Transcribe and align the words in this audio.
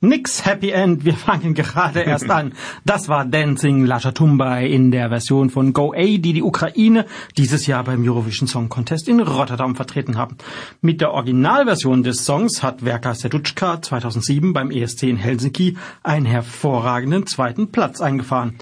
Nix 0.00 0.44
Happy 0.44 0.70
End, 0.70 1.06
wir 1.06 1.14
fangen 1.16 1.54
gerade 1.54 2.00
erst 2.00 2.28
an. 2.30 2.52
Das 2.84 3.08
war 3.08 3.24
Dancing 3.24 3.86
Lasha 3.86 4.12
Tumbai 4.12 4.66
in 4.66 4.90
der 4.90 5.08
Version 5.08 5.48
von 5.48 5.72
Go 5.72 5.92
A, 5.94 6.02
die 6.02 6.34
die 6.34 6.42
Ukraine 6.42 7.06
dieses 7.38 7.66
Jahr 7.66 7.84
beim 7.84 8.06
Eurovision 8.06 8.46
Song 8.46 8.68
Contest 8.68 9.08
in 9.08 9.20
Rotterdam 9.20 9.74
vertreten 9.74 10.18
haben. 10.18 10.36
Mit 10.82 11.00
der 11.00 11.12
Originalversion 11.12 12.02
des 12.02 12.26
Songs 12.26 12.62
hat 12.62 12.82
Verka 12.82 13.14
Serduchka 13.14 13.80
2007 13.80 14.52
beim 14.52 14.70
ESC 14.70 15.04
in 15.04 15.16
Helsinki 15.16 15.78
einen 16.02 16.26
hervorragenden 16.26 17.26
zweiten 17.26 17.72
Platz 17.72 18.02
eingefahren. 18.02 18.58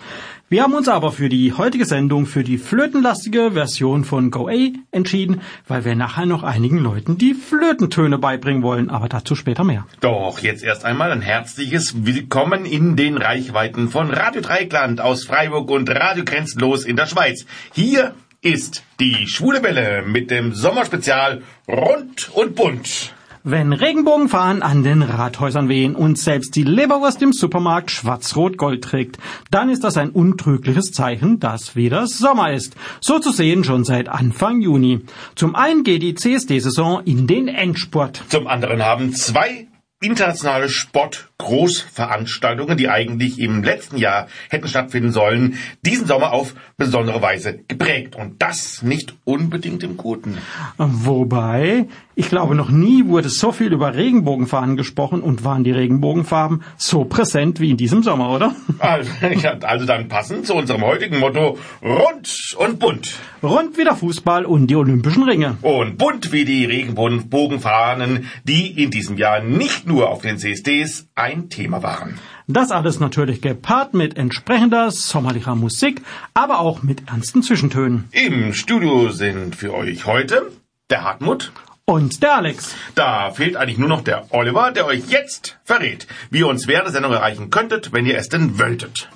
Wir 0.50 0.62
haben 0.62 0.74
uns 0.74 0.88
aber 0.88 1.10
für 1.10 1.30
die 1.30 1.54
heutige 1.54 1.86
Sendung 1.86 2.26
für 2.26 2.44
die 2.44 2.58
flötenlastige 2.58 3.52
Version 3.52 4.04
von 4.04 4.30
Go 4.30 4.46
A 4.48 4.68
entschieden, 4.90 5.40
weil 5.66 5.86
wir 5.86 5.94
nachher 5.94 6.26
noch 6.26 6.42
einigen 6.42 6.78
Leuten 6.78 7.16
die 7.16 7.32
Flötentöne 7.32 8.18
beibringen 8.18 8.62
wollen, 8.62 8.90
aber 8.90 9.08
dazu 9.08 9.36
später 9.36 9.64
mehr. 9.64 9.86
Doch 10.00 10.40
jetzt 10.40 10.62
erst 10.62 10.84
einmal 10.84 11.12
ein 11.12 11.22
herzliches 11.22 12.04
Willkommen 12.04 12.66
in 12.66 12.94
den 12.94 13.16
Reichweiten 13.16 13.88
von 13.88 14.10
Radio 14.10 14.42
Dreikland 14.42 15.00
aus 15.00 15.24
Freiburg 15.24 15.70
und 15.70 15.88
Radio 15.88 16.24
Grenzlos 16.26 16.84
in 16.84 16.96
der 16.96 17.06
Schweiz. 17.06 17.46
Hier 17.72 18.14
ist 18.42 18.84
die 19.00 19.26
Schwule 19.26 19.62
Welle 19.62 20.02
mit 20.06 20.30
dem 20.30 20.52
Sommerspezial 20.52 21.40
rund 21.66 22.30
und 22.34 22.54
bunt. 22.54 23.14
Wenn 23.46 23.74
Regenbogenfahnen 23.74 24.62
an 24.62 24.82
den 24.82 25.02
Rathäusern 25.02 25.68
wehen 25.68 25.94
und 25.94 26.18
selbst 26.18 26.56
die 26.56 26.62
Leberwurst 26.62 27.20
im 27.20 27.34
Supermarkt 27.34 27.90
schwarz-rot-gold 27.90 28.82
trägt, 28.82 29.18
dann 29.50 29.68
ist 29.68 29.84
das 29.84 29.98
ein 29.98 30.08
untrügliches 30.08 30.92
Zeichen, 30.92 31.40
dass 31.40 31.76
wieder 31.76 32.06
Sommer 32.06 32.54
ist. 32.54 32.74
So 33.02 33.18
zu 33.18 33.32
sehen 33.32 33.62
schon 33.62 33.84
seit 33.84 34.08
Anfang 34.08 34.62
Juni. 34.62 35.00
Zum 35.34 35.56
einen 35.56 35.84
geht 35.84 36.00
die 36.00 36.14
CSD-Saison 36.14 37.02
in 37.04 37.26
den 37.26 37.48
Endspurt. 37.48 38.24
Zum 38.28 38.46
anderen 38.46 38.82
haben 38.82 39.12
zwei 39.12 39.66
internationale 40.04 40.68
Sportgroßveranstaltungen, 40.68 42.76
die 42.76 42.88
eigentlich 42.88 43.40
im 43.40 43.64
letzten 43.64 43.96
Jahr 43.96 44.28
hätten 44.50 44.68
stattfinden 44.68 45.10
sollen, 45.12 45.56
diesen 45.82 46.06
Sommer 46.06 46.32
auf 46.32 46.54
besondere 46.76 47.22
Weise 47.22 47.60
geprägt. 47.66 48.14
Und 48.14 48.42
das 48.42 48.82
nicht 48.82 49.14
unbedingt 49.24 49.82
im 49.82 49.96
Guten. 49.96 50.36
Wobei, 50.76 51.88
ich 52.16 52.28
glaube, 52.28 52.54
noch 52.54 52.70
nie 52.70 53.06
wurde 53.06 53.28
so 53.28 53.50
viel 53.50 53.72
über 53.72 53.94
Regenbogenfahnen 53.94 54.76
gesprochen 54.76 55.20
und 55.20 55.44
waren 55.44 55.64
die 55.64 55.72
Regenbogenfarben 55.72 56.62
so 56.76 57.04
präsent 57.04 57.60
wie 57.60 57.70
in 57.70 57.76
diesem 57.76 58.02
Sommer, 58.02 58.30
oder? 58.30 58.54
Also, 58.78 59.10
also 59.62 59.86
dann 59.86 60.08
passend 60.08 60.46
zu 60.46 60.54
unserem 60.54 60.82
heutigen 60.82 61.18
Motto 61.18 61.58
rund 61.82 62.56
und 62.58 62.78
bunt. 62.78 63.18
Rund 63.42 63.76
wie 63.76 63.84
der 63.84 63.96
Fußball 63.96 64.44
und 64.44 64.68
die 64.68 64.76
Olympischen 64.76 65.24
Ringe. 65.24 65.56
Und 65.62 65.98
bunt 65.98 66.32
wie 66.32 66.44
die 66.44 66.64
Regenbogenfahnen, 66.64 68.30
die 68.44 68.82
in 68.82 68.90
diesem 68.90 69.16
Jahr 69.16 69.40
nicht 69.40 69.86
nur 69.86 70.08
auf 70.08 70.22
den 70.22 70.38
CSDs 70.38 71.08
ein 71.14 71.48
Thema 71.48 71.82
waren. 71.82 72.18
Das 72.46 72.70
alles 72.70 73.00
natürlich 73.00 73.40
gepaart 73.40 73.94
mit 73.94 74.16
entsprechender 74.18 74.90
sommerlicher 74.90 75.54
Musik, 75.54 76.02
aber 76.34 76.60
auch 76.60 76.82
mit 76.82 77.08
ernsten 77.08 77.42
Zwischentönen. 77.42 78.04
Im 78.12 78.52
Studio 78.52 79.10
sind 79.10 79.56
für 79.56 79.74
euch 79.74 80.06
heute 80.06 80.52
der 80.90 81.04
Hartmut 81.04 81.52
und 81.86 82.22
der 82.22 82.36
Alex. 82.36 82.74
Da 82.94 83.30
fehlt 83.30 83.56
eigentlich 83.56 83.78
nur 83.78 83.88
noch 83.88 84.02
der 84.02 84.32
Oliver, 84.32 84.72
der 84.72 84.86
euch 84.86 85.08
jetzt 85.08 85.58
verrät, 85.64 86.06
wie 86.30 86.40
ihr 86.40 86.48
uns 86.48 86.66
während 86.66 86.86
der 86.86 86.92
Sendung 86.92 87.12
erreichen 87.12 87.50
könntet, 87.50 87.92
wenn 87.92 88.06
ihr 88.06 88.16
es 88.16 88.28
denn 88.28 88.58
wolltet. 88.58 89.08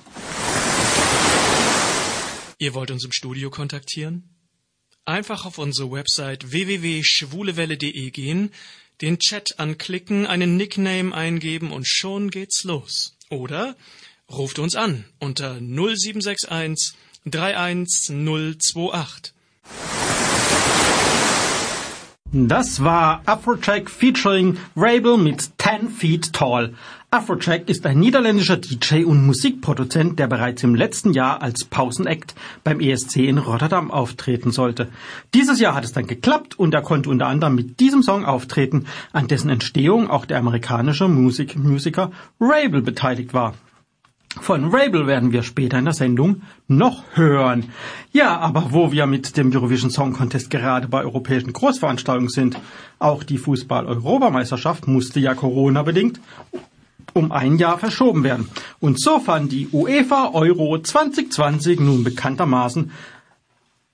Ihr 2.57 2.73
wollt 2.73 2.91
uns 2.91 3.05
im 3.05 3.11
Studio 3.11 3.49
kontaktieren? 3.49 4.35
Einfach 5.05 5.45
auf 5.45 5.57
unsere 5.57 5.91
Website 5.91 6.51
www.schwulewelle.de 6.51 8.11
gehen, 8.11 8.51
den 9.01 9.17
Chat 9.17 9.59
anklicken, 9.59 10.27
einen 10.27 10.57
Nickname 10.57 11.15
eingeben 11.15 11.71
und 11.71 11.87
schon 11.87 12.29
geht's 12.29 12.65
los. 12.65 13.15
Oder 13.29 13.77
ruft 14.29 14.59
uns 14.59 14.75
an 14.75 15.05
unter 15.19 15.61
0761 15.61 16.95
31028. 17.25 19.33
Das 22.31 22.83
war 22.83 23.23
Afrojack 23.25 23.89
featuring 23.89 24.57
Rabel 24.75 25.17
mit 25.17 25.41
10 25.57 25.89
Feet 25.89 26.31
Tall. 26.31 26.75
Afrojack 27.09 27.67
ist 27.67 27.87
ein 27.87 27.99
niederländischer 27.99 28.57
DJ 28.57 29.03
und 29.03 29.25
Musikproduzent, 29.25 30.19
der 30.19 30.27
bereits 30.27 30.61
im 30.61 30.75
letzten 30.75 31.13
Jahr 31.13 31.41
als 31.41 31.65
Pausenact 31.65 32.35
beim 32.63 32.81
ESC 32.81 33.15
in 33.15 33.39
Rotterdam 33.39 33.89
auftreten 33.89 34.51
sollte. 34.51 34.89
Dieses 35.33 35.59
Jahr 35.59 35.73
hat 35.73 35.85
es 35.85 35.91
dann 35.91 36.05
geklappt 36.05 36.59
und 36.59 36.71
er 36.75 36.83
konnte 36.83 37.09
unter 37.09 37.25
anderem 37.25 37.55
mit 37.55 37.79
diesem 37.79 38.03
Song 38.03 38.25
auftreten, 38.25 38.85
an 39.11 39.27
dessen 39.27 39.49
Entstehung 39.49 40.07
auch 40.07 40.25
der 40.25 40.37
amerikanische 40.37 41.07
Musik 41.07 41.57
Musiker 41.57 42.11
Rabel 42.39 42.83
beteiligt 42.83 43.33
war. 43.33 43.55
Von 44.41 44.65
Rabel 44.65 45.07
werden 45.07 45.31
wir 45.31 45.41
später 45.41 45.79
in 45.79 45.85
der 45.85 45.93
Sendung 45.93 46.43
noch 46.67 47.03
hören. 47.13 47.71
Ja, 48.11 48.37
aber 48.37 48.71
wo 48.71 48.91
wir 48.91 49.07
mit 49.07 49.35
dem 49.37 49.51
Eurovision 49.51 49.89
Song 49.89 50.13
Contest 50.13 50.51
gerade 50.51 50.87
bei 50.87 51.01
europäischen 51.01 51.51
Großveranstaltungen 51.51 52.29
sind, 52.29 52.57
auch 52.99 53.23
die 53.23 53.39
Fußball-Europameisterschaft 53.39 54.87
musste 54.87 55.19
ja 55.19 55.33
Corona-bedingt 55.33 56.19
um 57.13 57.31
ein 57.31 57.57
Jahr 57.57 57.79
verschoben 57.79 58.23
werden. 58.23 58.49
Und 58.79 59.01
so 59.01 59.19
fand 59.19 59.51
die 59.51 59.67
UEFA 59.71 60.29
Euro 60.33 60.79
2020 60.79 61.79
nun 61.79 62.03
bekanntermaßen 62.03 62.91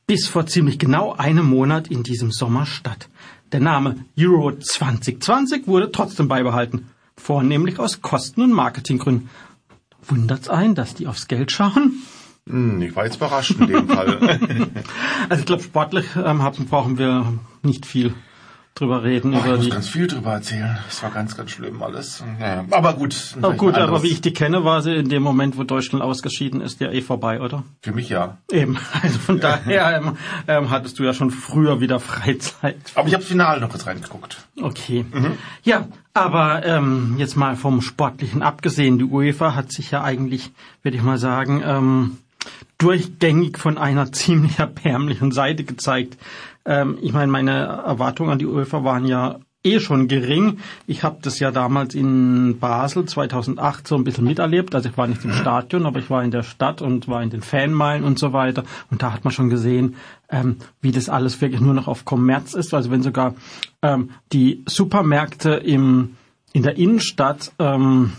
bis 0.07 0.27
vor 0.27 0.45
ziemlich 0.45 0.77
genau 0.77 1.13
einem 1.13 1.45
Monat 1.45 1.87
in 1.87 2.03
diesem 2.03 2.31
Sommer 2.31 2.65
statt. 2.65 3.09
Der 3.51 3.59
Name 3.59 4.05
Euro 4.19 4.51
2020 4.51 5.67
wurde 5.67 5.91
trotzdem 5.91 6.27
beibehalten, 6.27 6.89
vornehmlich 7.17 7.79
aus 7.79 8.01
Kosten- 8.01 8.41
und 8.41 8.51
Marketinggründen. 8.51 9.29
Wundert's 10.07 10.49
ein, 10.49 10.75
dass 10.75 10.93
die 10.93 11.07
aufs 11.07 11.27
Geld 11.27 11.51
schauen? 11.51 12.03
Hm, 12.47 12.81
ich 12.81 12.95
war 12.95 13.05
jetzt 13.05 13.15
überrascht 13.15 13.55
in 13.59 13.67
dem 13.67 13.87
Fall. 13.89 14.19
also 15.29 15.39
ich 15.39 15.45
glaube, 15.45 15.63
sportlich 15.63 16.05
ähm, 16.15 16.41
haben, 16.41 16.65
brauchen 16.65 16.97
wir 16.97 17.39
nicht 17.63 17.85
viel 17.85 18.13
drüber 18.75 19.03
reden. 19.03 19.33
Oh, 19.33 19.39
über 19.39 19.45
ich 19.45 19.55
muss 19.55 19.63
die 19.65 19.69
ganz 19.69 19.87
viel 19.87 20.07
drüber 20.07 20.33
erzählen. 20.33 20.77
Es 20.89 21.01
war 21.01 21.09
ganz, 21.09 21.35
ganz 21.37 21.51
schlimm 21.51 21.81
alles. 21.81 22.21
Ja, 22.39 22.65
aber 22.71 22.93
gut. 22.93 23.15
Oh, 23.41 23.53
gut, 23.53 23.75
aber 23.75 24.03
wie 24.03 24.09
ich 24.09 24.19
die 24.19 24.33
kenne, 24.33 24.65
war 24.65 24.81
sie 24.81 24.93
in 24.93 25.07
dem 25.07 25.23
Moment, 25.23 25.57
wo 25.57 25.63
Deutschland 25.63 26.03
ausgeschieden 26.03 26.59
ist, 26.59 26.81
ja 26.81 26.91
eh 26.91 27.01
vorbei, 27.01 27.39
oder? 27.39 27.63
Für 27.81 27.93
mich 27.93 28.09
ja. 28.09 28.37
Eben. 28.51 28.77
Also 29.01 29.19
von 29.19 29.39
daher 29.39 29.97
ähm, 29.97 30.17
ähm, 30.47 30.69
hattest 30.71 30.97
du 30.97 31.03
ja 31.03 31.13
schon 31.13 31.29
früher 31.29 31.79
wieder 31.79 31.99
Freizeit. 31.99 32.77
Aber 32.95 33.07
ich 33.07 33.13
habe 33.13 33.23
Finale 33.23 33.61
noch 33.61 33.69
kurz 33.69 33.85
reingeguckt. 33.85 34.37
Okay. 34.59 35.05
Ja, 35.63 35.87
aber 36.13 36.65
ähm, 36.65 37.15
jetzt 37.17 37.35
mal 37.35 37.55
vom 37.55 37.81
Sportlichen 37.81 38.41
abgesehen, 38.41 38.97
die 38.97 39.03
UEFA 39.03 39.53
hat 39.53 39.71
sich 39.71 39.91
ja 39.91 40.03
eigentlich, 40.03 40.51
würde 40.81 40.97
ich 40.97 41.03
mal 41.03 41.17
sagen, 41.19 41.61
ähm, 41.63 42.17
durchgängig 42.77 43.57
von 43.57 43.77
einer 43.77 44.11
ziemlich 44.11 44.59
erbärmlichen 44.59 45.31
Seite 45.31 45.63
gezeigt. 45.63 46.17
Ähm, 46.65 46.97
ich 47.01 47.13
meine, 47.13 47.31
meine 47.31 47.51
Erwartungen 47.51 48.31
an 48.31 48.39
die 48.39 48.45
UEFA 48.45 48.83
waren 48.83 49.05
ja 49.05 49.39
eh 49.65 49.79
schon 49.79 50.07
gering. 50.07 50.59
Ich 50.87 51.03
habe 51.03 51.17
das 51.21 51.39
ja 51.39 51.51
damals 51.51 51.95
in 51.95 52.59
Basel 52.59 53.05
2008 53.05 53.87
so 53.87 53.95
ein 53.95 54.03
bisschen 54.03 54.25
miterlebt. 54.25 54.75
Also 54.75 54.89
ich 54.89 54.97
war 54.97 55.07
nicht 55.07 55.25
im 55.25 55.33
Stadion, 55.33 55.85
aber 55.85 55.99
ich 55.99 56.09
war 56.09 56.23
in 56.23 56.31
der 56.31 56.43
Stadt 56.43 56.81
und 56.81 57.07
war 57.07 57.23
in 57.23 57.31
den 57.31 57.41
Fanmeilen 57.41 58.03
und 58.03 58.19
so 58.19 58.31
weiter. 58.31 58.63
Und 58.91 59.01
da 59.01 59.11
hat 59.11 59.23
man 59.23 59.33
schon 59.33 59.49
gesehen, 59.49 59.95
ähm, 60.29 60.57
wie 60.81 60.91
das 60.91 61.09
alles 61.09 61.41
wirklich 61.41 61.61
nur 61.61 61.73
noch 61.73 61.87
auf 61.87 62.05
Kommerz 62.05 62.53
ist. 62.53 62.73
Also 62.73 62.91
wenn 62.91 63.01
sogar 63.01 63.35
ähm, 63.81 64.11
die 64.31 64.63
Supermärkte 64.67 65.53
im, 65.53 66.15
in 66.53 66.63
der 66.63 66.77
Innenstadt 66.77 67.51
ähm, 67.59 68.13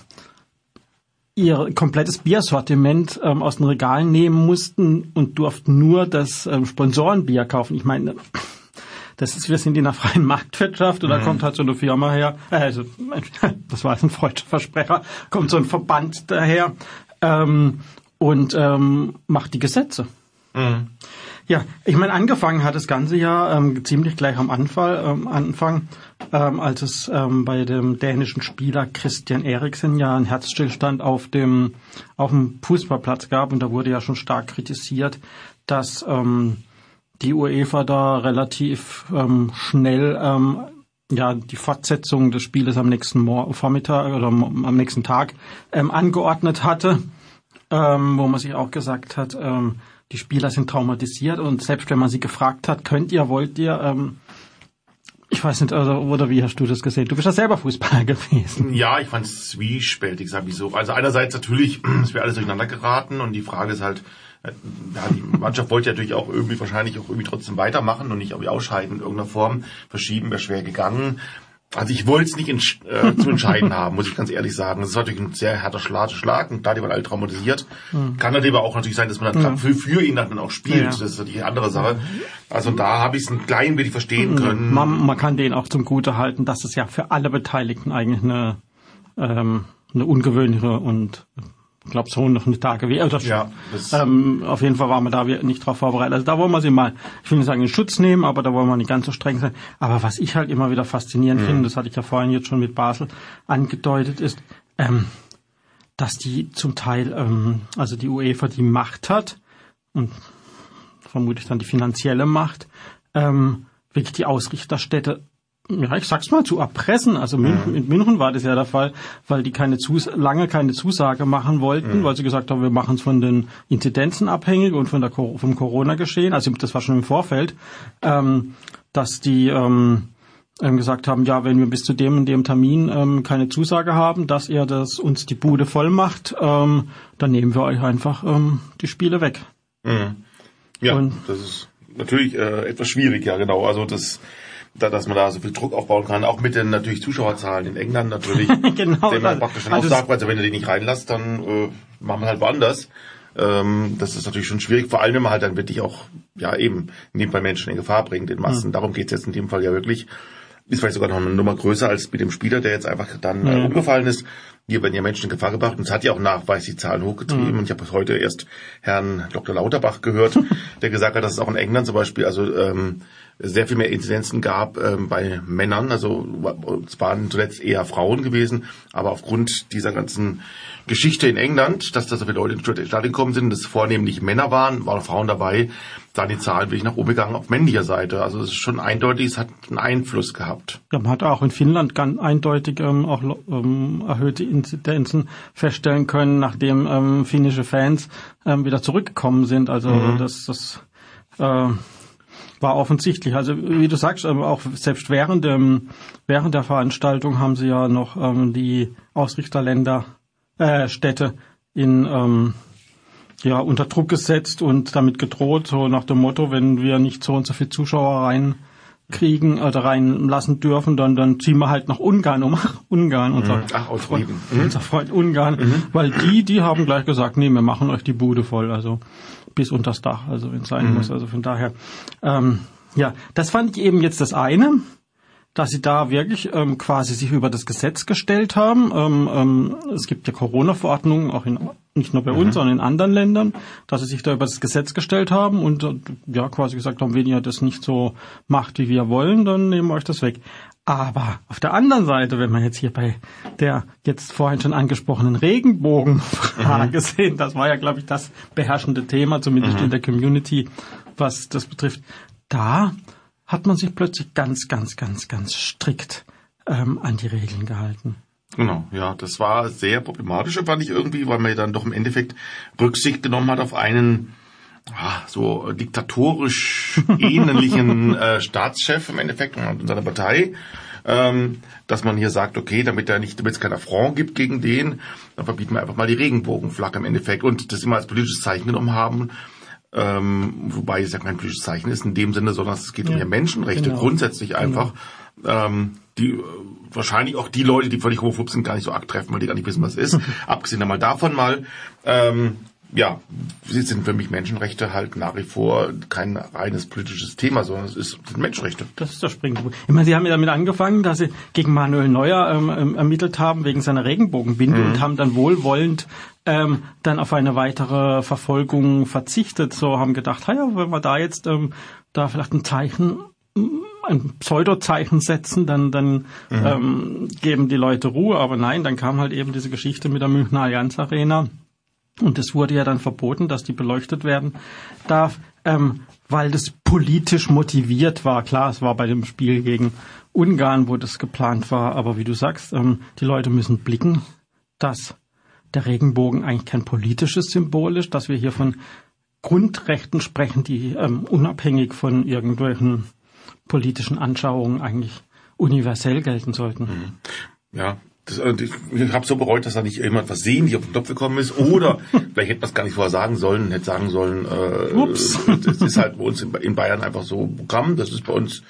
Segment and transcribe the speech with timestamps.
[1.36, 7.44] ihr komplettes Biersortiment ähm, aus den Regalen nehmen mussten und durften nur das ähm, Sponsorenbier
[7.44, 7.76] kaufen.
[7.76, 8.14] Ich meine,
[9.16, 12.10] das ist, wir sind in einer freien Marktwirtschaft und da kommt halt so eine Firma
[12.10, 12.84] her, äh, also,
[13.68, 16.72] das war jetzt ein freudscher Versprecher, kommt so ein Verband daher
[17.20, 17.80] ähm,
[18.18, 20.06] und ähm, macht die Gesetze.
[21.48, 25.86] Ja, ich meine, angefangen hat das Ganze ja ähm, ziemlich gleich am Anfang, ähm, Anfang
[26.32, 31.74] ähm, als es ähm, bei dem dänischen Spieler Christian Eriksen ja einen Herzstillstand auf dem
[32.16, 33.52] auf dem Fußballplatz gab.
[33.52, 35.20] Und da wurde ja schon stark kritisiert,
[35.66, 36.64] dass ähm,
[37.22, 40.58] die UEFA da relativ ähm, schnell ähm,
[41.12, 45.34] ja die Fortsetzung des Spieles am nächsten Mor Vormittag oder am nächsten Tag
[45.70, 47.04] ähm, angeordnet hatte,
[47.70, 49.76] ähm, wo man sich auch gesagt hat, ähm,
[50.12, 53.80] die Spieler sind traumatisiert und selbst wenn man sie gefragt hat, könnt ihr, wollt ihr,
[53.82, 54.18] ähm,
[55.28, 57.06] Ich weiß nicht, also, oder wie hast du das gesehen?
[57.08, 58.72] Du bist ja selber Fußballer gewesen.
[58.72, 60.72] Ja, ich fand es zwiespältig, sag ich so.
[60.72, 64.04] Also einerseits natürlich, es wäre alles durcheinander geraten und die Frage ist halt,
[64.44, 64.52] äh,
[64.94, 68.48] ja, die Mannschaft wollte natürlich auch irgendwie wahrscheinlich auch irgendwie trotzdem weitermachen und nicht irgendwie
[68.48, 69.64] ausscheiden in irgendeiner Form.
[69.88, 71.18] Verschieben wäre schwer gegangen.
[71.74, 72.58] Also ich wollte es nicht in,
[72.88, 74.80] äh, zu entscheiden haben, muss ich ganz ehrlich sagen.
[74.80, 77.66] Das ist natürlich ein sehr harter Schlag, Schlag und da die waren alle traumatisiert.
[77.92, 78.16] Mhm.
[78.16, 79.56] Kann natürlich aber auch natürlich sein, dass man dann ja.
[79.56, 80.76] für, für ihn dann auch spielt.
[80.76, 80.86] Ja.
[80.86, 81.98] Das ist natürlich eine andere Sache.
[82.48, 84.72] Also da habe ich es ein klein wenig verstehen können.
[84.72, 88.22] Man, man kann den auch zum Gute halten, dass es ja für alle Beteiligten eigentlich
[88.22, 88.58] eine,
[89.18, 91.26] ähm, eine ungewöhnliche und
[91.90, 93.50] glaube, so noch eine Tage wie also ja,
[93.92, 96.14] ähm, auf jeden Fall waren wir da nicht drauf vorbereitet.
[96.14, 96.94] Also da wollen wir sie mal,
[97.24, 99.38] ich will nicht sagen, in Schutz nehmen, aber da wollen wir nicht ganz so streng
[99.38, 99.54] sein.
[99.78, 101.46] Aber was ich halt immer wieder faszinierend mhm.
[101.46, 103.08] finde, das hatte ich ja vorhin jetzt schon mit Basel
[103.46, 104.42] angedeutet, ist,
[104.78, 105.06] ähm,
[105.96, 109.38] dass die zum Teil, ähm, also die UEFA die Macht hat
[109.92, 110.10] und
[111.00, 112.68] vermutlich dann die finanzielle Macht,
[113.14, 115.22] ähm, wirklich die Ausrichterstädte
[115.68, 117.16] ja, ich sag's mal, zu erpressen.
[117.16, 118.92] Also München, in München war das ja der Fall,
[119.26, 122.04] weil die keine Zus lange keine Zusage machen wollten, mhm.
[122.04, 125.56] weil sie gesagt haben, wir machen es von den Inzidenzen abhängig und von der vom
[125.56, 126.32] Corona-Geschehen.
[126.32, 127.54] Also das war schon im Vorfeld,
[128.02, 128.54] ähm,
[128.92, 130.08] dass die ähm,
[130.62, 133.94] ähm, gesagt haben, ja, wenn wir bis zu dem und dem Termin ähm, keine Zusage
[133.94, 138.24] haben, dass ihr das uns die Bude voll macht, ähm, dann nehmen wir euch einfach
[138.24, 139.40] ähm, die Spiele weg.
[139.82, 140.16] Mhm.
[140.80, 143.66] Ja, und, das ist natürlich äh, etwas schwierig, ja genau.
[143.66, 144.20] Also das
[144.78, 147.76] da, dass man da so viel Druck aufbauen kann, auch mit den natürlich Zuschauerzahlen in
[147.76, 148.48] England natürlich.
[148.76, 149.12] genau.
[149.12, 151.68] Wenn man praktisch dann also auch sagt, also wenn du die nicht reinlässt, dann äh,
[152.00, 152.88] machen wir halt woanders.
[153.36, 156.04] Ähm, das ist natürlich schon schwierig, vor allem wenn man halt dann wirklich auch,
[156.36, 158.68] ja eben, nebenbei Menschen in Gefahr bringt, in Massen.
[158.68, 158.72] Mhm.
[158.72, 160.06] Darum geht's jetzt in dem Fall ja wirklich.
[160.68, 163.42] Ist vielleicht sogar noch eine Nummer größer als mit dem Spieler, der jetzt einfach dann
[163.42, 163.46] mhm.
[163.46, 164.24] äh, umgefallen ist.
[164.68, 167.52] Hier werden ja Menschen in Gefahr gebracht und es hat ja auch nachweislich Zahlen hochgetrieben.
[167.52, 167.58] Mhm.
[167.58, 168.46] Und ich habe heute erst
[168.80, 169.54] Herrn Dr.
[169.54, 170.36] Lauterbach gehört,
[170.82, 173.02] der gesagt hat, dass es auch in England zum Beispiel, also ähm,
[173.38, 175.92] sehr viel mehr Inzidenzen gab ähm, bei Männern.
[175.92, 176.26] Also
[176.86, 180.40] es waren zuletzt eher Frauen gewesen, aber aufgrund dieser ganzen
[180.86, 184.50] Geschichte in England, dass da so viele Leute ins Stadion gekommen sind, dass vornehmlich Männer
[184.50, 185.70] waren, waren Frauen dabei,
[186.16, 188.22] da die Zahlen wirklich nach oben gegangen auf männlicher Seite.
[188.22, 190.80] Also es ist schon eindeutig, es hat einen Einfluss gehabt.
[190.92, 196.38] Ja, man hat auch in Finnland ganz eindeutig ähm, auch ähm, erhöhte Inzidenzen feststellen können,
[196.38, 198.08] nachdem ähm, finnische Fans
[198.44, 199.68] ähm, wieder zurückgekommen sind.
[199.68, 200.18] Also mhm.
[200.18, 200.80] das, das
[201.38, 201.42] äh,
[202.60, 203.34] war offensichtlich.
[203.34, 205.90] Also wie du sagst, ähm, auch selbst während, dem,
[206.26, 210.04] während der Veranstaltung haben sie ja noch ähm, die Ausrichterländer,
[210.58, 211.34] äh, Städte
[211.74, 212.54] in ähm,
[213.42, 217.34] ja, unter Druck gesetzt und damit gedroht, so nach dem Motto, wenn wir nicht so
[217.34, 222.42] und so viele Zuschauer reinkriegen oder reinlassen dürfen, dann, dann ziehen wir halt nach Ungarn
[222.42, 222.58] um.
[222.88, 223.64] Ungarn, unser, mhm.
[223.72, 224.60] Ach, Freund, mhm.
[224.60, 225.56] unser Freund Ungarn.
[225.56, 225.82] Mhm.
[225.92, 228.70] Weil die, die haben gleich gesagt, nee, wir machen euch die Bude voll.
[228.70, 229.00] Also
[229.54, 230.94] bis unters Dach, also wenn es sein mhm.
[230.94, 231.10] muss.
[231.10, 231.72] Also von daher,
[232.22, 232.60] ähm,
[232.94, 234.80] ja, das fand ich eben jetzt das eine,
[235.54, 238.92] dass sie da wirklich ähm, quasi sich über das Gesetz gestellt haben.
[238.94, 241.58] Ähm, ähm, es gibt ja Corona-Verordnungen, auch in,
[241.96, 242.38] nicht nur bei mhm.
[242.38, 243.54] uns, sondern in anderen Ländern,
[243.86, 245.94] dass sie sich da über das Gesetz gestellt haben und äh,
[246.26, 248.14] ja quasi gesagt haben, wenn ihr das nicht so
[248.48, 250.40] macht, wie wir wollen, dann nehmen wir euch das weg.
[250.84, 253.16] Aber auf der anderen Seite, wenn man jetzt hier bei
[253.58, 257.02] der jetzt vorhin schon angesprochenen Regenbogenfrage mhm.
[257.02, 259.84] sehen, das war ja, glaube ich, das beherrschende Thema, zumindest mhm.
[259.84, 260.68] in der Community,
[261.16, 262.02] was das betrifft,
[262.48, 262.92] da
[263.46, 266.24] hat man sich plötzlich ganz, ganz, ganz, ganz strikt
[266.66, 268.16] ähm, an die Regeln gehalten.
[268.56, 271.92] Genau, ja, das war sehr problematisch, fand ich irgendwie, weil man ja dann doch im
[271.92, 272.34] Endeffekt
[272.80, 274.34] Rücksicht genommen hat auf einen
[274.94, 280.54] ah, so diktatorisch ähnlichen äh, Staatschef im Endeffekt und seiner Partei,
[281.04, 284.60] ähm, dass man hier sagt, okay, damit er nicht, damit es kein Affront gibt gegen
[284.60, 285.00] den,
[285.36, 288.66] dann verbieten wir einfach mal die Regenbogenflagge im Endeffekt und das immer als politisches Zeichen
[288.66, 289.30] genommen haben.
[289.92, 293.14] Ähm, wobei es ja kein politisches Zeichen ist in dem Sinne, sondern es geht ja,
[293.14, 294.00] um ja Menschenrechte genau.
[294.00, 294.60] grundsätzlich genau.
[294.60, 294.92] einfach.
[295.36, 295.66] Genau.
[295.66, 296.42] Ähm, die äh,
[296.90, 299.46] wahrscheinlich auch die Leute, die völlig homophob sind, gar nicht so arg treffen, weil die
[299.46, 300.22] gar nicht wissen, was es ist.
[300.46, 301.64] Abgesehen einmal davon mal,
[302.04, 302.56] ähm,
[302.92, 303.20] ja,
[303.66, 307.96] sie sind für mich Menschenrechte halt nach wie vor kein reines politisches Thema, sondern es
[307.96, 308.86] ist, sind Menschenrechte.
[308.96, 309.74] Das ist das Springpunkt.
[309.82, 313.38] Ich meine, Sie haben ja damit angefangen, dass Sie gegen Manuel Neuer ähm, ähm ermittelt
[313.38, 314.86] haben wegen seiner Regenbogenbinde mhm.
[314.86, 316.06] und haben dann wohlwollend
[316.46, 319.74] ähm, dann auf eine weitere Verfolgung verzichtet.
[319.74, 321.72] So haben gedacht, ja, wenn wir da jetzt ähm,
[322.12, 323.18] da vielleicht ein Zeichen
[324.08, 326.66] ein Pseudozeichen setzen, dann, dann mhm.
[326.66, 328.36] ähm, geben die Leute Ruhe.
[328.38, 331.48] Aber nein, dann kam halt eben diese Geschichte mit der Münchner Allianz Arena
[332.20, 334.54] und es wurde ja dann verboten, dass die beleuchtet werden
[335.06, 338.42] darf, ähm, weil das politisch motiviert war.
[338.42, 339.92] Klar, es war bei dem Spiel gegen
[340.32, 341.94] Ungarn, wo das geplant war.
[341.94, 344.22] Aber wie du sagst, ähm, die Leute müssen blicken,
[344.78, 345.14] dass
[345.74, 348.76] der Regenbogen eigentlich kein politisches Symbol ist, dass wir hier von
[349.42, 353.04] Grundrechten sprechen, die ähm, unabhängig von irgendwelchen
[353.68, 355.22] politischen Anschauungen eigentlich
[355.56, 356.84] universell gelten sollten.
[356.84, 357.78] Mhm.
[357.78, 357.96] Ja,
[358.26, 360.92] das, äh, ich habe so bereut, dass da nicht jemand was sehen, die auf den
[360.92, 361.56] Knopf gekommen ist.
[361.58, 365.38] Oder vielleicht hätte man es gar nicht vorher sagen sollen, hätte sagen sollen, äh, Ups.
[365.64, 367.96] das ist halt bei uns in Bayern einfach so Programm.
[367.96, 368.62] Das ist bei uns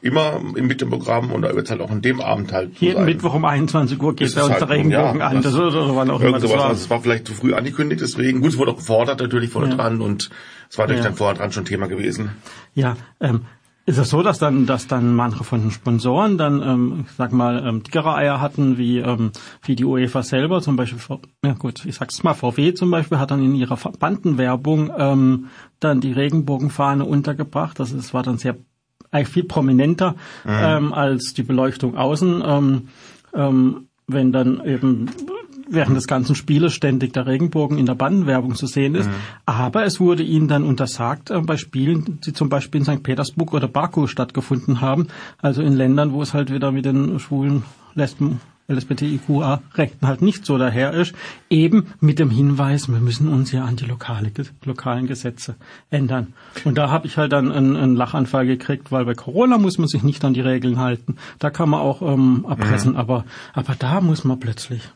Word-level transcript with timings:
immer 0.00 0.38
im 0.54 0.66
Mittelprogramm 0.66 1.32
und 1.32 1.42
da 1.42 1.54
wird 1.54 1.64
es 1.64 1.70
halt 1.70 1.80
auch 1.80 1.90
in 1.90 2.02
dem 2.02 2.20
Abend 2.20 2.52
halt. 2.52 2.78
Jeden 2.78 2.96
sein. 2.96 3.04
Mittwoch 3.06 3.34
um 3.34 3.44
21 3.46 4.00
Uhr 4.02 4.14
geht 4.14 4.34
bei 4.34 4.42
uns 4.42 4.50
halt, 4.50 4.60
der 4.60 4.68
Regenbogen 4.68 5.20
ja, 5.20 5.26
an. 5.28 5.42
Das, 5.42 5.54
oder, 5.54 5.68
oder 5.68 5.96
wann 5.96 6.10
auch 6.10 6.20
immer 6.20 6.38
das 6.38 6.50
war. 6.50 6.66
Also 6.66 6.82
es 6.82 6.90
war 6.90 7.00
vielleicht 7.00 7.26
zu 7.26 7.32
früh 7.32 7.54
angekündigt, 7.54 8.02
deswegen, 8.02 8.42
gut, 8.42 8.52
es 8.52 8.58
wurde 8.58 8.72
auch 8.72 8.76
gefordert 8.76 9.20
natürlich 9.20 9.50
vorne 9.50 9.70
ja. 9.70 9.76
dran 9.76 10.02
und 10.02 10.28
es 10.68 10.76
war 10.76 10.84
natürlich 10.84 11.04
ja. 11.04 11.08
dann 11.08 11.16
vorher 11.16 11.36
dran 11.36 11.52
schon 11.52 11.64
Thema 11.64 11.86
gewesen. 11.86 12.32
Ja, 12.74 12.98
ähm, 13.18 13.46
ist 13.86 13.98
es 13.98 14.10
so, 14.10 14.22
dass 14.22 14.38
dann, 14.38 14.66
dass 14.66 14.86
dann 14.86 15.14
manche 15.14 15.44
von 15.44 15.60
den 15.60 15.70
Sponsoren 15.70 16.38
dann, 16.38 16.62
ähm, 16.62 17.04
ich 17.06 17.12
sag 17.12 17.32
mal, 17.32 17.66
ähm, 17.66 17.82
dickere 17.82 18.14
Eier 18.14 18.40
hatten, 18.40 18.78
wie, 18.78 18.98
ähm, 18.98 19.32
wie 19.62 19.76
die 19.76 19.84
UEFA 19.84 20.22
selber, 20.22 20.62
zum 20.62 20.76
Beispiel, 20.76 20.98
ja 21.44 21.52
gut, 21.52 21.84
ich 21.84 21.94
sag's 21.96 22.22
mal, 22.22 22.34
VW 22.34 22.72
zum 22.74 22.90
Beispiel 22.90 23.18
hat 23.18 23.30
dann 23.30 23.44
in 23.44 23.54
ihrer 23.54 23.76
Bandenwerbung 23.76 24.90
ähm, 24.96 25.46
dann 25.80 26.00
die 26.00 26.12
Regenbogenfahne 26.12 27.04
untergebracht. 27.04 27.78
Das 27.78 27.92
ist, 27.92 28.14
war 28.14 28.22
dann 28.22 28.38
sehr 28.38 28.56
eigentlich 29.10 29.28
viel 29.28 29.44
prominenter 29.44 30.16
mhm. 30.44 30.50
ähm, 30.50 30.92
als 30.92 31.34
die 31.34 31.42
Beleuchtung 31.42 31.96
außen. 31.96 32.42
Ähm, 32.44 32.88
ähm, 33.34 33.88
wenn 34.06 34.32
dann 34.32 34.64
eben 34.64 35.10
während 35.68 35.96
des 35.96 36.06
ganzen 36.06 36.34
Spieles 36.34 36.72
ständig 36.72 37.12
der 37.12 37.26
Regenbogen 37.26 37.78
in 37.78 37.86
der 37.86 37.94
Bandenwerbung 37.94 38.54
zu 38.54 38.66
sehen 38.66 38.94
ist. 38.94 39.08
Mhm. 39.08 39.14
Aber 39.46 39.84
es 39.84 40.00
wurde 40.00 40.22
ihnen 40.22 40.48
dann 40.48 40.64
untersagt 40.64 41.30
äh, 41.30 41.40
bei 41.40 41.56
Spielen, 41.56 42.20
die 42.24 42.32
zum 42.32 42.48
Beispiel 42.48 42.80
in 42.80 42.84
St. 42.84 43.02
Petersburg 43.02 43.54
oder 43.54 43.68
Baku 43.68 44.06
stattgefunden 44.06 44.80
haben, 44.80 45.08
also 45.38 45.62
in 45.62 45.72
Ländern, 45.72 46.12
wo 46.12 46.22
es 46.22 46.34
halt 46.34 46.52
wieder 46.52 46.72
mit 46.72 46.84
den 46.84 47.18
schwulen 47.18 47.62
Lesben 47.94 48.40
LSBTIQA-Rechten 48.68 50.08
halt 50.08 50.22
nicht 50.22 50.46
so 50.46 50.56
daher 50.56 50.92
ist, 50.94 51.14
eben 51.50 51.88
mit 52.00 52.18
dem 52.18 52.30
Hinweis, 52.30 52.88
wir 52.88 52.98
müssen 52.98 53.28
uns 53.28 53.52
ja 53.52 53.64
an 53.64 53.76
die 53.76 53.84
lokale, 53.84 54.32
lokalen 54.64 55.06
Gesetze 55.06 55.56
ändern. 55.90 56.32
Und 56.64 56.78
da 56.78 56.90
habe 56.90 57.06
ich 57.06 57.18
halt 57.18 57.32
dann 57.32 57.52
einen, 57.52 57.76
einen, 57.76 57.94
Lachanfall 57.94 58.46
gekriegt, 58.46 58.90
weil 58.90 59.04
bei 59.04 59.14
Corona 59.14 59.58
muss 59.58 59.76
man 59.76 59.88
sich 59.88 60.02
nicht 60.02 60.24
an 60.24 60.32
die 60.32 60.40
Regeln 60.40 60.78
halten. 60.78 61.16
Da 61.38 61.50
kann 61.50 61.68
man 61.68 61.80
auch 61.80 62.00
ähm, 62.00 62.46
erpressen, 62.48 62.92
mhm. 62.92 62.98
aber, 62.98 63.24
aber 63.52 63.74
da 63.78 64.00
muss 64.00 64.24
man 64.24 64.40
plötzlich. 64.40 64.90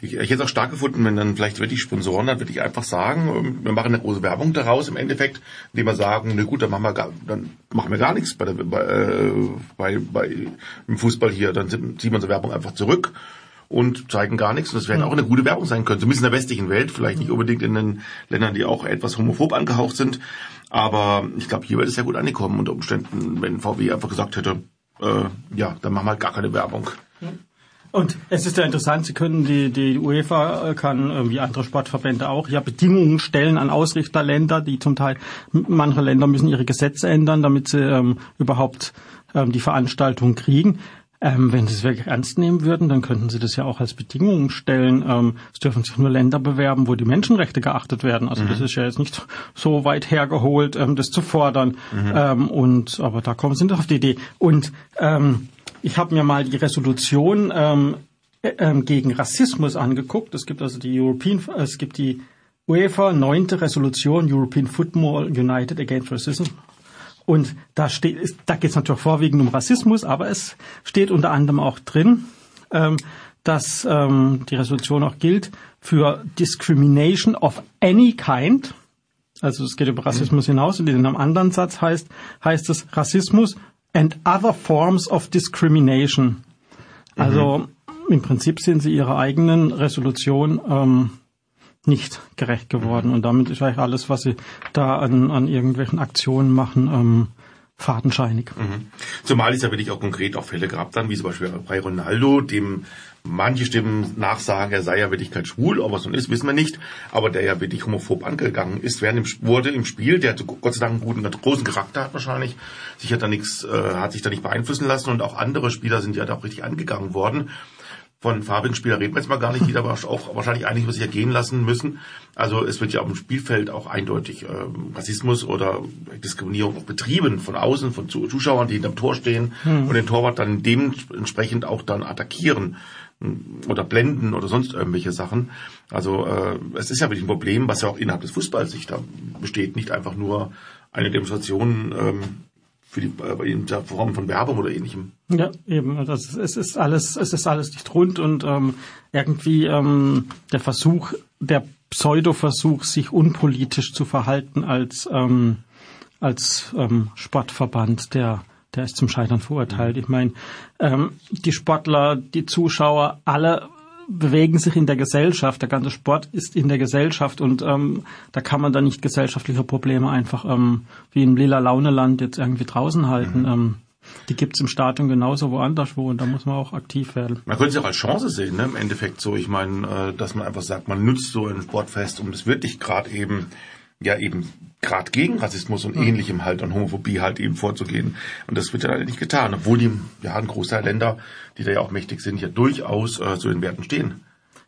Ich, 0.00 0.14
ich 0.14 0.20
hätte 0.20 0.34
es 0.34 0.40
auch 0.40 0.48
stark 0.48 0.70
gefunden, 0.70 1.04
wenn 1.04 1.16
dann 1.16 1.36
vielleicht 1.36 1.60
wirklich 1.60 1.80
Sponsoren 1.80 2.26
dann 2.26 2.40
wirklich 2.40 2.62
einfach 2.62 2.84
sagen, 2.84 3.28
ähm, 3.28 3.58
wir 3.64 3.72
machen 3.72 3.94
eine 3.94 4.02
große 4.02 4.22
Werbung 4.22 4.52
daraus 4.52 4.88
im 4.88 4.96
Endeffekt, 4.96 5.40
indem 5.72 5.86
wir 5.86 5.96
sagen, 5.96 6.32
na 6.34 6.44
gut, 6.44 6.62
dann 6.62 6.70
machen 6.70 6.82
wir 6.82 6.92
gar, 6.92 7.12
dann 7.26 7.50
machen 7.72 7.90
wir 7.90 7.98
gar 7.98 8.14
nichts 8.14 8.34
bei, 8.34 8.44
der, 8.44 8.52
bei, 8.54 8.80
äh, 8.80 9.32
bei, 9.76 9.98
bei 9.98 10.46
im 10.86 10.98
Fußball 10.98 11.30
hier, 11.30 11.52
dann 11.52 11.68
ziehen 11.68 11.98
wir 12.00 12.14
unsere 12.14 12.32
Werbung 12.32 12.52
einfach 12.52 12.74
zurück 12.74 13.12
und 13.72 14.10
zeigen 14.12 14.36
gar 14.36 14.52
nichts. 14.52 14.72
Und 14.72 14.80
das 14.80 14.88
wäre 14.88 15.04
auch 15.04 15.12
eine 15.12 15.24
gute 15.24 15.44
Werbung 15.44 15.64
sein 15.64 15.84
können, 15.84 16.00
zumindest 16.00 16.24
in 16.24 16.30
der 16.30 16.38
westlichen 16.38 16.68
Welt, 16.68 16.90
vielleicht 16.90 17.18
nicht 17.18 17.30
unbedingt 17.30 17.62
in 17.62 17.74
den 17.74 18.02
Ländern, 18.28 18.54
die 18.54 18.64
auch 18.64 18.84
etwas 18.84 19.16
homophob 19.18 19.52
angehaucht 19.52 19.96
sind. 19.96 20.20
Aber 20.68 21.26
ich 21.38 21.48
glaube, 21.48 21.66
hier 21.66 21.78
wäre 21.78 21.88
es 21.88 21.94
sehr 21.94 22.04
gut 22.04 22.16
angekommen 22.16 22.58
unter 22.58 22.72
Umständen, 22.72 23.40
wenn 23.40 23.60
VW 23.60 23.92
einfach 23.92 24.08
gesagt 24.08 24.36
hätte, 24.36 24.62
äh, 25.00 25.24
ja, 25.56 25.76
dann 25.80 25.92
machen 25.92 26.06
wir 26.06 26.10
halt 26.10 26.20
gar 26.20 26.32
keine 26.32 26.52
Werbung. 26.52 26.90
Und 27.92 28.16
es 28.30 28.46
ist 28.46 28.56
ja 28.56 28.64
interessant, 28.64 29.04
Sie 29.06 29.12
können 29.12 29.44
die, 29.44 29.70
die 29.70 29.98
UEFA 29.98 30.72
kann 30.74 31.30
wie 31.30 31.40
andere 31.40 31.62
Sportverbände 31.62 32.28
auch 32.28 32.48
ja 32.48 32.60
Bedingungen 32.60 33.18
stellen 33.18 33.58
an 33.58 33.68
Ausrichterländer, 33.68 34.62
die 34.62 34.78
zum 34.78 34.96
Teil 34.96 35.18
manche 35.52 36.00
Länder 36.00 36.26
müssen 36.26 36.48
ihre 36.48 36.64
Gesetze 36.64 37.08
ändern, 37.08 37.42
damit 37.42 37.68
sie 37.68 37.80
ähm, 37.80 38.18
überhaupt 38.38 38.94
ähm, 39.34 39.52
die 39.52 39.60
Veranstaltung 39.60 40.34
kriegen. 40.34 40.78
Ähm, 41.20 41.52
wenn 41.52 41.68
Sie 41.68 41.74
es 41.74 41.84
wirklich 41.84 42.08
ernst 42.08 42.36
nehmen 42.36 42.62
würden, 42.62 42.88
dann 42.88 43.00
könnten 43.00 43.28
Sie 43.28 43.38
das 43.38 43.54
ja 43.54 43.64
auch 43.64 43.78
als 43.78 43.94
Bedingungen 43.94 44.50
stellen. 44.50 45.04
Ähm, 45.06 45.36
es 45.52 45.60
dürfen 45.60 45.84
sich 45.84 45.96
nur 45.96 46.10
Länder 46.10 46.40
bewerben, 46.40 46.88
wo 46.88 46.96
die 46.96 47.04
Menschenrechte 47.04 47.60
geachtet 47.60 48.02
werden. 48.02 48.28
Also 48.28 48.42
mhm. 48.42 48.48
das 48.48 48.60
ist 48.60 48.74
ja 48.74 48.82
jetzt 48.82 48.98
nicht 48.98 49.24
so 49.54 49.84
weit 49.84 50.10
hergeholt, 50.10 50.74
ähm, 50.74 50.96
das 50.96 51.10
zu 51.10 51.22
fordern. 51.22 51.76
Mhm. 51.92 52.12
Ähm, 52.12 52.50
und 52.50 52.98
aber 52.98 53.20
da 53.20 53.34
kommen 53.34 53.54
Sie 53.54 53.68
doch 53.68 53.78
auf 53.78 53.86
die 53.86 53.96
Idee. 53.96 54.16
Und 54.38 54.72
ähm, 54.98 55.48
ich 55.82 55.98
habe 55.98 56.14
mir 56.14 56.24
mal 56.24 56.44
die 56.44 56.56
Resolution 56.56 57.52
ähm, 57.54 57.96
äh, 58.42 58.54
ähm, 58.58 58.84
gegen 58.84 59.12
Rassismus 59.12 59.76
angeguckt. 59.76 60.34
Es 60.34 60.46
gibt 60.46 60.62
also 60.62 60.78
die 60.78 60.98
European, 60.98 61.40
äh, 61.56 61.62
es 61.62 61.78
gibt 61.78 61.98
die 61.98 62.22
UEFA 62.68 63.12
neunte 63.12 63.60
Resolution 63.60 64.32
European 64.32 64.66
Football 64.66 65.26
United 65.26 65.78
Against 65.80 66.10
Racism. 66.10 66.44
Und 67.26 67.54
da 67.74 67.88
steht, 67.88 68.36
da 68.46 68.56
geht 68.56 68.70
es 68.70 68.76
natürlich 68.76 69.00
vorwiegend 69.00 69.42
um 69.42 69.48
Rassismus, 69.48 70.04
aber 70.04 70.28
es 70.28 70.56
steht 70.84 71.10
unter 71.10 71.30
anderem 71.30 71.60
auch 71.60 71.78
drin, 71.78 72.24
ähm, 72.72 72.96
dass 73.44 73.86
ähm, 73.88 74.44
die 74.48 74.56
Resolution 74.56 75.02
auch 75.02 75.18
gilt 75.18 75.50
für 75.80 76.24
Discrimination 76.38 77.34
of 77.34 77.62
any 77.80 78.12
kind. 78.12 78.74
Also 79.40 79.64
es 79.64 79.76
geht 79.76 79.88
über 79.88 80.06
Rassismus 80.06 80.46
hinaus 80.46 80.78
und 80.78 80.88
in 80.88 81.04
einem 81.04 81.16
anderen 81.16 81.50
Satz 81.50 81.80
heißt, 81.80 82.06
heißt 82.44 82.70
es 82.70 82.86
Rassismus 82.92 83.56
and 83.92 84.16
other 84.24 84.52
forms 84.52 85.08
of 85.08 85.28
discrimination. 85.28 86.44
Also 87.16 87.58
mhm. 87.58 88.12
im 88.12 88.22
Prinzip 88.22 88.60
sind 88.60 88.80
sie 88.80 88.94
ihrer 88.94 89.18
eigenen 89.18 89.72
Resolution 89.72 90.60
ähm, 90.68 91.10
nicht 91.84 92.20
gerecht 92.36 92.70
geworden. 92.70 93.08
Mhm. 93.08 93.14
Und 93.14 93.22
damit 93.22 93.50
ist 93.50 93.62
eigentlich 93.62 93.78
alles, 93.78 94.08
was 94.08 94.22
sie 94.22 94.36
da 94.72 94.98
an, 94.98 95.30
an 95.30 95.48
irgendwelchen 95.48 95.98
Aktionen 95.98 96.50
machen, 96.50 96.88
ähm, 96.92 97.28
fadenscheinig. 97.82 98.50
Mhm. 98.56 98.86
Zumal 99.24 99.52
es 99.52 99.62
ja 99.62 99.70
wirklich 99.70 99.90
auch 99.90 100.00
konkret 100.00 100.36
auch 100.36 100.44
Fälle 100.44 100.68
gab 100.68 100.92
dann, 100.92 101.08
wie 101.08 101.16
zum 101.16 101.26
Beispiel 101.26 101.48
bei 101.48 101.80
Ronaldo, 101.80 102.40
dem 102.40 102.84
manche 103.24 103.64
Stimmen 103.64 104.14
nachsagen, 104.16 104.72
er 104.72 104.82
sei 104.82 104.98
ja 104.98 105.10
wirklich 105.10 105.30
kein 105.30 105.44
schwul, 105.44 105.78
ob 105.78 105.92
er 105.92 105.98
so 105.98 106.10
ist, 106.10 106.28
wissen 106.28 106.46
wir 106.46 106.52
nicht, 106.52 106.78
aber 107.12 107.30
der 107.30 107.42
ja 107.42 107.60
wirklich 107.60 107.86
homophob 107.86 108.24
angegangen 108.26 108.80
ist, 108.80 109.00
während 109.00 109.18
im, 109.18 109.46
wurde 109.46 109.70
im 109.70 109.84
Spiel, 109.84 110.18
der 110.18 110.34
Gott 110.34 110.74
sei 110.74 110.80
Dank 110.80 110.92
einen 110.92 111.00
guten, 111.00 111.30
großen 111.30 111.64
Charakter 111.64 112.04
hat 112.04 112.14
wahrscheinlich, 112.14 112.56
sich 112.98 113.12
hat 113.12 113.22
da 113.22 113.28
nichts, 113.28 113.64
äh, 113.64 113.68
hat 113.94 114.12
sich 114.12 114.22
da 114.22 114.30
nicht 114.30 114.42
beeinflussen 114.42 114.88
lassen 114.88 115.10
und 115.10 115.22
auch 115.22 115.36
andere 115.36 115.70
Spieler 115.70 116.00
sind 116.00 116.16
ja 116.16 116.24
da 116.24 116.34
auch 116.34 116.44
richtig 116.44 116.64
angegangen 116.64 117.14
worden 117.14 117.50
von 118.22 118.44
farbigen 118.44 118.76
Spielern 118.76 119.00
reden 119.00 119.14
wir 119.14 119.20
jetzt 119.20 119.28
mal 119.28 119.38
gar 119.38 119.52
nicht, 119.52 119.66
die 119.66 119.72
da 119.72 119.82
auch 119.84 120.34
wahrscheinlich 120.34 120.66
einiges 120.66 120.84
über 120.84 120.92
sich 120.92 121.02
ergehen 121.02 121.32
lassen 121.32 121.64
müssen. 121.64 121.98
Also 122.36 122.64
es 122.64 122.80
wird 122.80 122.92
ja 122.92 123.00
auf 123.00 123.08
dem 123.08 123.16
Spielfeld 123.16 123.68
auch 123.68 123.86
eindeutig 123.86 124.44
ähm, 124.44 124.92
Rassismus 124.94 125.44
oder 125.44 125.80
Diskriminierung 126.22 126.76
auch 126.76 126.84
betrieben 126.84 127.40
von 127.40 127.56
außen, 127.56 127.92
von 127.92 128.08
Zuschauern, 128.08 128.68
die 128.68 128.74
hinterm 128.74 128.94
Tor 128.94 129.16
stehen 129.16 129.52
mhm. 129.64 129.88
und 129.88 129.94
den 129.94 130.06
Torwart 130.06 130.38
dann 130.38 130.62
dementsprechend 130.62 131.64
auch 131.64 131.82
dann 131.82 132.04
attackieren 132.04 132.76
hm, 133.20 133.62
oder 133.68 133.82
blenden 133.82 134.34
oder 134.34 134.46
sonst 134.46 134.72
irgendwelche 134.72 135.10
Sachen. 135.10 135.50
Also 135.90 136.24
äh, 136.24 136.58
es 136.74 136.92
ist 136.92 137.00
ja 137.00 137.08
wirklich 137.08 137.24
ein 137.24 137.26
Problem, 137.26 137.66
was 137.66 137.82
ja 137.82 137.88
auch 137.88 137.98
innerhalb 137.98 138.22
des 138.22 138.30
Fußballs 138.30 138.70
sich 138.70 138.86
da 138.86 139.00
besteht, 139.40 139.74
nicht 139.74 139.90
einfach 139.90 140.14
nur 140.14 140.52
eine 140.92 141.10
Demonstration 141.10 141.92
ähm, 141.98 142.20
für 142.92 143.00
die 143.00 143.12
äh, 143.22 143.50
in 143.50 143.64
der 143.64 143.80
Form 143.80 144.14
von 144.14 144.28
Werbung 144.28 144.58
oder 144.58 144.70
ähnlichem. 144.70 145.12
Ja, 145.28 145.50
eben. 145.66 145.96
Das 145.96 146.08
also 146.10 146.40
ist, 146.42 146.50
es 146.50 146.56
ist 146.58 146.76
alles, 146.76 147.16
es 147.16 147.32
ist 147.32 147.46
alles 147.46 147.70
nicht 147.72 147.94
rund 147.94 148.18
und 148.18 148.44
ähm, 148.44 148.74
irgendwie 149.12 149.64
ähm, 149.64 150.26
der 150.52 150.60
Versuch, 150.60 151.14
der 151.40 151.64
Pseudo-Versuch, 151.88 152.84
sich 152.84 153.10
unpolitisch 153.10 153.94
zu 153.94 154.04
verhalten 154.04 154.62
als 154.62 155.08
ähm, 155.10 155.56
als 156.20 156.74
ähm, 156.76 157.08
Sportverband, 157.14 158.12
der 158.12 158.44
der 158.74 158.84
ist 158.84 158.98
zum 158.98 159.08
Scheitern 159.08 159.40
verurteilt. 159.40 159.96
Ich 159.96 160.08
meine, 160.08 160.32
ähm, 160.78 161.12
die 161.30 161.52
Sportler, 161.52 162.16
die 162.16 162.44
Zuschauer, 162.44 163.20
alle 163.24 163.68
bewegen 164.18 164.58
sich 164.58 164.76
in 164.76 164.86
der 164.86 164.96
Gesellschaft. 164.96 165.62
Der 165.62 165.68
ganze 165.68 165.90
Sport 165.90 166.28
ist 166.32 166.56
in 166.56 166.68
der 166.68 166.78
Gesellschaft 166.78 167.40
und 167.40 167.62
ähm, 167.62 168.04
da 168.32 168.40
kann 168.40 168.60
man 168.60 168.72
dann 168.72 168.84
nicht 168.84 169.02
gesellschaftliche 169.02 169.64
Probleme 169.64 170.10
einfach 170.10 170.44
ähm, 170.44 170.82
wie 171.12 171.22
im 171.22 171.36
lila 171.36 171.58
Launeland 171.58 172.20
jetzt 172.20 172.38
irgendwie 172.38 172.64
draußen 172.64 173.08
halten. 173.08 173.40
Mhm. 173.40 173.48
Ähm, 173.48 173.74
die 174.28 174.34
gibt's 174.34 174.60
im 174.60 174.66
Stadion 174.66 175.08
genauso 175.08 175.50
woanders 175.50 175.96
wo 175.96 176.10
und 176.10 176.20
da 176.20 176.26
muss 176.26 176.44
man 176.44 176.56
auch 176.56 176.72
aktiv 176.72 177.14
werden. 177.14 177.40
Man 177.44 177.56
könnte 177.56 177.70
es 177.70 177.76
auch 177.76 177.86
als 177.86 177.96
Chance 177.96 178.30
sehen, 178.30 178.56
ne? 178.56 178.64
im 178.64 178.76
Endeffekt 178.76 179.20
so. 179.20 179.36
Ich 179.36 179.48
meine, 179.48 179.86
äh, 179.86 180.12
dass 180.12 180.34
man 180.34 180.46
einfach 180.46 180.62
sagt, 180.62 180.88
man 180.88 181.04
nutzt 181.04 181.32
so 181.32 181.46
ein 181.46 181.62
Sportfest, 181.62 182.20
um 182.20 182.32
das 182.32 182.46
wirklich 182.46 182.80
gerade 182.80 183.10
eben 183.10 183.46
ja 184.04 184.18
eben 184.18 184.52
gerade 184.80 185.12
gegen 185.12 185.38
Rassismus 185.38 185.84
und 185.84 185.96
mhm. 185.96 186.02
ähnlichem 186.02 186.44
halt 186.44 186.60
und 186.62 186.74
Homophobie 186.74 187.20
halt 187.20 187.38
eben 187.38 187.54
vorzugehen. 187.54 188.16
Und 188.48 188.58
das 188.58 188.72
wird 188.72 188.82
ja 188.82 188.90
leider 188.90 189.04
nicht 189.04 189.20
getan, 189.20 189.54
obwohl 189.54 189.78
die, 189.78 189.90
ja, 190.22 190.34
ein 190.34 190.48
Großteil 190.48 190.84
Länder, 190.84 191.18
die 191.58 191.64
da 191.64 191.72
ja 191.72 191.80
auch 191.80 191.90
mächtig 191.90 192.20
sind, 192.20 192.40
ja 192.40 192.48
durchaus 192.48 193.20
äh, 193.20 193.38
zu 193.38 193.48
den 193.48 193.62
Werten 193.62 193.84
stehen. 193.84 194.20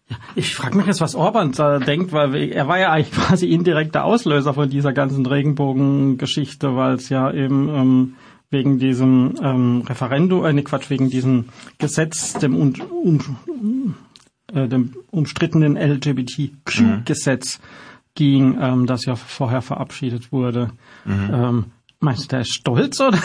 Ja, 0.09 0.17
ich 0.35 0.55
frage 0.55 0.76
mich 0.76 0.87
jetzt, 0.87 1.00
was 1.00 1.14
Orban 1.14 1.53
da 1.53 1.79
denkt, 1.79 2.12
weil 2.12 2.35
er 2.53 2.69
war 2.69 2.79
ja 2.79 2.93
eigentlich 2.93 3.12
quasi 3.26 3.47
indirekter 3.47 4.05
Auslöser 4.05 4.55
von 4.55 4.69
dieser 4.69 4.93
ganzen 4.93 5.25
Regenbogengeschichte, 5.25 6.76
weil 6.76 6.95
es 6.95 7.09
ja 7.09 7.33
eben 7.33 7.69
ähm, 7.69 8.14
wegen 8.50 8.79
diesem 8.79 9.35
ähm, 9.43 9.83
Referendum, 9.87 10.45
äh, 10.45 10.53
ne 10.53 10.62
Quatsch, 10.62 10.91
wegen 10.91 11.11
diesem 11.11 11.47
Gesetz, 11.79 12.35
dem, 12.35 12.55
um, 12.55 12.75
um, 13.47 13.95
äh, 14.53 14.69
dem 14.69 14.95
umstrittenen 15.11 15.76
LGBTQ-Gesetz, 15.76 17.59
mhm 17.59 17.64
ging, 18.14 18.59
ähm, 18.61 18.87
das 18.87 19.05
ja 19.05 19.17
vorher 19.17 19.62
verabschiedet 19.62 20.33
wurde. 20.33 20.71
Mhm. 21.05 21.31
Ähm, 21.33 21.64
meinst 22.00 22.25
du, 22.25 22.29
der 22.29 22.41
ist 22.41 22.55
stolz 22.55 23.00
oder? 23.00 23.19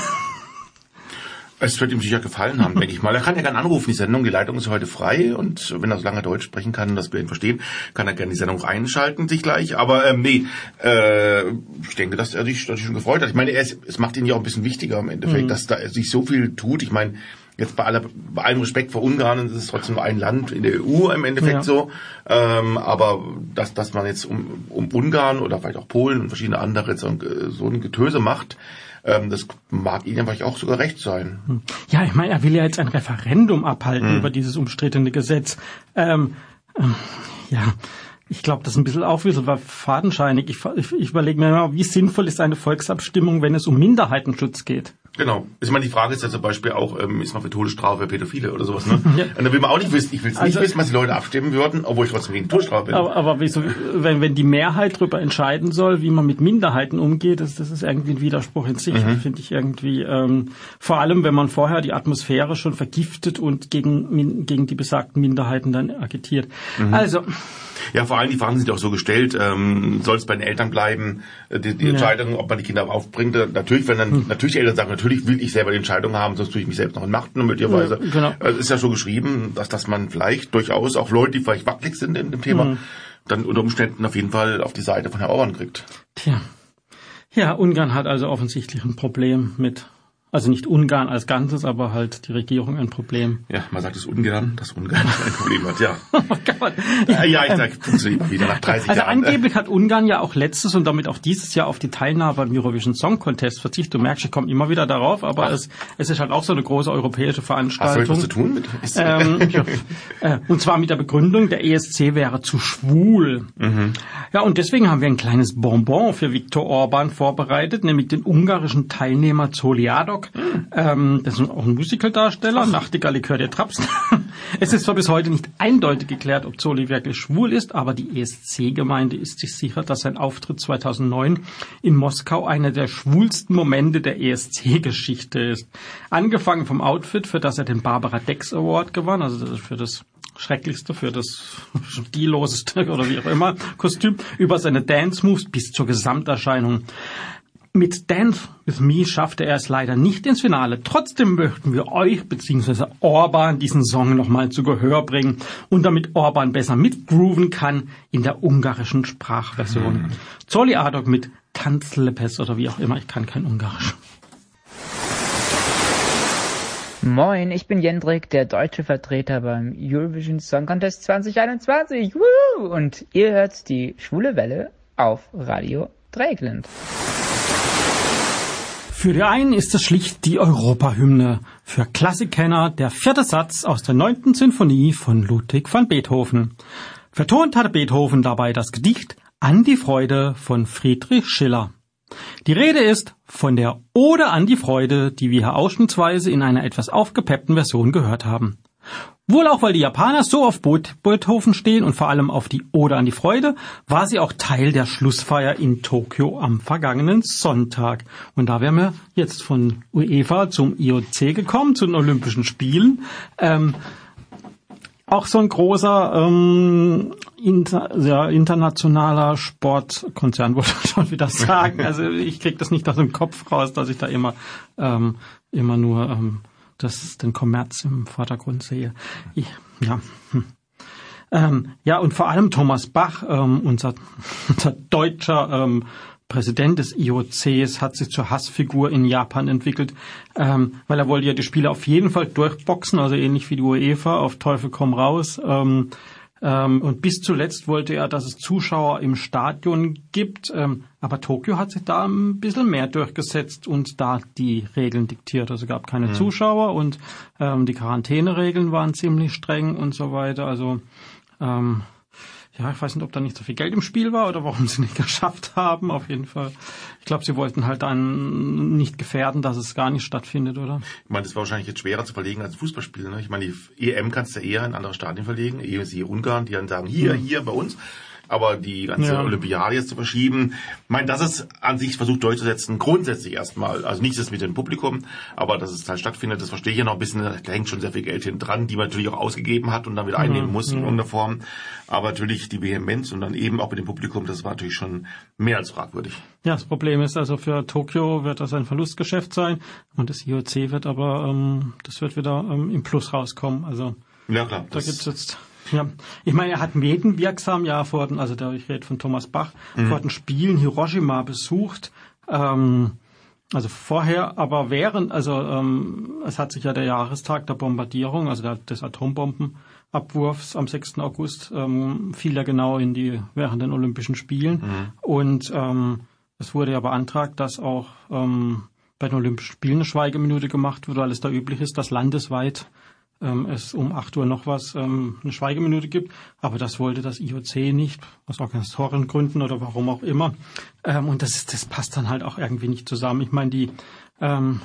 Es 1.59 1.79
wird 1.81 1.91
ihm 1.91 2.01
sicher 2.01 2.19
gefallen 2.19 2.63
haben, 2.63 2.75
denke 2.79 2.93
ich 2.93 3.01
mal. 3.01 3.13
Er 3.15 3.21
kann 3.21 3.35
ja 3.35 3.41
gerne 3.41 3.57
anrufen, 3.57 3.85
die 3.87 3.95
Sendung, 3.95 4.23
die 4.23 4.29
Leitung 4.29 4.57
ist 4.57 4.67
heute 4.67 4.85
frei 4.85 5.35
und 5.35 5.75
wenn 5.81 5.91
er 5.91 5.97
so 5.97 6.03
lange 6.03 6.21
Deutsch 6.21 6.45
sprechen 6.45 6.71
kann, 6.71 6.95
dass 6.95 7.11
wir 7.11 7.19
ihn 7.19 7.27
verstehen, 7.27 7.61
kann 7.93 8.07
er 8.07 8.13
gerne 8.13 8.31
die 8.31 8.37
Sendung 8.37 8.63
einschalten, 8.63 9.27
sich 9.27 9.43
gleich. 9.43 9.77
Aber 9.77 10.05
ähm, 10.05 10.21
nee, 10.21 10.45
äh, 10.83 11.49
ich 11.87 11.95
denke, 11.95 12.17
dass 12.17 12.33
er 12.33 12.45
sich, 12.45 12.65
dass 12.65 12.79
er 12.79 12.85
schon 12.85 12.95
gefreut 12.95 13.21
hat. 13.21 13.29
Ich 13.29 13.35
meine, 13.35 13.51
er 13.51 13.61
ist, 13.61 13.79
es 13.85 13.99
macht 13.99 14.17
ihn 14.17 14.25
ja 14.25 14.35
auch 14.35 14.39
ein 14.39 14.43
bisschen 14.43 14.63
wichtiger 14.63 14.99
im 14.99 15.09
Endeffekt, 15.09 15.43
mhm. 15.43 15.49
dass 15.49 15.67
da 15.67 15.77
sich 15.89 16.09
so 16.09 16.25
viel 16.25 16.55
tut. 16.55 16.83
Ich 16.83 16.91
meine, 16.91 17.15
jetzt 17.59 17.75
bei, 17.75 17.83
aller, 17.83 18.01
bei 18.15 18.43
allem 18.43 18.61
Respekt 18.61 18.91
vor 18.91 19.03
Ungarn, 19.03 19.45
es 19.45 19.51
ist 19.51 19.67
trotzdem 19.67 19.95
nur 19.95 20.03
ein 20.03 20.17
Land 20.17 20.51
in 20.51 20.63
der 20.63 20.81
EU 20.81 21.11
im 21.11 21.25
Endeffekt 21.25 21.53
ja. 21.53 21.63
so. 21.63 21.91
Ähm, 22.27 22.77
aber 22.77 23.21
dass, 23.53 23.73
dass 23.73 23.93
man 23.93 24.05
jetzt 24.05 24.25
um, 24.25 24.65
um 24.69 24.87
Ungarn 24.87 25.39
oder 25.39 25.59
vielleicht 25.59 25.77
auch 25.77 25.87
Polen 25.87 26.21
und 26.21 26.29
verschiedene 26.29 26.59
andere 26.59 26.97
so 26.97 27.07
ein, 27.07 27.19
so 27.49 27.67
ein 27.67 27.81
Getöse 27.81 28.19
macht, 28.19 28.57
ähm, 29.03 29.29
das 29.29 29.47
mag 29.69 30.05
Ihnen 30.05 30.25
vielleicht 30.25 30.43
auch 30.43 30.57
sogar 30.57 30.79
recht 30.79 30.99
sein. 30.99 31.39
Hm. 31.47 31.61
Ja, 31.89 32.03
ich 32.03 32.13
meine, 32.13 32.31
er 32.31 32.43
will 32.43 32.55
ja 32.55 32.63
jetzt 32.63 32.79
ein 32.79 32.87
Referendum 32.87 33.65
abhalten 33.65 34.11
mhm. 34.11 34.17
über 34.17 34.29
dieses 34.29 34.57
umstrittene 34.57 35.11
Gesetz. 35.11 35.57
Ähm, 35.95 36.35
ähm, 36.77 36.95
ja, 37.49 37.73
ich 38.29 38.43
glaube, 38.43 38.63
das 38.63 38.73
ist 38.73 38.77
ein 38.77 38.83
bisschen 38.83 39.03
ein 39.03 39.17
bisschen 39.17 39.57
fadenscheinig. 39.57 40.49
Ich, 40.49 40.63
ich, 40.75 40.91
ich 40.93 41.09
überlege 41.09 41.39
mir 41.39 41.49
immer, 41.49 41.73
wie 41.73 41.83
sinnvoll 41.83 42.27
ist 42.27 42.39
eine 42.39 42.55
Volksabstimmung, 42.55 43.41
wenn 43.41 43.55
es 43.55 43.65
um 43.65 43.77
Minderheitenschutz 43.77 44.65
geht? 44.65 44.93
Genau. 45.17 45.47
Ich 45.59 45.69
meine, 45.69 45.83
die 45.83 45.91
Frage 45.91 46.13
ist 46.13 46.23
ja 46.23 46.29
zum 46.29 46.41
Beispiel 46.41 46.71
auch, 46.71 46.97
ähm, 46.97 47.21
ist 47.21 47.33
man 47.33 47.41
für 47.41 47.49
Todesstrafe 47.49 48.07
Pädophile 48.07 48.53
oder 48.53 48.63
sowas, 48.63 48.85
ne? 48.85 49.01
ja. 49.17 49.25
Und 49.37 49.43
da 49.43 49.51
will 49.51 49.59
man 49.59 49.71
auch 49.71 49.79
nicht 49.79 49.91
wissen, 49.91 50.13
ich 50.13 50.23
will 50.23 50.31
also, 50.31 50.45
nicht 50.45 50.61
wissen, 50.61 50.77
was 50.77 50.87
die 50.87 50.93
Leute 50.93 51.13
abstimmen 51.13 51.51
würden, 51.51 51.83
obwohl 51.83 52.05
ich 52.05 52.11
trotzdem 52.11 52.35
gegen 52.35 52.47
Todesstrafe 52.47 52.85
bin. 52.85 52.95
Aber, 52.95 53.15
aber 53.15 53.39
wieso, 53.39 53.61
wenn, 53.93 54.21
wenn 54.21 54.35
die 54.35 54.43
Mehrheit 54.43 54.95
darüber 54.95 55.19
entscheiden 55.19 55.71
soll, 55.71 56.01
wie 56.01 56.09
man 56.09 56.25
mit 56.25 56.39
Minderheiten 56.39 56.99
umgeht, 56.99 57.41
das, 57.41 57.55
das 57.55 57.69
ist 57.69 57.83
irgendwie 57.83 58.11
ein 58.11 58.21
Widerspruch 58.21 58.67
in 58.67 58.75
sich, 58.75 58.93
mhm. 58.93 59.17
finde 59.17 59.41
ich 59.41 59.51
irgendwie. 59.51 60.03
Ähm, 60.03 60.49
vor 60.79 61.01
allem, 61.01 61.23
wenn 61.23 61.33
man 61.33 61.49
vorher 61.49 61.81
die 61.81 61.91
Atmosphäre 61.91 62.55
schon 62.55 62.73
vergiftet 62.73 63.39
und 63.39 63.71
gegen, 63.71 64.45
gegen 64.45 64.67
die 64.67 64.75
besagten 64.75 65.21
Minderheiten 65.21 65.73
dann 65.73 65.91
agitiert. 65.91 66.47
Mhm. 66.77 66.93
Also. 66.93 67.23
Ja, 67.93 68.05
vor 68.05 68.19
allem 68.19 68.29
die 68.29 68.37
Fragen 68.37 68.57
sind 68.57 68.69
auch 68.71 68.77
so 68.77 68.91
gestellt, 68.91 69.37
ähm, 69.39 70.01
soll 70.03 70.17
es 70.17 70.25
bei 70.25 70.35
den 70.35 70.47
Eltern 70.47 70.69
bleiben, 70.69 71.23
äh, 71.49 71.59
die, 71.59 71.75
die 71.75 71.85
ja. 71.85 71.91
Entscheidung, 71.91 72.35
ob 72.35 72.49
man 72.49 72.57
die 72.57 72.63
Kinder 72.63 72.89
aufbringt. 72.89 73.35
Natürlich, 73.53 73.87
wenn 73.87 73.97
dann, 73.97 74.11
hm. 74.11 74.25
natürlich 74.27 74.53
die 74.53 74.59
Eltern 74.59 74.75
sagen, 74.75 74.89
natürlich 74.89 75.27
will 75.27 75.41
ich 75.41 75.51
selber 75.51 75.71
die 75.71 75.77
Entscheidung 75.77 76.13
haben, 76.13 76.35
sonst 76.35 76.51
tue 76.51 76.61
ich 76.61 76.67
mich 76.67 76.77
selbst 76.77 76.95
noch 76.95 77.03
in 77.03 77.11
Machten 77.11 77.45
möglicherweise. 77.45 77.99
Ja, 78.01 78.11
genau. 78.11 78.33
Es 78.39 78.57
ist 78.57 78.69
ja 78.69 78.77
so 78.77 78.89
geschrieben, 78.89 79.53
dass, 79.55 79.69
dass 79.69 79.87
man 79.87 80.09
vielleicht 80.09 80.53
durchaus 80.53 80.95
auch 80.95 81.09
Leute, 81.11 81.31
die 81.31 81.39
vielleicht 81.39 81.65
wackelig 81.65 81.95
sind 81.95 82.17
in 82.17 82.31
dem 82.31 82.41
Thema, 82.41 82.65
mhm. 82.65 82.77
dann 83.27 83.45
unter 83.45 83.61
Umständen 83.61 84.05
auf 84.05 84.15
jeden 84.15 84.31
Fall 84.31 84.61
auf 84.61 84.73
die 84.73 84.81
Seite 84.81 85.09
von 85.09 85.19
Herrn 85.19 85.31
Orban 85.31 85.53
kriegt. 85.53 85.85
Tja. 86.15 86.41
Ja, 87.33 87.51
Ungarn 87.53 87.93
hat 87.93 88.07
also 88.07 88.27
offensichtlich 88.27 88.83
ein 88.83 88.95
Problem 88.95 89.53
mit 89.57 89.85
also 90.31 90.49
nicht 90.49 90.67
Ungarn 90.67 91.09
als 91.09 91.25
Ganzes, 91.25 91.65
aber 91.65 91.91
halt 91.91 92.27
die 92.27 92.33
Regierung 92.33 92.77
ein 92.77 92.89
Problem. 92.89 93.39
Ja, 93.49 93.63
man 93.71 93.81
sagt 93.81 93.95
es 93.95 94.05
ungern, 94.05 94.53
dass 94.57 94.73
Ungarn 94.73 95.01
ein 95.25 95.31
Problem 95.33 95.67
hat, 95.67 95.79
ja. 95.79 95.97
oh 96.11 96.21
Gott. 96.59 96.73
Ja, 97.07 97.23
ja 97.23 97.45
ich 97.45 97.55
sag 97.55 97.71
es 97.87 98.05
wieder 98.05 98.47
nach 98.47 98.59
30 98.59 98.89
also 98.89 98.99
Jahren. 99.01 99.09
Also 99.09 99.27
angeblich 99.27 99.55
hat 99.55 99.67
Ungarn 99.67 100.05
ja 100.05 100.19
auch 100.19 100.35
letztes 100.35 100.75
und 100.75 100.85
damit 100.85 101.07
auch 101.07 101.17
dieses 101.17 101.55
Jahr 101.55 101.65
auf 101.65 101.79
die 101.79 101.89
Teilnahme 101.89 102.43
am 102.43 102.51
Eurovision 102.55 102.93
Song 102.93 103.17
Contest 103.17 103.59
verzichtet. 103.59 103.95
Du 103.95 103.99
merkst, 103.99 104.25
ich 104.25 104.31
komme 104.31 104.51
immer 104.51 104.69
wieder 104.69 104.85
darauf, 104.85 105.23
aber 105.23 105.51
es, 105.51 105.69
es 105.97 106.11
ist 106.11 106.19
halt 106.19 106.31
auch 106.31 106.43
so 106.43 106.53
eine 106.53 106.61
große 106.61 106.91
europäische 106.91 107.41
Veranstaltung. 107.41 108.01
Hast 108.01 108.09
du 108.09 108.13
etwas 108.13 108.19
zu 108.21 108.27
tun 108.27 108.53
mit? 108.53 108.69
Ähm, 108.97 109.49
ja, 109.49 109.63
äh, 110.21 110.39
und 110.47 110.61
zwar 110.61 110.77
mit 110.77 110.91
der 110.91 110.97
Begründung, 110.97 111.49
der 111.49 111.65
ESC 111.65 112.13
wäre 112.13 112.41
zu 112.41 112.59
schwul. 112.59 113.47
Mhm. 113.55 113.93
Ja, 114.31 114.41
und 114.41 114.59
deswegen 114.59 114.91
haben 114.91 115.01
wir 115.01 115.07
ein 115.07 115.17
kleines 115.17 115.55
Bonbon 115.55 116.13
für 116.13 116.31
Viktor 116.31 116.67
Orban 116.67 117.09
vorbereitet, 117.09 117.83
nämlich 117.83 118.09
den 118.09 118.21
ungarischen 118.21 118.89
Teilnehmer 118.89 119.51
Zoliadok 119.51 120.18
Rock. 120.19 120.29
Ähm, 120.71 121.21
das 121.23 121.39
ist 121.39 121.49
auch 121.49 121.65
ein 121.65 121.75
Musicaldarsteller, 121.75 122.65
Nachtigall 122.65 123.13
Likör 123.13 123.37
der 123.37 123.49
Traps. 123.49 123.81
es 124.59 124.73
ist 124.73 124.83
zwar 124.83 124.95
bis 124.95 125.07
heute 125.07 125.29
nicht 125.29 125.49
eindeutig 125.57 126.07
geklärt, 126.07 126.45
ob 126.45 126.59
Zoli 126.59 126.89
wirklich 126.89 127.17
schwul 127.17 127.53
ist, 127.53 127.73
aber 127.73 127.93
die 127.93 128.19
ESC-Gemeinde 128.19 129.15
ist 129.15 129.39
sich 129.39 129.55
sicher, 129.55 129.83
dass 129.83 130.01
sein 130.01 130.17
Auftritt 130.17 130.59
2009 130.59 131.39
in 131.81 131.95
Moskau 131.95 132.45
einer 132.45 132.71
der 132.71 132.87
schwulsten 132.87 133.55
Momente 133.55 134.01
der 134.01 134.19
ESC-Geschichte 134.19 135.39
ist. 135.39 135.67
Angefangen 136.09 136.65
vom 136.65 136.81
Outfit, 136.81 137.27
für 137.27 137.39
das 137.39 137.57
er 137.57 137.65
den 137.65 137.81
Barbara 137.81 138.19
Dex 138.19 138.53
Award 138.53 138.93
gewann, 138.93 139.21
also 139.21 139.55
für 139.55 139.77
das 139.77 140.03
schrecklichste, 140.37 140.93
für 140.93 141.11
das 141.11 141.43
stilloseste 141.87 142.89
oder 142.89 143.09
wie 143.09 143.19
auch 143.19 143.25
immer 143.25 143.55
Kostüm, 143.77 144.17
über 144.37 144.59
seine 144.59 144.81
Dance 144.81 145.25
Moves 145.25 145.45
bis 145.45 145.71
zur 145.71 145.85
Gesamterscheinung. 145.85 146.83
Mit 147.79 148.11
Dance 148.11 148.49
With 148.65 148.81
Me 148.81 149.05
schaffte 149.05 149.45
er 149.45 149.55
es 149.55 149.69
leider 149.69 149.95
nicht 149.95 150.25
ins 150.25 150.41
Finale. 150.41 150.83
Trotzdem 150.83 151.35
möchten 151.35 151.71
wir 151.71 151.87
euch 151.93 152.27
bzw. 152.27 152.87
Orban 152.99 153.57
diesen 153.57 153.85
Song 153.85 154.17
nochmal 154.17 154.49
zu 154.49 154.63
Gehör 154.63 155.05
bringen 155.05 155.37
und 155.69 155.83
damit 155.83 156.13
Orban 156.13 156.51
besser 156.51 156.75
mitgrooven 156.75 157.51
kann 157.51 157.87
in 158.11 158.21
der 158.21 158.43
ungarischen 158.43 159.05
Sprachversion. 159.05 159.93
Mhm. 159.93 160.07
Zoli 160.45 160.75
Adok 160.75 161.07
mit 161.07 161.29
Tanzlepes 161.53 162.41
oder 162.41 162.57
wie 162.57 162.67
auch 162.67 162.79
immer, 162.79 162.97
ich 162.97 163.07
kann 163.07 163.25
kein 163.25 163.45
Ungarisch. 163.45 163.95
Moin, 167.01 167.49
ich 167.51 167.67
bin 167.67 167.79
Jendrik, 167.79 168.29
der 168.29 168.43
deutsche 168.43 168.83
Vertreter 168.83 169.39
beim 169.39 169.73
Eurovision 169.79 170.41
Song 170.41 170.65
Contest 170.65 171.03
2021. 171.05 172.13
Woo! 172.13 172.67
Und 172.67 173.05
ihr 173.13 173.31
hört 173.31 173.69
die 173.69 173.95
Schwule 173.97 174.35
Welle 174.35 174.71
auf 174.97 175.29
Radio 175.31 175.87
Dreieckland. 176.11 176.67
Für 178.99 179.13
die 179.13 179.23
einen 179.23 179.53
ist 179.53 179.73
es 179.73 179.81
schlicht 179.83 180.25
die 180.25 180.39
Europahymne, 180.39 181.39
für 181.63 181.85
Klassikkenner 181.85 182.69
der 182.69 182.89
vierte 182.89 183.23
Satz 183.23 183.63
aus 183.63 183.81
der 183.81 183.95
neunten 183.95 184.33
Sinfonie 184.33 184.91
von 184.91 185.23
Ludwig 185.23 185.73
van 185.73 185.87
Beethoven. 185.87 186.57
Vertont 187.09 187.55
hatte 187.55 187.69
Beethoven 187.69 188.23
dabei 188.23 188.51
das 188.51 188.73
Gedicht 188.73 189.15
An 189.39 189.63
die 189.63 189.77
Freude 189.77 190.35
von 190.35 190.65
Friedrich 190.65 191.29
Schiller. 191.29 191.71
Die 192.45 192.51
Rede 192.51 192.79
ist 192.79 193.15
von 193.23 193.55
der 193.55 193.79
Ode 193.93 194.27
an 194.27 194.47
die 194.47 194.57
Freude, 194.57 195.13
die 195.13 195.31
wir 195.31 195.39
hier 195.39 195.55
ausschnittsweise 195.55 196.29
in 196.29 196.41
einer 196.41 196.65
etwas 196.65 196.89
aufgepeppten 196.89 197.55
Version 197.55 197.93
gehört 197.93 198.25
haben. 198.25 198.57
Wohl 199.31 199.47
auch, 199.47 199.61
weil 199.61 199.73
die 199.73 199.81
Japaner 199.81 200.23
so 200.23 200.43
auf 200.43 200.59
Beethoven 200.61 201.53
stehen 201.53 201.83
und 201.83 201.93
vor 201.93 202.09
allem 202.09 202.31
auf 202.31 202.49
die 202.49 202.63
Ode 202.71 202.97
an 202.97 203.05
die 203.05 203.11
Freude, 203.11 203.53
war 203.87 204.07
sie 204.07 204.17
auch 204.17 204.33
Teil 204.35 204.71
der 204.71 204.87
Schlussfeier 204.87 205.59
in 205.59 205.83
Tokio 205.83 206.39
am 206.39 206.59
vergangenen 206.59 207.21
Sonntag. 207.21 208.05
Und 208.35 208.47
da 208.47 208.59
wären 208.59 208.75
wir 208.75 208.93
jetzt 209.13 209.43
von 209.43 209.83
UEFA 209.93 210.49
zum 210.49 210.79
IOC 210.79 211.35
gekommen, 211.35 211.75
zu 211.75 211.85
den 211.85 211.93
Olympischen 211.93 212.43
Spielen. 212.43 213.03
Ähm, 213.37 213.75
auch 215.05 215.27
so 215.27 215.37
ein 215.37 215.49
großer 215.49 216.11
ähm, 216.15 217.13
inter, 217.43 217.95
ja, 217.99 218.29
internationaler 218.29 219.37
Sportkonzern, 219.37 220.55
wollte 220.55 220.71
ich 220.83 220.89
schon 220.89 221.11
wieder 221.11 221.27
sagen. 221.27 221.81
Also 221.81 222.09
ich 222.09 222.39
krieg 222.39 222.57
das 222.57 222.71
nicht 222.71 222.89
aus 222.89 222.95
dem 222.95 223.11
Kopf 223.11 223.51
raus, 223.51 223.73
dass 223.73 223.89
ich 223.89 223.97
da 223.99 224.07
immer 224.07 224.33
ähm, 224.79 225.17
immer 225.51 225.77
nur 225.77 226.09
ähm, 226.09 226.41
das 226.79 227.17
den 227.17 227.33
Kommerz 227.33 227.83
im 227.83 228.07
Vordergrund 228.07 228.63
sehe. 228.63 228.93
Ich, 229.35 229.47
ja. 229.81 230.01
Hm. 230.31 230.45
Ähm, 231.31 231.73
ja, 231.83 231.99
und 231.99 232.13
vor 232.13 232.27
allem 232.27 232.49
Thomas 232.49 232.87
Bach, 232.87 233.23
ähm, 233.27 233.61
unser, 233.61 233.93
unser 234.49 234.71
deutscher 234.89 235.49
ähm, 235.51 235.83
Präsident 236.27 236.79
des 236.79 236.95
IOCs, 236.97 237.81
hat 237.81 237.95
sich 237.95 238.09
zur 238.09 238.29
Hassfigur 238.29 238.91
in 238.91 239.05
Japan 239.05 239.47
entwickelt, 239.47 239.93
ähm, 240.35 240.75
weil 240.87 240.99
er 240.99 241.07
wollte 241.07 241.27
ja 241.27 241.33
die 241.33 241.43
Spiele 241.43 241.69
auf 241.69 241.87
jeden 241.87 242.09
Fall 242.09 242.25
durchboxen, 242.25 242.99
also 242.99 243.15
ähnlich 243.15 243.49
wie 243.49 243.57
die 243.57 243.61
UEFA, 243.61 244.17
auf 244.17 244.37
Teufel 244.37 244.69
komm 244.69 244.93
raus. 244.93 245.39
Ähm, 245.43 245.89
und 246.81 247.01
bis 247.01 247.19
zuletzt 247.19 247.67
wollte 247.67 247.95
er, 247.95 248.07
dass 248.07 248.25
es 248.25 248.37
Zuschauer 248.37 249.01
im 249.01 249.15
Stadion 249.15 249.99
gibt. 250.11 250.51
Ähm, 250.55 250.85
aber 251.01 251.19
Tokio 251.21 251.57
hat 251.57 251.71
sich 251.71 251.83
da 251.83 252.05
ein 252.05 252.39
bisschen 252.39 252.69
mehr 252.69 252.87
durchgesetzt 252.87 253.67
und 253.67 253.99
da 253.99 254.19
die 254.37 254.65
Regeln 254.75 255.07
diktiert. 255.07 255.51
Also 255.51 255.65
gab 255.65 255.87
keine 255.87 256.07
mhm. 256.07 256.13
Zuschauer 256.13 256.73
und 256.73 256.99
ähm, 257.39 257.65
die 257.65 257.73
Quarantäneregeln 257.73 258.71
waren 258.71 258.93
ziemlich 258.93 259.33
streng 259.33 259.75
und 259.75 259.93
so 259.93 260.11
weiter. 260.11 260.45
Also 260.45 260.81
ähm, 261.41 261.81
ja, 262.59 262.71
ich 262.71 262.81
weiß 262.81 262.95
nicht, 262.95 263.03
ob 263.03 263.11
da 263.13 263.21
nicht 263.21 263.37
so 263.37 263.43
viel 263.45 263.55
Geld 263.55 263.73
im 263.73 263.81
Spiel 263.81 264.11
war 264.11 264.27
oder 264.27 264.43
warum 264.43 264.67
sie 264.67 264.81
nicht 264.81 264.95
geschafft 265.01 265.55
haben. 265.55 265.91
Auf 265.91 266.09
jeden 266.09 266.25
Fall. 266.25 266.51
Ich 266.99 267.05
glaube, 267.05 267.23
sie 267.23 267.35
wollten 267.35 267.65
halt 267.65 267.81
dann 267.81 268.75
nicht 268.75 268.97
gefährden, 268.97 269.41
dass 269.41 269.55
es 269.55 269.75
gar 269.75 269.89
nicht 269.89 270.03
stattfindet, 270.03 270.57
oder? 270.57 270.81
Ich 271.05 271.09
meine, 271.09 271.23
das 271.23 271.35
war 271.35 271.41
wahrscheinlich 271.41 271.67
jetzt 271.67 271.79
schwerer 271.79 272.03
zu 272.03 272.13
verlegen 272.13 272.41
als 272.41 272.53
ein 272.53 272.59
Fußballspiel. 272.59 273.09
Ne? 273.09 273.21
Ich 273.21 273.29
meine, 273.29 273.45
die 273.79 273.91
EM 273.91 274.11
kannst 274.11 274.35
du 274.35 274.41
eher 274.41 274.65
in 274.65 274.75
andere 274.75 274.93
Stadien 274.93 275.23
verlegen, 275.23 275.61
ehe 275.61 275.85
sie 275.85 276.03
Ungarn, 276.03 276.45
die 276.45 276.53
dann 276.53 276.67
sagen, 276.67 276.87
hier, 276.87 277.13
mhm. 277.13 277.19
hier 277.19 277.41
bei 277.43 277.53
uns. 277.53 277.77
Aber 278.29 278.55
die 278.57 278.85
ganze 278.85 279.11
Ja. 279.13 279.21
Olympiade 279.23 279.75
jetzt 279.75 279.89
zu 279.89 279.95
verschieben, 279.95 280.53
ich 280.83 280.89
meine, 280.89 281.07
das 281.07 281.19
ist 281.21 281.47
an 281.61 281.77
sich 281.79 281.97
versucht 281.97 282.23
durchzusetzen, 282.23 282.79
grundsätzlich 282.79 283.33
erstmal. 283.33 283.83
Also 283.85 284.01
nichts 284.01 284.17
ist 284.19 284.31
mit 284.31 284.39
dem 284.41 284.53
Publikum, 284.53 284.99
aber 285.35 285.57
dass 285.57 285.71
es 285.71 285.89
halt 285.89 285.99
stattfindet, 285.99 286.39
das 286.39 286.49
verstehe 286.49 286.71
ich 286.71 286.77
ja 286.79 286.85
noch 286.85 286.93
ein 286.93 286.99
bisschen. 286.99 287.21
Da 287.23 287.51
hängt 287.51 287.67
schon 287.67 287.81
sehr 287.81 287.91
viel 287.91 288.03
Geld 288.03 288.23
hinten 288.23 288.39
dran, 288.39 288.67
die 288.67 288.75
man 288.77 288.87
natürlich 288.87 289.07
auch 289.09 289.17
ausgegeben 289.17 289.71
hat 289.71 289.87
und 289.87 289.95
dann 289.95 290.05
wieder 290.07 290.19
einnehmen 290.19 290.51
muss 290.51 290.71
in 290.71 290.77
irgendeiner 290.79 291.05
Form. 291.09 291.39
Aber 291.87 292.09
natürlich 292.11 292.47
die 292.49 292.61
Vehemenz 292.61 293.11
und 293.11 293.21
dann 293.21 293.33
eben 293.33 293.59
auch 293.59 293.71
mit 293.71 293.79
dem 293.79 293.85
Publikum, 293.85 294.27
das 294.27 294.43
war 294.43 294.51
natürlich 294.51 294.75
schon 294.75 295.07
mehr 295.39 295.57
als 295.57 295.71
fragwürdig. 295.71 296.13
Ja, 296.43 296.53
das 296.53 296.65
Problem 296.65 297.01
ist 297.01 297.17
also 297.17 297.35
für 297.35 297.65
Tokio 297.65 298.23
wird 298.23 298.39
das 298.39 298.53
ein 298.53 298.65
Verlustgeschäft 298.65 299.33
sein 299.33 299.59
und 299.97 300.09
das 300.11 300.25
IOC 300.27 300.69
wird 300.71 300.85
aber, 300.85 301.25
ähm, 301.27 301.73
das 301.83 301.99
wird 301.99 302.15
wieder 302.15 302.45
ähm, 302.47 302.69
im 302.69 302.83
Plus 302.83 303.11
rauskommen. 303.11 303.65
Also 303.65 303.95
Ja 304.27 304.45
klar. 304.45 304.65
da 304.69 304.75
das- 304.75 304.85
gibt's 304.85 305.05
jetzt, 305.05 305.37
ja, 305.71 305.87
ich 306.25 306.33
meine, 306.33 306.53
er 306.53 306.59
hat 306.59 306.75
medienwirksam 306.75 307.65
ja 307.65 307.83
vor 307.83 308.07
den, 308.07 308.19
also 308.19 308.35
der, 308.35 308.51
ich 308.51 308.69
rede 308.69 308.85
von 308.85 308.99
Thomas 308.99 309.27
Bach, 309.27 309.51
vor 309.87 309.99
den 309.99 310.09
Spielen 310.09 310.57
Hiroshima 310.57 311.21
besucht. 311.23 311.91
Ähm, 312.27 312.91
also 313.51 313.67
vorher, 313.67 314.37
aber 314.37 314.69
während, 314.69 315.11
also 315.11 315.41
ähm, 315.41 316.21
es 316.25 316.37
hat 316.37 316.51
sich 316.51 316.65
ja 316.65 316.73
der 316.73 316.83
Jahrestag 316.83 317.47
der 317.47 317.55
Bombardierung, 317.55 318.29
also 318.29 318.43
der, 318.43 318.55
des 318.55 318.83
Atombombenabwurfs 318.83 320.55
am 320.55 320.67
6. 320.67 320.99
August, 320.99 321.51
ähm, 321.55 322.13
fiel 322.13 322.35
ja 322.35 322.43
genau 322.43 322.77
in 322.77 322.93
die 322.93 323.19
während 323.33 323.61
den 323.61 323.71
Olympischen 323.71 324.13
Spielen. 324.13 324.91
Und 325.01 325.51
ähm, 325.53 326.01
es 326.37 326.53
wurde 326.53 326.73
ja 326.73 326.79
beantragt, 326.79 327.39
dass 327.39 327.59
auch 327.59 327.87
ähm, 328.11 328.63
bei 328.99 329.09
den 329.09 329.17
Olympischen 329.17 329.53
Spielen 329.53 329.75
eine 329.75 329.85
Schweigeminute 329.85 330.47
gemacht 330.47 330.87
wird, 330.87 330.97
weil 330.97 331.11
es 331.11 331.19
da 331.19 331.29
üblich 331.29 331.59
ist, 331.59 331.77
dass 331.77 331.89
landesweit 331.89 332.67
ähm, 333.21 333.45
es 333.47 333.73
um 333.73 333.91
8 333.91 334.17
Uhr 334.17 334.25
noch 334.25 334.47
was 334.47 334.75
ähm, 334.75 335.17
eine 335.23 335.31
Schweigeminute 335.31 335.87
gibt. 335.87 336.11
Aber 336.39 336.57
das 336.57 336.79
wollte 336.79 337.01
das 337.01 337.19
IOC 337.19 337.73
nicht, 337.73 338.01
aus 338.25 338.39
Organisatorengründen 338.39 339.41
oder 339.41 339.61
warum 339.61 339.89
auch 339.89 340.03
immer. 340.03 340.33
Ähm, 340.83 341.07
und 341.07 341.21
das, 341.21 341.45
das 341.45 341.65
passt 341.65 341.97
dann 341.97 342.09
halt 342.09 342.23
auch 342.23 342.37
irgendwie 342.37 342.67
nicht 342.67 342.87
zusammen. 342.87 343.21
Ich 343.21 343.31
meine, 343.31 343.49
die 343.49 343.71
ähm, 344.21 344.61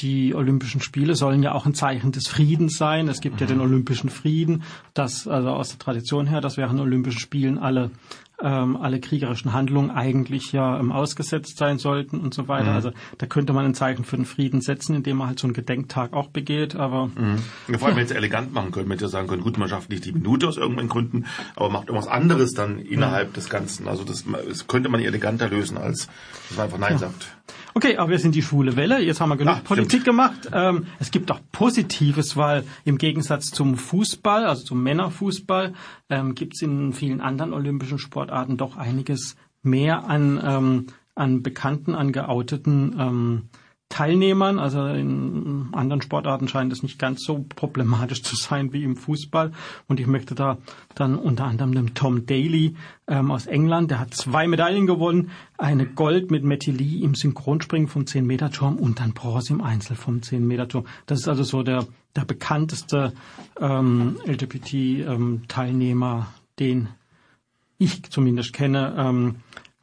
die 0.00 0.34
Olympischen 0.34 0.80
Spiele 0.80 1.14
sollen 1.14 1.42
ja 1.42 1.52
auch 1.52 1.66
ein 1.66 1.74
Zeichen 1.74 2.10
des 2.10 2.26
Friedens 2.26 2.76
sein. 2.76 3.08
Es 3.08 3.20
gibt 3.20 3.40
ja 3.40 3.46
den 3.46 3.60
Olympischen 3.60 4.10
Frieden, 4.10 4.64
das 4.92 5.28
also 5.28 5.50
aus 5.50 5.68
der 5.68 5.78
Tradition 5.78 6.26
her, 6.26 6.40
dass 6.40 6.56
während 6.56 6.80
den 6.80 6.84
Olympischen 6.84 7.20
Spielen 7.20 7.58
alle 7.58 7.90
ähm, 8.42 8.76
alle 8.76 9.00
kriegerischen 9.00 9.52
Handlungen 9.52 9.90
eigentlich 9.90 10.52
ja 10.52 10.78
ähm, 10.78 10.92
ausgesetzt 10.92 11.56
sein 11.56 11.78
sollten 11.78 12.20
und 12.20 12.34
so 12.34 12.48
weiter. 12.48 12.72
Also 12.72 12.90
da 13.18 13.26
könnte 13.26 13.52
man 13.52 13.64
ein 13.64 13.74
Zeichen 13.74 14.04
für 14.04 14.16
den 14.16 14.24
Frieden 14.24 14.60
setzen, 14.60 14.94
indem 14.94 15.18
man 15.18 15.28
halt 15.28 15.38
so 15.38 15.46
einen 15.46 15.54
Gedenktag 15.54 16.12
auch 16.12 16.28
begeht. 16.28 16.74
Aber 16.74 17.10
Ja, 17.68 17.78
vor 17.78 17.88
allem, 17.88 17.96
wenn 17.96 18.06
es 18.06 18.10
elegant 18.10 18.52
machen 18.52 18.72
können, 18.72 18.90
hätte 18.90 19.04
ja 19.04 19.08
sagen 19.08 19.28
können, 19.28 19.42
gut, 19.42 19.56
man 19.56 19.68
schafft 19.68 19.90
nicht 19.90 20.04
die 20.04 20.12
Minute 20.12 20.48
aus 20.48 20.56
irgendwelchen 20.56 20.90
Gründen, 20.90 21.26
aber 21.56 21.70
macht 21.70 21.88
irgendwas 21.88 22.08
anderes 22.08 22.52
dann 22.52 22.78
innerhalb 22.78 23.34
des 23.34 23.48
Ganzen. 23.48 23.88
Also 23.88 24.04
das, 24.04 24.24
das 24.48 24.66
könnte 24.66 24.88
man 24.88 25.00
eleganter 25.00 25.48
lösen, 25.48 25.78
als 25.78 26.08
dass 26.48 26.56
man 26.56 26.66
einfach 26.66 26.78
Nein 26.78 26.98
sagt. 26.98 27.36
Okay, 27.74 27.96
aber 27.96 28.10
wir 28.10 28.18
sind 28.18 28.34
die 28.34 28.42
schwule 28.42 28.76
Welle. 28.76 29.00
Jetzt 29.00 29.20
haben 29.20 29.28
wir 29.30 29.36
genug 29.36 29.54
stimmt. 29.54 29.68
Politik 29.68 30.04
gemacht. 30.04 30.48
Ähm, 30.52 30.86
es 31.00 31.10
gibt 31.10 31.30
auch 31.30 31.40
Positives, 31.50 32.36
weil 32.36 32.64
im 32.84 32.98
Gegensatz 32.98 33.50
zum 33.50 33.76
Fußball, 33.76 34.46
also 34.46 34.64
zum 34.64 34.82
Männerfußball, 34.82 35.74
ähm, 36.08 36.34
gibt 36.34 36.54
es 36.54 36.62
in 36.62 36.92
vielen 36.92 37.20
anderen 37.20 37.52
olympischen 37.52 37.98
Sportarten 37.98 38.23
doch 38.26 38.76
einiges 38.76 39.36
mehr 39.62 40.08
an, 40.08 40.40
ähm, 40.44 40.86
an 41.14 41.42
bekannten, 41.42 41.94
an 41.94 42.12
geouteten 42.12 42.96
ähm, 42.98 43.48
Teilnehmern. 43.94 44.58
Also 44.58 44.86
in 44.86 45.68
anderen 45.72 46.02
Sportarten 46.02 46.48
scheint 46.48 46.72
es 46.72 46.82
nicht 46.82 46.98
ganz 46.98 47.24
so 47.24 47.44
problematisch 47.54 48.22
zu 48.22 48.34
sein 48.34 48.72
wie 48.72 48.82
im 48.82 48.96
Fußball. 48.96 49.52
Und 49.86 50.00
ich 50.00 50.08
möchte 50.08 50.34
da 50.34 50.58
dann 50.96 51.16
unter 51.16 51.44
anderem 51.44 51.74
dem 51.74 51.94
Tom 51.94 52.26
Daly 52.26 52.74
ähm, 53.06 53.30
aus 53.30 53.46
England, 53.46 53.92
der 53.92 54.00
hat 54.00 54.12
zwei 54.12 54.48
Medaillen 54.48 54.88
gewonnen, 54.88 55.30
eine 55.58 55.86
Gold 55.86 56.32
mit 56.32 56.42
Matty 56.42 56.72
Lee 56.72 57.04
im 57.04 57.14
Synchronspringen 57.14 57.86
vom 57.86 58.02
10-Meter-Turm 58.02 58.76
und 58.76 58.98
dann 58.98 59.12
Bronze 59.12 59.52
im 59.52 59.60
Einzel 59.60 59.96
vom 59.96 60.16
10-Meter-Turm. 60.16 60.86
Das 61.06 61.20
ist 61.20 61.28
also 61.28 61.44
so 61.44 61.62
der, 61.62 61.86
der 62.16 62.24
bekannteste 62.24 63.12
ähm, 63.60 64.16
LGBT-Teilnehmer, 64.26 66.26
den 66.58 66.88
ich 67.84 68.10
zumindest 68.10 68.52
kenne. 68.52 68.94
Ähm, 68.96 69.36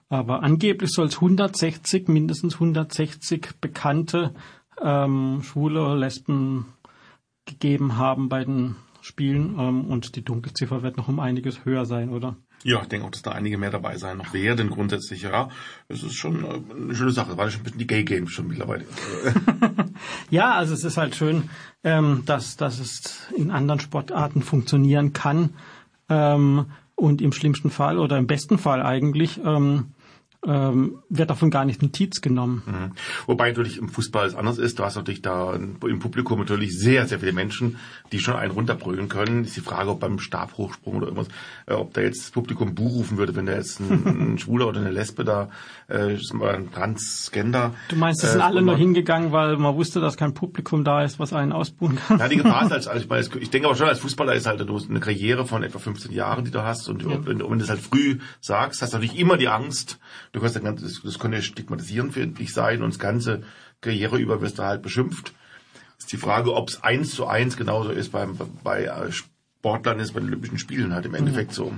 aber 0.09 0.43
angeblich 0.43 0.91
soll 0.91 1.07
es 1.07 1.15
160, 1.15 2.07
mindestens 2.07 2.55
160 2.55 3.51
bekannte 3.61 4.33
ähm, 4.81 5.41
Schwule 5.43 5.95
Lesben 5.95 6.65
gegeben 7.45 7.97
haben 7.97 8.27
bei 8.29 8.43
den 8.43 8.75
Spielen. 9.01 9.57
Ähm, 9.57 9.85
und 9.85 10.15
die 10.15 10.23
Dunkelziffer 10.23 10.83
wird 10.83 10.97
noch 10.97 11.07
um 11.07 11.19
einiges 11.19 11.65
höher 11.65 11.85
sein, 11.85 12.09
oder? 12.09 12.35
Ja, 12.63 12.81
ich 12.81 12.89
denke 12.89 13.07
auch, 13.07 13.11
dass 13.11 13.23
da 13.23 13.31
einige 13.31 13.57
mehr 13.57 13.71
dabei 13.71 13.97
sein 13.97 14.17
noch 14.17 14.33
werden, 14.33 14.69
grundsätzlich, 14.69 15.23
ja. 15.23 15.49
Es 15.87 16.03
ist 16.03 16.13
schon 16.13 16.43
äh, 16.43 16.59
eine 16.75 16.95
schöne 16.95 17.11
Sache. 17.11 17.37
War 17.37 17.49
schon 17.49 17.61
ein 17.61 17.63
bisschen 17.63 17.79
die 17.79 17.87
Gay 17.87 18.03
Games 18.03 18.31
schon 18.31 18.47
mittlerweile. 18.47 18.85
Ja, 20.29 20.53
also 20.53 20.73
es 20.73 20.83
ist 20.83 20.97
halt 20.97 21.15
schön, 21.15 21.49
ähm, 21.83 22.23
dass, 22.25 22.57
dass 22.57 22.79
es 22.79 23.27
in 23.35 23.51
anderen 23.51 23.79
Sportarten 23.79 24.41
funktionieren 24.41 25.13
kann. 25.13 25.51
Ähm, 26.09 26.67
und 27.01 27.21
im 27.21 27.33
schlimmsten 27.33 27.71
Fall 27.71 27.97
oder 27.97 28.17
im 28.17 28.27
besten 28.27 28.59
Fall 28.59 28.81
eigentlich 28.83 29.39
ähm, 29.43 29.87
ähm, 30.47 30.99
wird 31.09 31.29
davon 31.29 31.51
gar 31.51 31.65
nicht 31.65 31.81
Notiz 31.81 32.21
genommen. 32.21 32.63
Mhm. 32.65 32.91
Wobei 33.27 33.49
natürlich 33.49 33.77
im 33.77 33.89
Fußball 33.89 34.25
es 34.25 34.35
anders 34.35 34.57
ist. 34.57 34.79
Du 34.79 34.83
hast 34.83 34.95
natürlich 34.95 35.21
da 35.21 35.53
im 35.53 35.99
Publikum 35.99 36.39
natürlich 36.39 36.77
sehr, 36.77 37.07
sehr 37.07 37.19
viele 37.19 37.33
Menschen, 37.33 37.77
die 38.11 38.19
schon 38.19 38.35
einen 38.35 38.51
runterbrüllen 38.51 39.07
können. 39.07 39.43
Ist 39.43 39.55
die 39.55 39.61
Frage, 39.61 39.91
ob 39.91 39.99
beim 39.99 40.19
Stabhochsprung 40.19 40.95
oder 40.95 41.07
irgendwas, 41.07 41.27
äh, 41.67 41.73
ob 41.73 41.93
da 41.93 42.01
jetzt 42.01 42.23
das 42.23 42.31
Publikum 42.31 42.73
Buh 42.73 42.87
rufen 42.87 43.17
würde, 43.17 43.35
wenn 43.35 43.45
da 43.45 43.53
jetzt 43.53 43.79
ein, 43.79 44.31
ein 44.33 44.39
Schwuler 44.39 44.67
oder 44.67 44.79
eine 44.79 44.91
Lesbe 44.91 45.23
da, 45.23 45.49
äh, 45.87 46.17
oder 46.33 46.53
ein 46.53 46.71
Transgender. 46.71 47.75
Du 47.89 47.95
meinst, 47.95 48.23
es 48.23 48.29
äh, 48.29 48.33
sind 48.33 48.41
alle 48.41 48.61
nur 48.61 48.77
hingegangen, 48.77 49.31
weil 49.31 49.57
man 49.57 49.75
wusste, 49.75 49.99
dass 49.99 50.17
kein 50.17 50.33
Publikum 50.33 50.83
da 50.83 51.03
ist, 51.03 51.19
was 51.19 51.33
einen 51.33 51.51
ausbuhen 51.51 51.97
kann. 51.97 52.19
Ja, 52.19 52.27
die 52.27 52.37
Gefahr 52.37 52.63
ist 52.65 52.71
halt, 52.71 52.87
also 52.87 53.03
ich, 53.03 53.09
meine, 53.09 53.27
ich 53.39 53.49
denke 53.49 53.67
aber 53.67 53.75
schon, 53.75 53.87
als 53.87 53.99
Fußballer 53.99 54.33
ist 54.33 54.47
halt 54.47 54.61
du 54.61 54.75
hast 54.75 54.89
eine 54.89 54.99
Karriere 54.99 55.45
von 55.45 55.63
etwa 55.63 55.79
15 55.79 56.11
Jahren, 56.11 56.45
die 56.45 56.51
du 56.51 56.63
hast 56.63 56.87
und 56.89 57.05
wenn, 57.05 57.25
wenn 57.25 57.39
du 57.39 57.55
das 57.55 57.69
halt 57.69 57.79
früh 57.79 58.19
sagst, 58.39 58.81
hast 58.81 58.93
du 58.93 58.97
natürlich 58.97 59.17
immer 59.19 59.37
die 59.37 59.47
Angst, 59.47 59.99
du 60.31 60.39
kannst 60.39 60.55
dann, 60.55 60.63
ganz- 60.63 60.81
das, 60.81 61.01
das 61.03 61.19
könnte 61.19 61.41
stigmatisierend 61.41 62.13
für 62.13 62.25
dich 62.27 62.53
sein 62.53 62.81
und 62.81 62.91
das 62.93 62.99
ganze 62.99 63.43
Karriere 63.81 64.17
über 64.17 64.41
wirst 64.41 64.59
du 64.59 64.63
halt 64.63 64.81
beschimpft. 64.81 65.33
Ist 65.97 66.11
die 66.11 66.17
Frage, 66.17 66.53
ob 66.53 66.69
es 66.69 66.83
eins 66.83 67.13
zu 67.13 67.27
eins 67.27 67.57
genauso 67.57 67.89
ist 67.91 68.11
beim, 68.11 68.37
bei 68.63 68.85
äh, 68.85 69.11
Sportlern 69.11 69.99
ist, 69.99 70.13
bei 70.13 70.19
den 70.19 70.29
Olympischen 70.29 70.57
Spielen 70.57 70.93
halt 70.93 71.05
im 71.05 71.13
Endeffekt 71.15 71.53
so. 71.53 71.73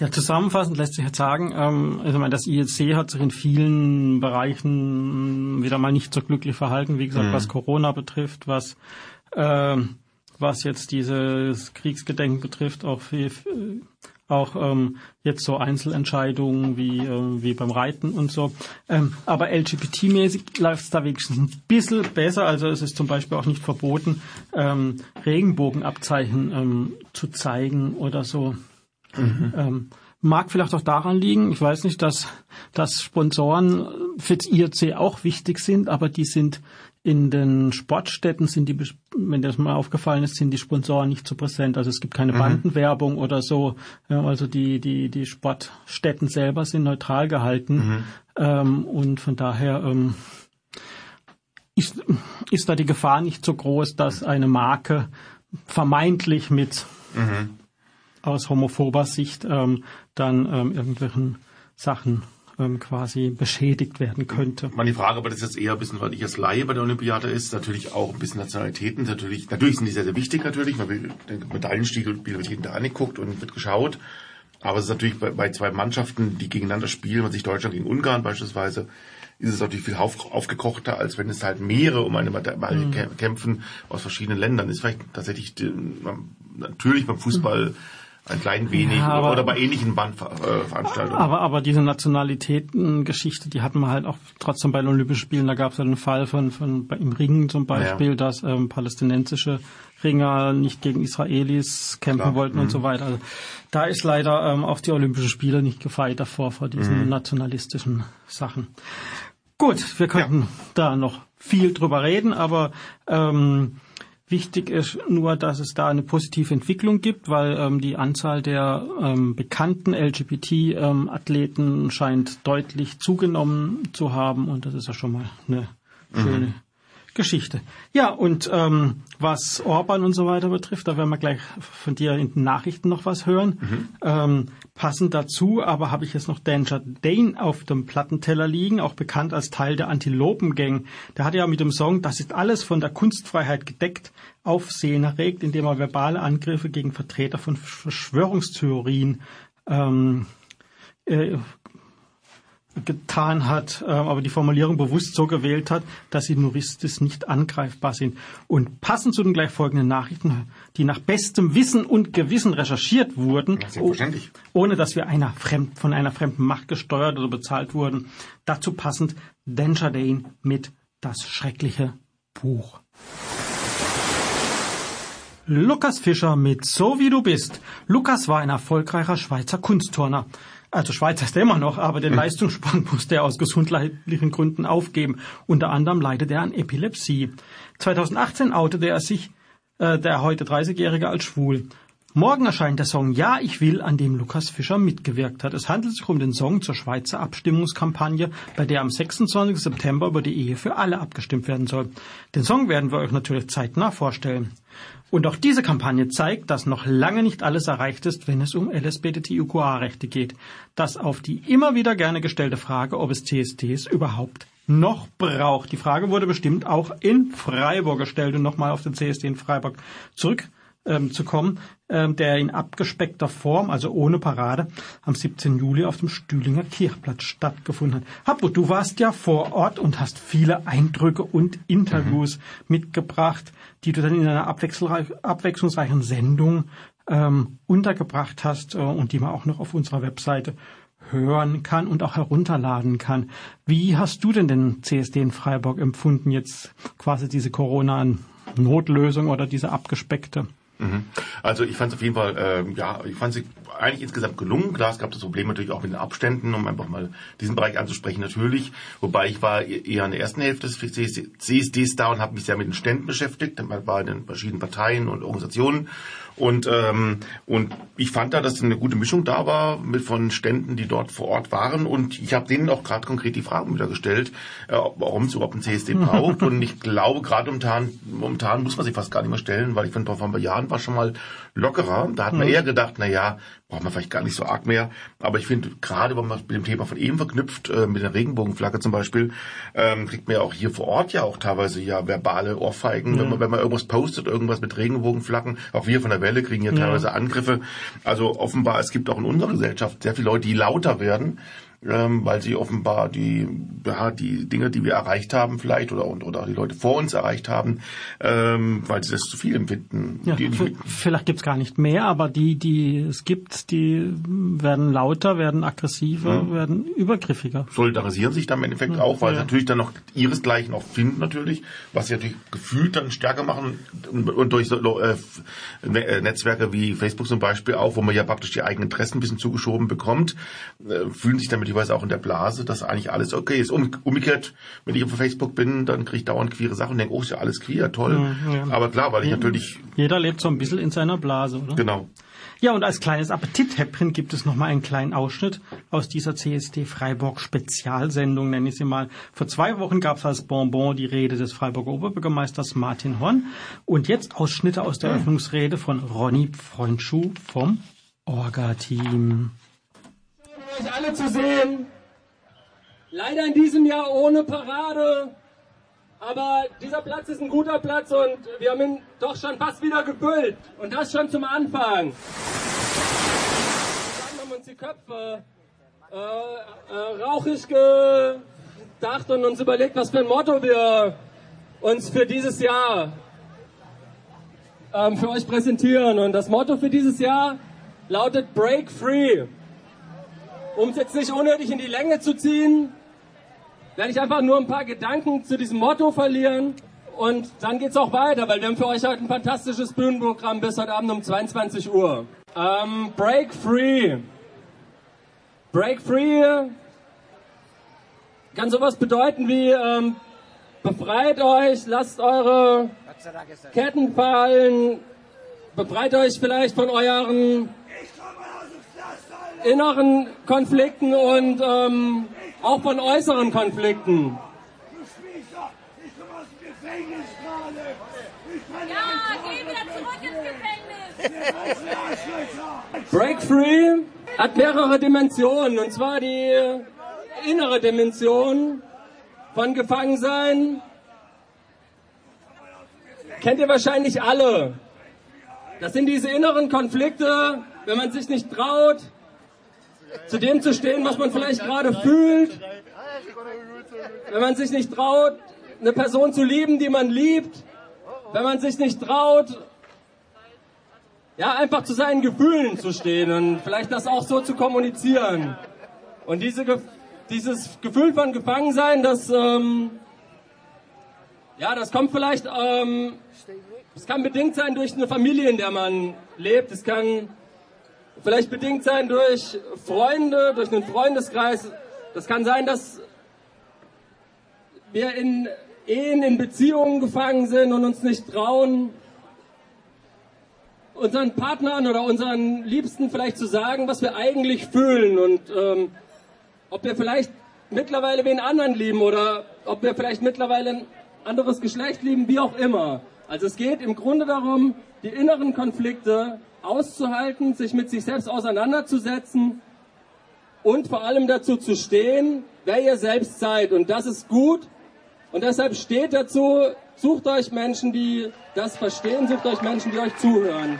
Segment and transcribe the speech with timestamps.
[0.00, 4.20] Ja, zusammenfassend lässt sich jetzt sagen, ähm, also meine, das IEC hat sich in vielen
[4.20, 8.76] Bereichen wieder mal nicht so glücklich verhalten, wie gesagt, was Corona betrifft, was
[9.36, 9.96] ähm,
[10.38, 13.30] was jetzt dieses Kriegsgedenken betrifft, auch wie,
[14.32, 18.52] auch ähm, jetzt so Einzelentscheidungen wie ähm, wie beim Reiten und so.
[18.88, 22.44] Ähm, aber LGBT-mäßig läuft es da wenigstens ein bisschen besser.
[22.44, 24.22] Also es ist zum Beispiel auch nicht verboten,
[24.54, 28.56] ähm, Regenbogenabzeichen ähm, zu zeigen oder so.
[29.14, 29.90] Ähm,
[30.22, 32.26] mag vielleicht auch daran liegen, ich weiß nicht, dass,
[32.72, 33.86] dass Sponsoren
[34.18, 36.60] für das IOC auch wichtig sind, aber die sind
[37.02, 38.78] in den Sportstätten sind die,
[39.16, 41.76] wenn das mal aufgefallen ist, sind die Sponsoren nicht so präsent.
[41.76, 43.76] Also es gibt keine Bandenwerbung oder so.
[44.08, 48.04] Ja, also die, die, die Sportstätten selber sind neutral gehalten.
[48.36, 50.14] Ähm, und von daher ähm,
[51.74, 52.02] ist,
[52.50, 55.08] ist da die Gefahr nicht so groß, dass eine Marke
[55.66, 56.86] vermeintlich mit
[58.22, 61.38] aus homophober Sicht ähm, dann ähm, irgendwelchen
[61.76, 62.22] Sachen
[62.58, 64.70] ähm, quasi beschädigt werden könnte.
[64.74, 66.74] Mal die Frage, aber das ist jetzt eher ein bisschen, weil ich als Laie bei
[66.74, 70.44] der Olympiade ist, natürlich auch ein bisschen Nationalitäten, natürlich, natürlich sind die sehr, sehr wichtig
[70.44, 73.98] natürlich, will, den Medaillenstiegel wird jeden Tag angeguckt und wird geschaut,
[74.60, 77.86] aber es ist natürlich bei, bei zwei Mannschaften, die gegeneinander spielen, man sich Deutschland gegen
[77.86, 78.88] Ungarn beispielsweise,
[79.38, 83.64] ist es natürlich viel auf, aufgekochter, als wenn es halt mehrere um eine Medaille kämpfen
[83.88, 84.68] aus verschiedenen Ländern.
[84.68, 85.54] Ist vielleicht tatsächlich
[86.56, 87.74] natürlich beim Fußball
[88.28, 91.18] ein klein wenig Ja, aber- oder bei ähnlichen Bandveranstaltungen.
[91.20, 95.46] Aber, aber diese Nationalitätengeschichte, die hatten wir halt auch trotzdem bei den Olympischen Spielen.
[95.46, 98.14] Da gab es einen Fall von, von im Ringen zum Beispiel, Ja.
[98.14, 99.60] dass ähm, palästinensische
[100.04, 102.34] Ringer nicht gegen Israelis kämpfen Klar.
[102.34, 102.62] wollten Mhm.
[102.62, 103.04] und so weiter.
[103.06, 103.18] Also,
[103.70, 107.08] da ist leider ähm, auf die Olympischen Spiele nicht gefeit davor, vor diesen Mhm.
[107.08, 108.68] nationalistischen Sachen.
[109.58, 112.72] Gut, wir könnten da noch viel drüber reden, aber
[113.06, 113.76] ähm,
[114.32, 118.84] wichtig ist nur, dass es da eine positive Entwicklung gibt, weil ähm, die Anzahl der
[119.00, 125.68] ähm, bekannten LGBT-Athleten scheint deutlich zugenommen zu haben und das ist ja schon mal eine
[126.12, 126.54] schöne
[127.14, 127.60] Geschichte.
[127.92, 132.12] Ja, und ähm, was Orban und so weiter betrifft, da werden wir gleich von dir
[132.14, 133.58] in den Nachrichten noch was hören.
[134.02, 138.94] Ähm, passend dazu, aber habe ich jetzt noch Danger Dane auf dem Plattenteller liegen, auch
[138.94, 140.86] bekannt als Teil der Antilopen-Gang.
[141.16, 144.12] Der hat ja mit dem Song Das ist alles von der Kunstfreiheit gedeckt
[144.44, 149.22] Aufsehen erregt, indem er verbale Angriffe gegen Vertreter von Verschwörungstheorien
[149.68, 150.26] ähm,
[151.04, 151.36] äh,
[152.84, 157.94] getan hat, äh, aber die Formulierung bewusst so gewählt hat, dass sie juristisch nicht angreifbar
[157.94, 158.16] sind.
[158.46, 163.58] Und passend zu den gleich folgenden Nachrichten, die nach bestem Wissen und Gewissen recherchiert wurden,
[163.78, 163.94] oh-
[164.52, 168.06] ohne dass wir einer fremd, von einer fremden Macht gesteuert oder bezahlt wurden,
[168.44, 171.94] dazu passend Danger Dane mit Das schreckliche
[172.32, 172.80] Buch.
[175.46, 177.60] Lukas Fischer mit So wie du bist.
[177.88, 180.26] Lukas war ein erfolgreicher Schweizer Kunstturner.
[180.72, 185.20] Also Schweizer ist er immer noch, aber den Leistungssprung musste er aus gesundheitlichen Gründen aufgeben.
[185.46, 187.30] Unter anderem leidet er an Epilepsie.
[187.78, 189.30] 2018 outete er sich,
[189.78, 191.68] äh, der heute 30-Jährige, als schwul.
[192.14, 195.52] Morgen erscheint der Song Ja, ich will, an dem Lukas Fischer mitgewirkt hat.
[195.52, 199.58] Es handelt sich um den Song zur Schweizer Abstimmungskampagne, bei der am 26.
[199.58, 201.90] September über die Ehe für alle abgestimmt werden soll.
[202.34, 204.52] Den Song werden wir euch natürlich zeitnah vorstellen.
[205.12, 208.70] Und auch diese Kampagne zeigt, dass noch lange nicht alles erreicht ist, wenn es um
[208.72, 210.34] LSBTIQA-Rechte geht.
[210.74, 215.70] Das auf die immer wieder gerne gestellte Frage, ob es CSDs überhaupt noch braucht.
[215.70, 219.76] Die Frage wurde bestimmt auch in Freiburg gestellt und nochmal auf den CSD in Freiburg
[220.14, 220.48] zurück
[220.86, 221.60] ähm, zu kommen, ähm,
[221.92, 224.68] der in abgespeckter Form, also ohne Parade,
[225.02, 225.58] am 17.
[225.58, 228.06] Juli auf dem Stühlinger Kirchplatz stattgefunden hat.
[228.26, 233.52] Habbo, du warst ja vor Ort und hast viele Eindrücke und Interviews mitgebracht,
[233.84, 236.64] die du dann in einer abwechslungsreich- abwechslungsreichen Sendung
[237.08, 240.54] ähm, untergebracht hast äh, und die man auch noch auf unserer Webseite
[241.10, 243.30] hören kann und auch herunterladen kann.
[243.66, 249.72] Wie hast du denn den CSD in Freiburg empfunden, jetzt quasi diese Corona-Notlösung oder diese
[249.72, 250.46] abgespeckte?
[250.82, 251.04] Mhm.
[251.42, 253.44] Also ich fand es auf jeden Fall, ähm, ja, ich fand sie
[253.78, 254.72] eigentlich insgesamt gelungen.
[254.72, 257.78] Klar, es gab das Problem natürlich auch mit den Abständen, um einfach mal diesen Bereich
[257.78, 258.72] anzusprechen natürlich.
[259.00, 262.56] Wobei ich war eher in der ersten Hälfte des CSDs da und habe mich sehr
[262.56, 263.62] mit den Ständen beschäftigt.
[263.62, 265.88] Man war in den verschiedenen Parteien und Organisationen.
[266.36, 270.76] Und, ähm, und ich fand da, dass eine gute Mischung da war mit von Ständen,
[270.76, 271.86] die dort vor Ort waren.
[271.86, 274.32] Und ich habe denen auch gerade konkret die Fragen wieder gestellt,
[274.68, 276.42] äh, warum es überhaupt einen CSD braucht.
[276.42, 279.86] und ich glaube, gerade momentan, momentan muss man sie fast gar nicht mehr stellen, weil
[279.86, 281.12] ich finde, vor ein paar Jahren war schon mal
[281.54, 282.10] lockerer.
[282.14, 283.38] Da hat man eher gedacht, na ja,
[283.68, 284.90] braucht man vielleicht gar nicht so arg mehr.
[285.18, 288.14] Aber ich finde, gerade wenn man mit dem Thema von eben verknüpft, äh, mit der
[288.14, 289.32] Regenbogenflagge zum Beispiel,
[289.74, 293.28] ähm, kriegt man ja auch hier vor Ort ja auch teilweise ja verbale Ohrfeigen, wenn,
[293.28, 295.58] man, wenn man irgendwas postet, irgendwas mit Regenbogenflaggen.
[295.72, 297.60] Auch wir von der Welle kriegen ja teilweise Angriffe.
[298.04, 301.38] Also offenbar, es gibt auch in unserer Gesellschaft sehr viele Leute, die lauter werden,
[301.88, 303.48] ähm, weil sie offenbar die,
[303.84, 307.12] ja, die Dinge, die wir erreicht haben vielleicht oder, und, oder die Leute vor uns
[307.14, 307.80] erreicht haben,
[308.20, 310.20] ähm, weil sie das zu viel empfinden.
[310.24, 314.92] Ja, die, v- vielleicht gibt's gar nicht mehr, aber die, die es gibt, die werden
[314.92, 317.66] lauter, werden aggressiver, werden übergriffiger.
[317.70, 319.38] solidarisieren sich dann im Endeffekt auch, weil ja.
[319.40, 323.78] sie natürlich dann noch ihresgleichen auch finden natürlich, was sie natürlich gefühlt dann stärker machen
[324.10, 325.16] und, und durch so, äh,
[325.84, 329.18] Ne- äh, Netzwerke wie Facebook zum Beispiel auch, wo man ja praktisch die eigenen Interessen
[329.18, 330.36] ein bisschen zugeschoben bekommt,
[330.88, 333.70] äh, fühlen sich dann möglicherweise auch in der Blase, dass eigentlich alles okay ist.
[333.70, 334.54] Um, umgekehrt,
[334.84, 337.30] wenn ich auf Facebook bin, dann kriege ich dauernd queere Sachen und denke, oh, ist
[337.30, 338.34] ja alles queer, toll.
[338.46, 338.66] Ja, ja.
[338.70, 341.74] Aber klar, weil ich natürlich, Jeder lebt so ein bisschen in seiner Blase, oder?
[341.74, 342.08] genau,
[342.60, 347.40] Ja, und als kleines Appetithäppchen gibt es nochmal einen kleinen Ausschnitt aus dieser CSD Freiburg
[347.40, 349.08] Spezialsendung, nenne ich sie mal.
[349.32, 353.46] Vor zwei Wochen gab es als Bonbon die Rede des Freiburger Oberbürgermeisters Martin Horn
[353.84, 357.78] und jetzt Ausschnitte aus der Eröffnungsrede von Ronny Freundschuh vom
[358.24, 359.50] Orga-Team.
[360.82, 361.86] Euch alle zu sehen.
[363.10, 365.34] Leider in diesem Jahr ohne Parade.
[366.20, 370.02] Aber dieser Platz ist ein guter Platz und wir haben ihn doch schon fast wieder
[370.04, 370.56] gefüllt.
[370.78, 372.12] Und das schon zum Anfang.
[374.20, 375.42] Dann haben uns die Köpfe
[376.10, 381.16] äh, äh, rauchig gedacht und uns überlegt, was für ein Motto wir
[381.80, 383.12] uns für dieses Jahr
[384.94, 386.20] ähm, für euch präsentieren.
[386.20, 387.58] Und das Motto für dieses Jahr
[388.08, 389.46] lautet Break Free.
[390.76, 392.92] Um es jetzt nicht unnötig in die Länge zu ziehen,
[393.96, 396.74] werde ich einfach nur ein paar Gedanken zu diesem Motto verlieren.
[397.16, 400.78] Und dann geht's auch weiter, weil wir haben für euch heute ein fantastisches Bühnenprogramm bis
[400.78, 402.24] heute Abend um 22 Uhr.
[402.56, 404.16] Ähm, Break Free.
[405.72, 406.42] Break Free
[408.54, 410.16] kann sowas bedeuten wie ähm,
[410.82, 412.90] befreit euch, lasst eure
[413.72, 415.00] Ketten fallen,
[415.76, 417.68] befreit euch vielleicht von euren
[419.64, 422.28] inneren Konflikten und ähm,
[422.62, 424.38] auch von äußeren Konflikten.
[433.10, 434.02] Break Free
[434.38, 436.52] hat mehrere Dimensionen, und zwar die
[437.48, 438.82] innere Dimension
[439.54, 440.80] von Gefangensein.
[443.40, 444.74] Kennt ihr wahrscheinlich alle.
[445.80, 449.02] Das sind diese inneren Konflikte, wenn man sich nicht traut,
[450.26, 452.58] zu dem zu stehen, was man vielleicht gerade fühlt.
[454.30, 455.36] Wenn man sich nicht traut,
[455.80, 457.62] eine Person zu lieben, die man liebt.
[458.32, 459.58] Wenn man sich nicht traut,
[461.36, 465.56] ja, einfach zu seinen Gefühlen zu stehen und vielleicht das auch so zu kommunizieren.
[466.24, 466.64] Und diese,
[467.30, 469.90] dieses Gefühl von Gefangensein, das, ähm,
[471.58, 473.14] ja, das kommt vielleicht, ähm,
[473.94, 476.70] es kann bedingt sein durch eine Familie, in der man lebt.
[476.70, 477.28] Es kann
[478.22, 481.70] vielleicht bedingt sein durch Freunde, durch einen Freundeskreis.
[482.14, 483.00] Das kann sein, dass
[484.92, 485.48] wir in
[485.86, 488.90] Ehen, in Beziehungen gefangen sind und uns nicht trauen,
[490.94, 495.90] unseren Partnern oder unseren Liebsten vielleicht zu sagen, was wir eigentlich fühlen und ähm,
[496.70, 497.30] ob wir vielleicht
[497.70, 500.86] mittlerweile wen anderen lieben oder ob wir vielleicht mittlerweile ein
[501.24, 503.00] anderes Geschlecht lieben, wie auch immer.
[503.28, 509.60] Also es geht im Grunde darum, die inneren Konflikte auszuhalten, sich mit sich selbst auseinanderzusetzen
[510.62, 513.72] und vor allem dazu zu stehen, wer ihr selbst seid.
[513.72, 514.68] Und das ist gut.
[515.32, 516.62] Und deshalb steht dazu,
[516.96, 520.78] sucht euch Menschen, die das verstehen, sucht euch Menschen, die euch zuhören.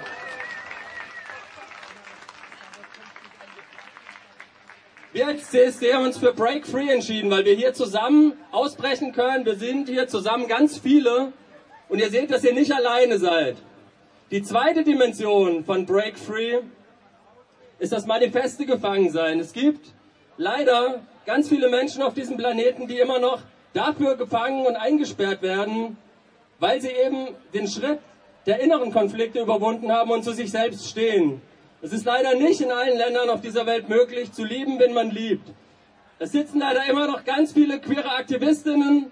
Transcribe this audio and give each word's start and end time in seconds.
Wir 5.14 5.26
als 5.26 5.50
CSD 5.50 5.92
haben 5.92 6.06
uns 6.06 6.16
für 6.16 6.32
Break 6.32 6.66
Free 6.66 6.90
entschieden, 6.90 7.30
weil 7.30 7.44
wir 7.44 7.54
hier 7.54 7.74
zusammen 7.74 8.32
ausbrechen 8.50 9.12
können. 9.12 9.44
Wir 9.44 9.56
sind 9.56 9.88
hier 9.88 10.08
zusammen 10.08 10.48
ganz 10.48 10.78
viele 10.78 11.32
und 11.90 11.98
ihr 11.98 12.08
seht, 12.08 12.30
dass 12.30 12.44
ihr 12.44 12.54
nicht 12.54 12.72
alleine 12.72 13.18
seid. 13.18 13.58
Die 14.32 14.42
zweite 14.42 14.82
Dimension 14.82 15.62
von 15.62 15.84
Break 15.84 16.18
Free 16.18 16.60
ist 17.78 17.92
das 17.92 18.06
manifeste 18.06 18.64
Gefangensein. 18.64 19.38
Es 19.38 19.52
gibt 19.52 19.92
leider 20.38 21.02
ganz 21.26 21.50
viele 21.50 21.68
Menschen 21.68 22.00
auf 22.00 22.14
diesem 22.14 22.38
Planeten, 22.38 22.86
die 22.86 22.98
immer 22.98 23.18
noch 23.18 23.42
dafür 23.74 24.16
gefangen 24.16 24.64
und 24.64 24.74
eingesperrt 24.74 25.42
werden, 25.42 25.98
weil 26.60 26.80
sie 26.80 26.88
eben 26.88 27.28
den 27.52 27.68
Schritt 27.68 27.98
der 28.46 28.60
inneren 28.60 28.90
Konflikte 28.90 29.38
überwunden 29.38 29.92
haben 29.92 30.10
und 30.10 30.24
zu 30.24 30.32
sich 30.32 30.50
selbst 30.50 30.88
stehen. 30.88 31.42
Es 31.82 31.92
ist 31.92 32.06
leider 32.06 32.34
nicht 32.34 32.62
in 32.62 32.70
allen 32.70 32.96
Ländern 32.96 33.28
auf 33.28 33.42
dieser 33.42 33.66
Welt 33.66 33.90
möglich, 33.90 34.32
zu 34.32 34.44
lieben, 34.44 34.78
wenn 34.78 34.94
man 34.94 35.10
liebt. 35.10 35.46
Es 36.18 36.32
sitzen 36.32 36.60
leider 36.60 36.86
immer 36.88 37.06
noch 37.06 37.26
ganz 37.26 37.52
viele 37.52 37.80
queere 37.80 38.10
Aktivistinnen 38.12 39.10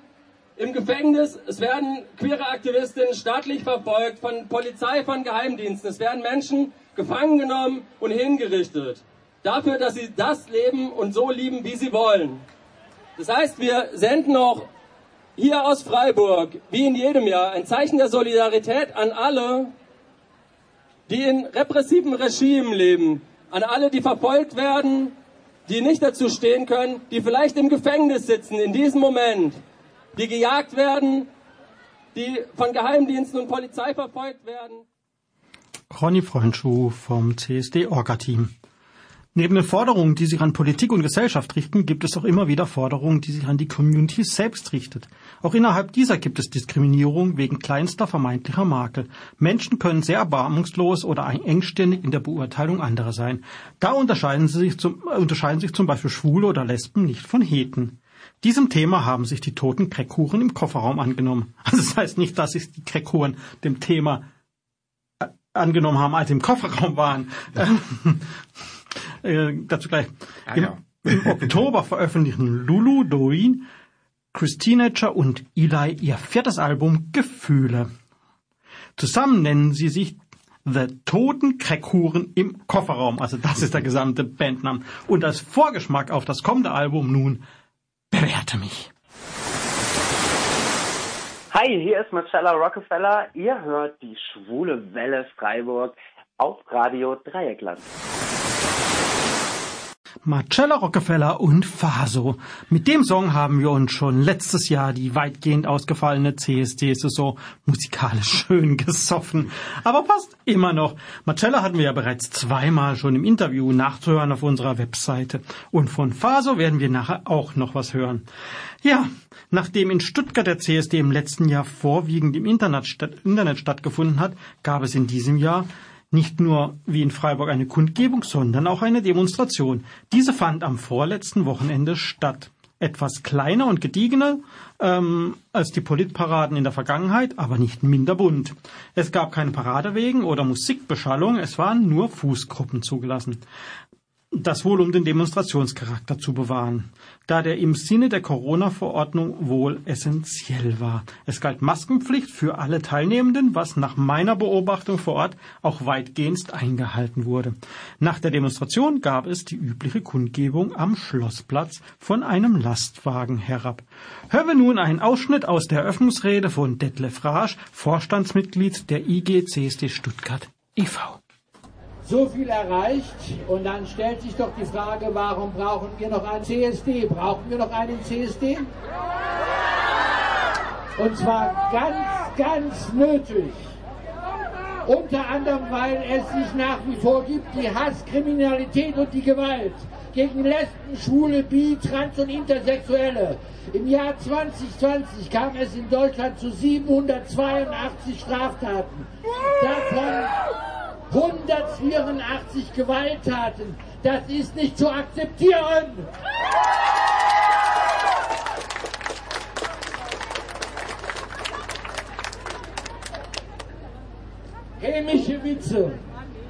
im 0.61 0.75
Gefängnis. 0.75 1.39
Es 1.47 1.61
werden 1.61 2.03
queere 2.19 2.47
Aktivistinnen 2.47 3.15
staatlich 3.15 3.65
verfolgt, 3.65 4.19
von 4.19 4.47
Polizei, 4.47 5.03
von 5.05 5.25
Geheimdiensten. 5.25 5.89
Es 5.89 5.99
werden 5.99 6.23
Menschen 6.23 6.73
gefangen 6.95 7.39
genommen 7.39 7.87
und 7.99 8.11
hingerichtet. 8.11 9.03
Dafür, 9.43 9.79
dass 9.79 9.95
sie 9.95 10.11
das 10.15 10.51
leben 10.51 10.93
und 10.93 11.15
so 11.15 11.31
lieben, 11.31 11.65
wie 11.65 11.77
sie 11.77 11.93
wollen. 11.93 12.41
Das 13.17 13.31
heißt, 13.35 13.59
wir 13.59 13.89
senden 13.95 14.37
auch 14.37 14.67
hier 15.35 15.65
aus 15.65 15.83
Freiburg, 15.83 16.51
wie 16.71 16.87
in 16.87 16.95
jedem 16.95 17.27
Jahr, 17.27 17.53
ein 17.53 17.65
Zeichen 17.65 17.97
der 17.97 18.09
Solidarität 18.09 18.95
an 18.95 19.13
alle, 19.13 19.67
die 21.09 21.23
in 21.23 21.47
repressiven 21.47 22.13
Regimen 22.13 22.75
leben, 22.75 23.23
an 23.51 23.63
alle, 23.63 23.89
die 23.91 24.03
verfolgt 24.03 24.57
werden, 24.57 25.17
die 25.71 25.81
nicht 25.81 26.03
dazu 26.03 26.29
stehen 26.29 26.67
können, 26.67 27.01
die 27.11 27.23
vielleicht 27.23 27.57
im 27.57 27.71
Gefängnis 27.71 28.27
sitzen 28.27 28.57
in 28.57 28.75
diesem 28.75 29.01
Moment, 29.01 29.55
die 30.19 30.29
gejagt 30.29 30.77
werden, 30.77 31.27
die 32.17 32.41
von 32.57 32.73
Geheimdiensten 32.73 33.41
und 33.41 33.49
Polizei 33.49 33.95
verfolgt 33.95 34.45
werden. 34.47 34.87
Ronny 36.01 36.23
Freundschuh 36.23 36.91
vom 36.91 37.37
CSD-Orga-Team. 37.37 38.51
Neben 39.33 39.55
den 39.55 39.63
Forderungen, 39.63 40.17
die 40.17 40.27
sich 40.27 40.41
an 40.41 40.53
Politik 40.53 40.93
und 40.93 41.03
Gesellschaft 41.03 41.55
richten, 41.55 41.87
gibt 41.87 42.03
es 42.03 42.17
auch 42.17 42.25
immer 42.25 42.49
wieder 42.49 42.67
Forderungen, 42.67 43.21
die 43.21 43.31
sich 43.31 43.47
an 43.47 43.59
die 43.59 43.69
Community 43.69 44.25
selbst 44.25 44.73
richtet. 44.73 45.07
Auch 45.41 45.55
innerhalb 45.55 45.93
dieser 45.93 46.19
gibt 46.19 46.41
es 46.41 46.51
Diskriminierung 46.51 47.37
wegen 47.37 47.61
kleinster 47.61 48.09
vermeintlicher 48.09 48.65
Makel. 48.65 49.07
Menschen 49.39 49.79
können 49.79 50.03
sehr 50.03 50.19
erbarmungslos 50.19 51.05
oder 51.05 51.29
engstirnig 51.29 52.03
in 52.03 52.11
der 52.11 52.19
Beurteilung 52.19 52.81
anderer 52.81 53.13
sein. 53.13 53.45
Da 53.79 53.93
unterscheiden, 53.93 54.49
sie 54.49 54.59
sich 54.59 54.79
zum, 54.79 55.03
unterscheiden 55.03 55.61
sich 55.61 55.73
zum 55.75 55.87
Beispiel 55.87 56.11
Schwule 56.11 56.49
oder 56.49 56.65
Lesben 56.65 57.05
nicht 57.05 57.25
von 57.25 57.41
Heten. 57.41 58.00
Diesem 58.45 58.71
Thema 58.71 59.05
haben 59.05 59.25
sich 59.27 59.41
die 59.41 59.55
toten 59.55 59.91
Kreckhuren 59.91 60.41
im 60.41 60.55
Kofferraum 60.55 60.99
angenommen. 60.99 61.55
Also 61.65 61.79
das 61.79 61.97
heißt 61.97 62.19
nicht, 62.19 62.39
dass 62.39 62.53
sich 62.53 62.73
die 62.73 62.83
Kreckhuren 62.83 63.37
dem 63.65 63.81
Thema 63.81 64.25
äh, 65.19 65.27
angenommen 65.53 65.99
haben, 65.99 66.15
als 66.15 66.29
sie 66.29 66.35
im 66.35 66.43
Kofferraum 66.43 66.97
waren. 66.97 67.31
Äh, 69.23 69.53
dazu 69.67 69.89
gleich. 69.89 70.09
Ah, 70.47 70.55
Im, 70.55 70.63
ja. 70.65 70.79
Im 71.05 71.27
Oktober 71.27 71.85
veröffentlichen 71.85 72.67
Lulu, 72.67 73.05
Doreen, 73.05 73.67
Christinager 74.33 75.15
und 75.15 75.45
Eli 75.55 75.93
ihr 76.01 76.17
viertes 76.17 76.59
Album 76.59 77.11
Gefühle. 77.13 77.91
Zusammen 78.97 79.43
nennen 79.43 79.73
sie 79.73 79.89
sich 79.89 80.17
The 80.65 80.87
Toten 81.05 81.59
Kreckhuren 81.59 82.33
im 82.35 82.67
Kofferraum. 82.67 83.21
Also 83.21 83.37
das 83.39 83.63
ist 83.63 83.75
der 83.75 83.83
gesamte 83.83 84.25
Bandname. 84.25 84.81
Und 85.07 85.25
als 85.25 85.41
Vorgeschmack 85.41 86.11
auf 86.11 86.25
das 86.25 86.43
kommende 86.43 86.71
Album 86.73 87.11
nun 87.11 87.43
Bewerte 88.11 88.59
mich. 88.59 88.91
Hi, 91.53 91.67
hier 91.67 92.01
ist 92.01 92.13
Marcella 92.13 92.53
Rockefeller. 92.53 93.29
Ihr 93.35 93.61
hört 93.63 94.01
die 94.03 94.17
schwule 94.17 94.95
Welle 94.95 95.27
Freiburg 95.37 95.97
auf 96.39 96.59
Radio 96.71 97.17
Dreieckland. 97.17 97.81
Marcella 100.25 100.77
Rockefeller 100.77 101.41
und 101.41 101.65
Faso. 101.65 102.37
Mit 102.69 102.89
dem 102.89 103.05
Song 103.05 103.33
haben 103.33 103.61
wir 103.61 103.71
uns 103.71 103.93
schon 103.93 104.23
letztes 104.23 104.69
Jahr 104.69 104.93
die 104.93 105.15
weitgehend 105.15 105.67
ausgefallene 105.67 106.37
CSD-Saison 106.37 107.39
musikalisch 107.67 108.45
schön 108.47 108.77
gesoffen. 108.77 109.51
Aber 109.85 110.03
passt 110.03 110.37
immer 110.45 110.73
noch. 110.73 110.97
Marcella 111.25 111.63
hatten 111.63 111.79
wir 111.79 111.85
ja 111.85 111.93
bereits 111.93 112.31
zweimal 112.31 112.97
schon 112.97 113.17
im 113.17 113.25
Interview 113.25 113.73
nachzuhören 113.73 114.33
auf 114.33 114.43
unserer 114.43 114.79
Webseite. 114.79 115.41
Und 115.71 115.89
von 115.89 116.13
Faso 116.13 116.59
werden 116.59 116.81
wir 116.81 116.91
nachher 116.91 117.23
auch 117.25 117.57
noch 117.57 117.75
was 117.75 117.95
hören. 117.95 118.23
Ja, 118.83 119.07
nachdem 119.51 119.91
in 119.91 120.01
Stuttgart 120.01 120.47
der 120.47 120.59
CSD 120.59 120.99
im 120.99 121.13
letzten 121.13 121.49
Jahr 121.49 121.65
vorwiegend 121.65 122.37
im 122.37 122.47
Internet, 122.47 122.87
statt, 122.87 123.13
Internet 123.25 123.59
stattgefunden 123.59 124.21
hat, 124.21 124.35
gab 124.63 124.83
es 124.83 124.95
in 124.95 125.07
diesem 125.07 125.37
Jahr 125.37 125.67
Nicht 126.13 126.41
nur 126.41 126.77
wie 126.87 127.03
in 127.03 127.13
Freiburg 127.13 127.51
eine 127.51 127.67
Kundgebung, 127.67 128.25
sondern 128.25 128.67
auch 128.67 128.83
eine 128.83 129.01
Demonstration. 129.01 129.85
Diese 130.13 130.33
fand 130.33 130.65
am 130.65 130.77
vorletzten 130.77 131.45
Wochenende 131.45 131.95
statt. 131.95 132.51
Etwas 132.81 133.23
kleiner 133.23 133.67
und 133.67 133.81
gediegener 133.81 134.39
ähm, 134.81 135.37
als 135.53 135.71
die 135.71 135.83
Politparaden 135.83 136.57
in 136.57 136.65
der 136.65 136.73
Vergangenheit, 136.73 137.39
aber 137.39 137.59
nicht 137.59 137.83
minder 137.83 138.15
bunt. 138.15 138.55
Es 138.95 139.13
gab 139.13 139.33
keine 139.33 139.51
Paradewegen 139.51 140.25
oder 140.25 140.45
Musikbeschallung, 140.45 141.37
es 141.37 141.59
waren 141.59 141.89
nur 141.89 142.09
Fußgruppen 142.09 142.83
zugelassen. 142.83 143.39
Das 144.33 144.65
wohl 144.65 144.81
um 144.81 144.93
den 144.93 145.05
Demonstrationscharakter 145.05 146.17
zu 146.17 146.33
bewahren, 146.33 146.91
da 147.27 147.43
der 147.43 147.59
im 147.59 147.75
Sinne 147.75 148.09
der 148.09 148.23
Corona-Verordnung 148.23 149.49
wohl 149.49 149.81
essentiell 149.87 150.79
war. 150.79 151.03
Es 151.27 151.41
galt 151.41 151.63
Maskenpflicht 151.63 152.31
für 152.31 152.57
alle 152.59 152.81
Teilnehmenden, 152.81 153.57
was 153.57 153.77
nach 153.77 153.97
meiner 153.97 154.37
Beobachtung 154.37 154.99
vor 154.99 155.15
Ort 155.15 155.37
auch 155.63 155.85
weitgehend 155.85 156.55
eingehalten 156.55 157.25
wurde. 157.25 157.55
Nach 157.99 158.21
der 158.21 158.31
Demonstration 158.31 159.01
gab 159.01 159.27
es 159.27 159.45
die 159.45 159.57
übliche 159.57 160.01
Kundgebung 160.01 160.77
am 160.77 160.95
Schlossplatz 160.95 161.83
von 161.99 162.23
einem 162.23 162.55
Lastwagen 162.55 163.37
herab. 163.37 163.83
Hören 164.29 164.47
wir 164.47 164.55
nun 164.55 164.79
einen 164.79 165.01
Ausschnitt 165.01 165.45
aus 165.45 165.67
der 165.67 165.81
Eröffnungsrede 165.81 166.51
von 166.51 166.79
Detlef 166.79 167.25
Rasch, 167.25 167.57
Vorstandsmitglied 167.73 168.91
der 168.91 169.09
IG 169.09 169.45
CSD 169.47 169.89
Stuttgart 169.89 170.49
e.V 170.77 171.21
so 172.11 172.29
viel 172.29 172.49
erreicht. 172.49 173.15
Und 173.47 173.65
dann 173.65 173.87
stellt 173.87 174.21
sich 174.21 174.35
doch 174.35 174.51
die 174.59 174.67
Frage, 174.67 175.09
warum 175.13 175.53
brauchen 175.53 175.89
wir 175.97 176.09
noch 176.09 176.29
einen 176.29 176.45
CSD? 176.45 177.07
Brauchen 177.07 177.49
wir 177.49 177.59
noch 177.59 177.73
einen 177.73 178.03
CSD? 178.03 178.59
Und 180.99 181.17
zwar 181.17 181.71
ganz, 181.73 182.37
ganz 182.37 182.93
nötig. 182.93 183.53
Unter 184.87 185.29
anderem, 185.29 185.71
weil 185.71 186.03
es 186.11 186.29
sich 186.31 186.55
nach 186.57 186.79
wie 186.87 186.97
vor 186.97 187.23
gibt, 187.23 187.47
die 187.55 187.73
Hasskriminalität 187.73 188.97
und 188.97 189.13
die 189.15 189.23
Gewalt 189.23 189.75
gegen 190.13 190.43
Lesben, 190.43 190.97
Schwule, 190.97 191.45
Bi, 191.45 191.79
Trans 191.81 192.19
und 192.19 192.29
Intersexuelle. 192.29 193.37
Im 193.73 193.87
Jahr 193.87 194.19
2020 194.19 195.31
kam 195.31 195.55
es 195.57 195.77
in 195.77 195.89
Deutschland 195.89 196.41
zu 196.41 196.51
782 196.51 198.19
Straftaten. 198.19 199.07
Davon 199.63 200.80
184 201.13 202.73
Gewalttaten. 202.73 203.75
Das 204.03 204.23
ist 204.29 204.55
nicht 204.55 204.79
zu 204.79 204.89
akzeptieren. 204.91 206.07
Hämische 214.81 215.43
Witze, 215.45 215.93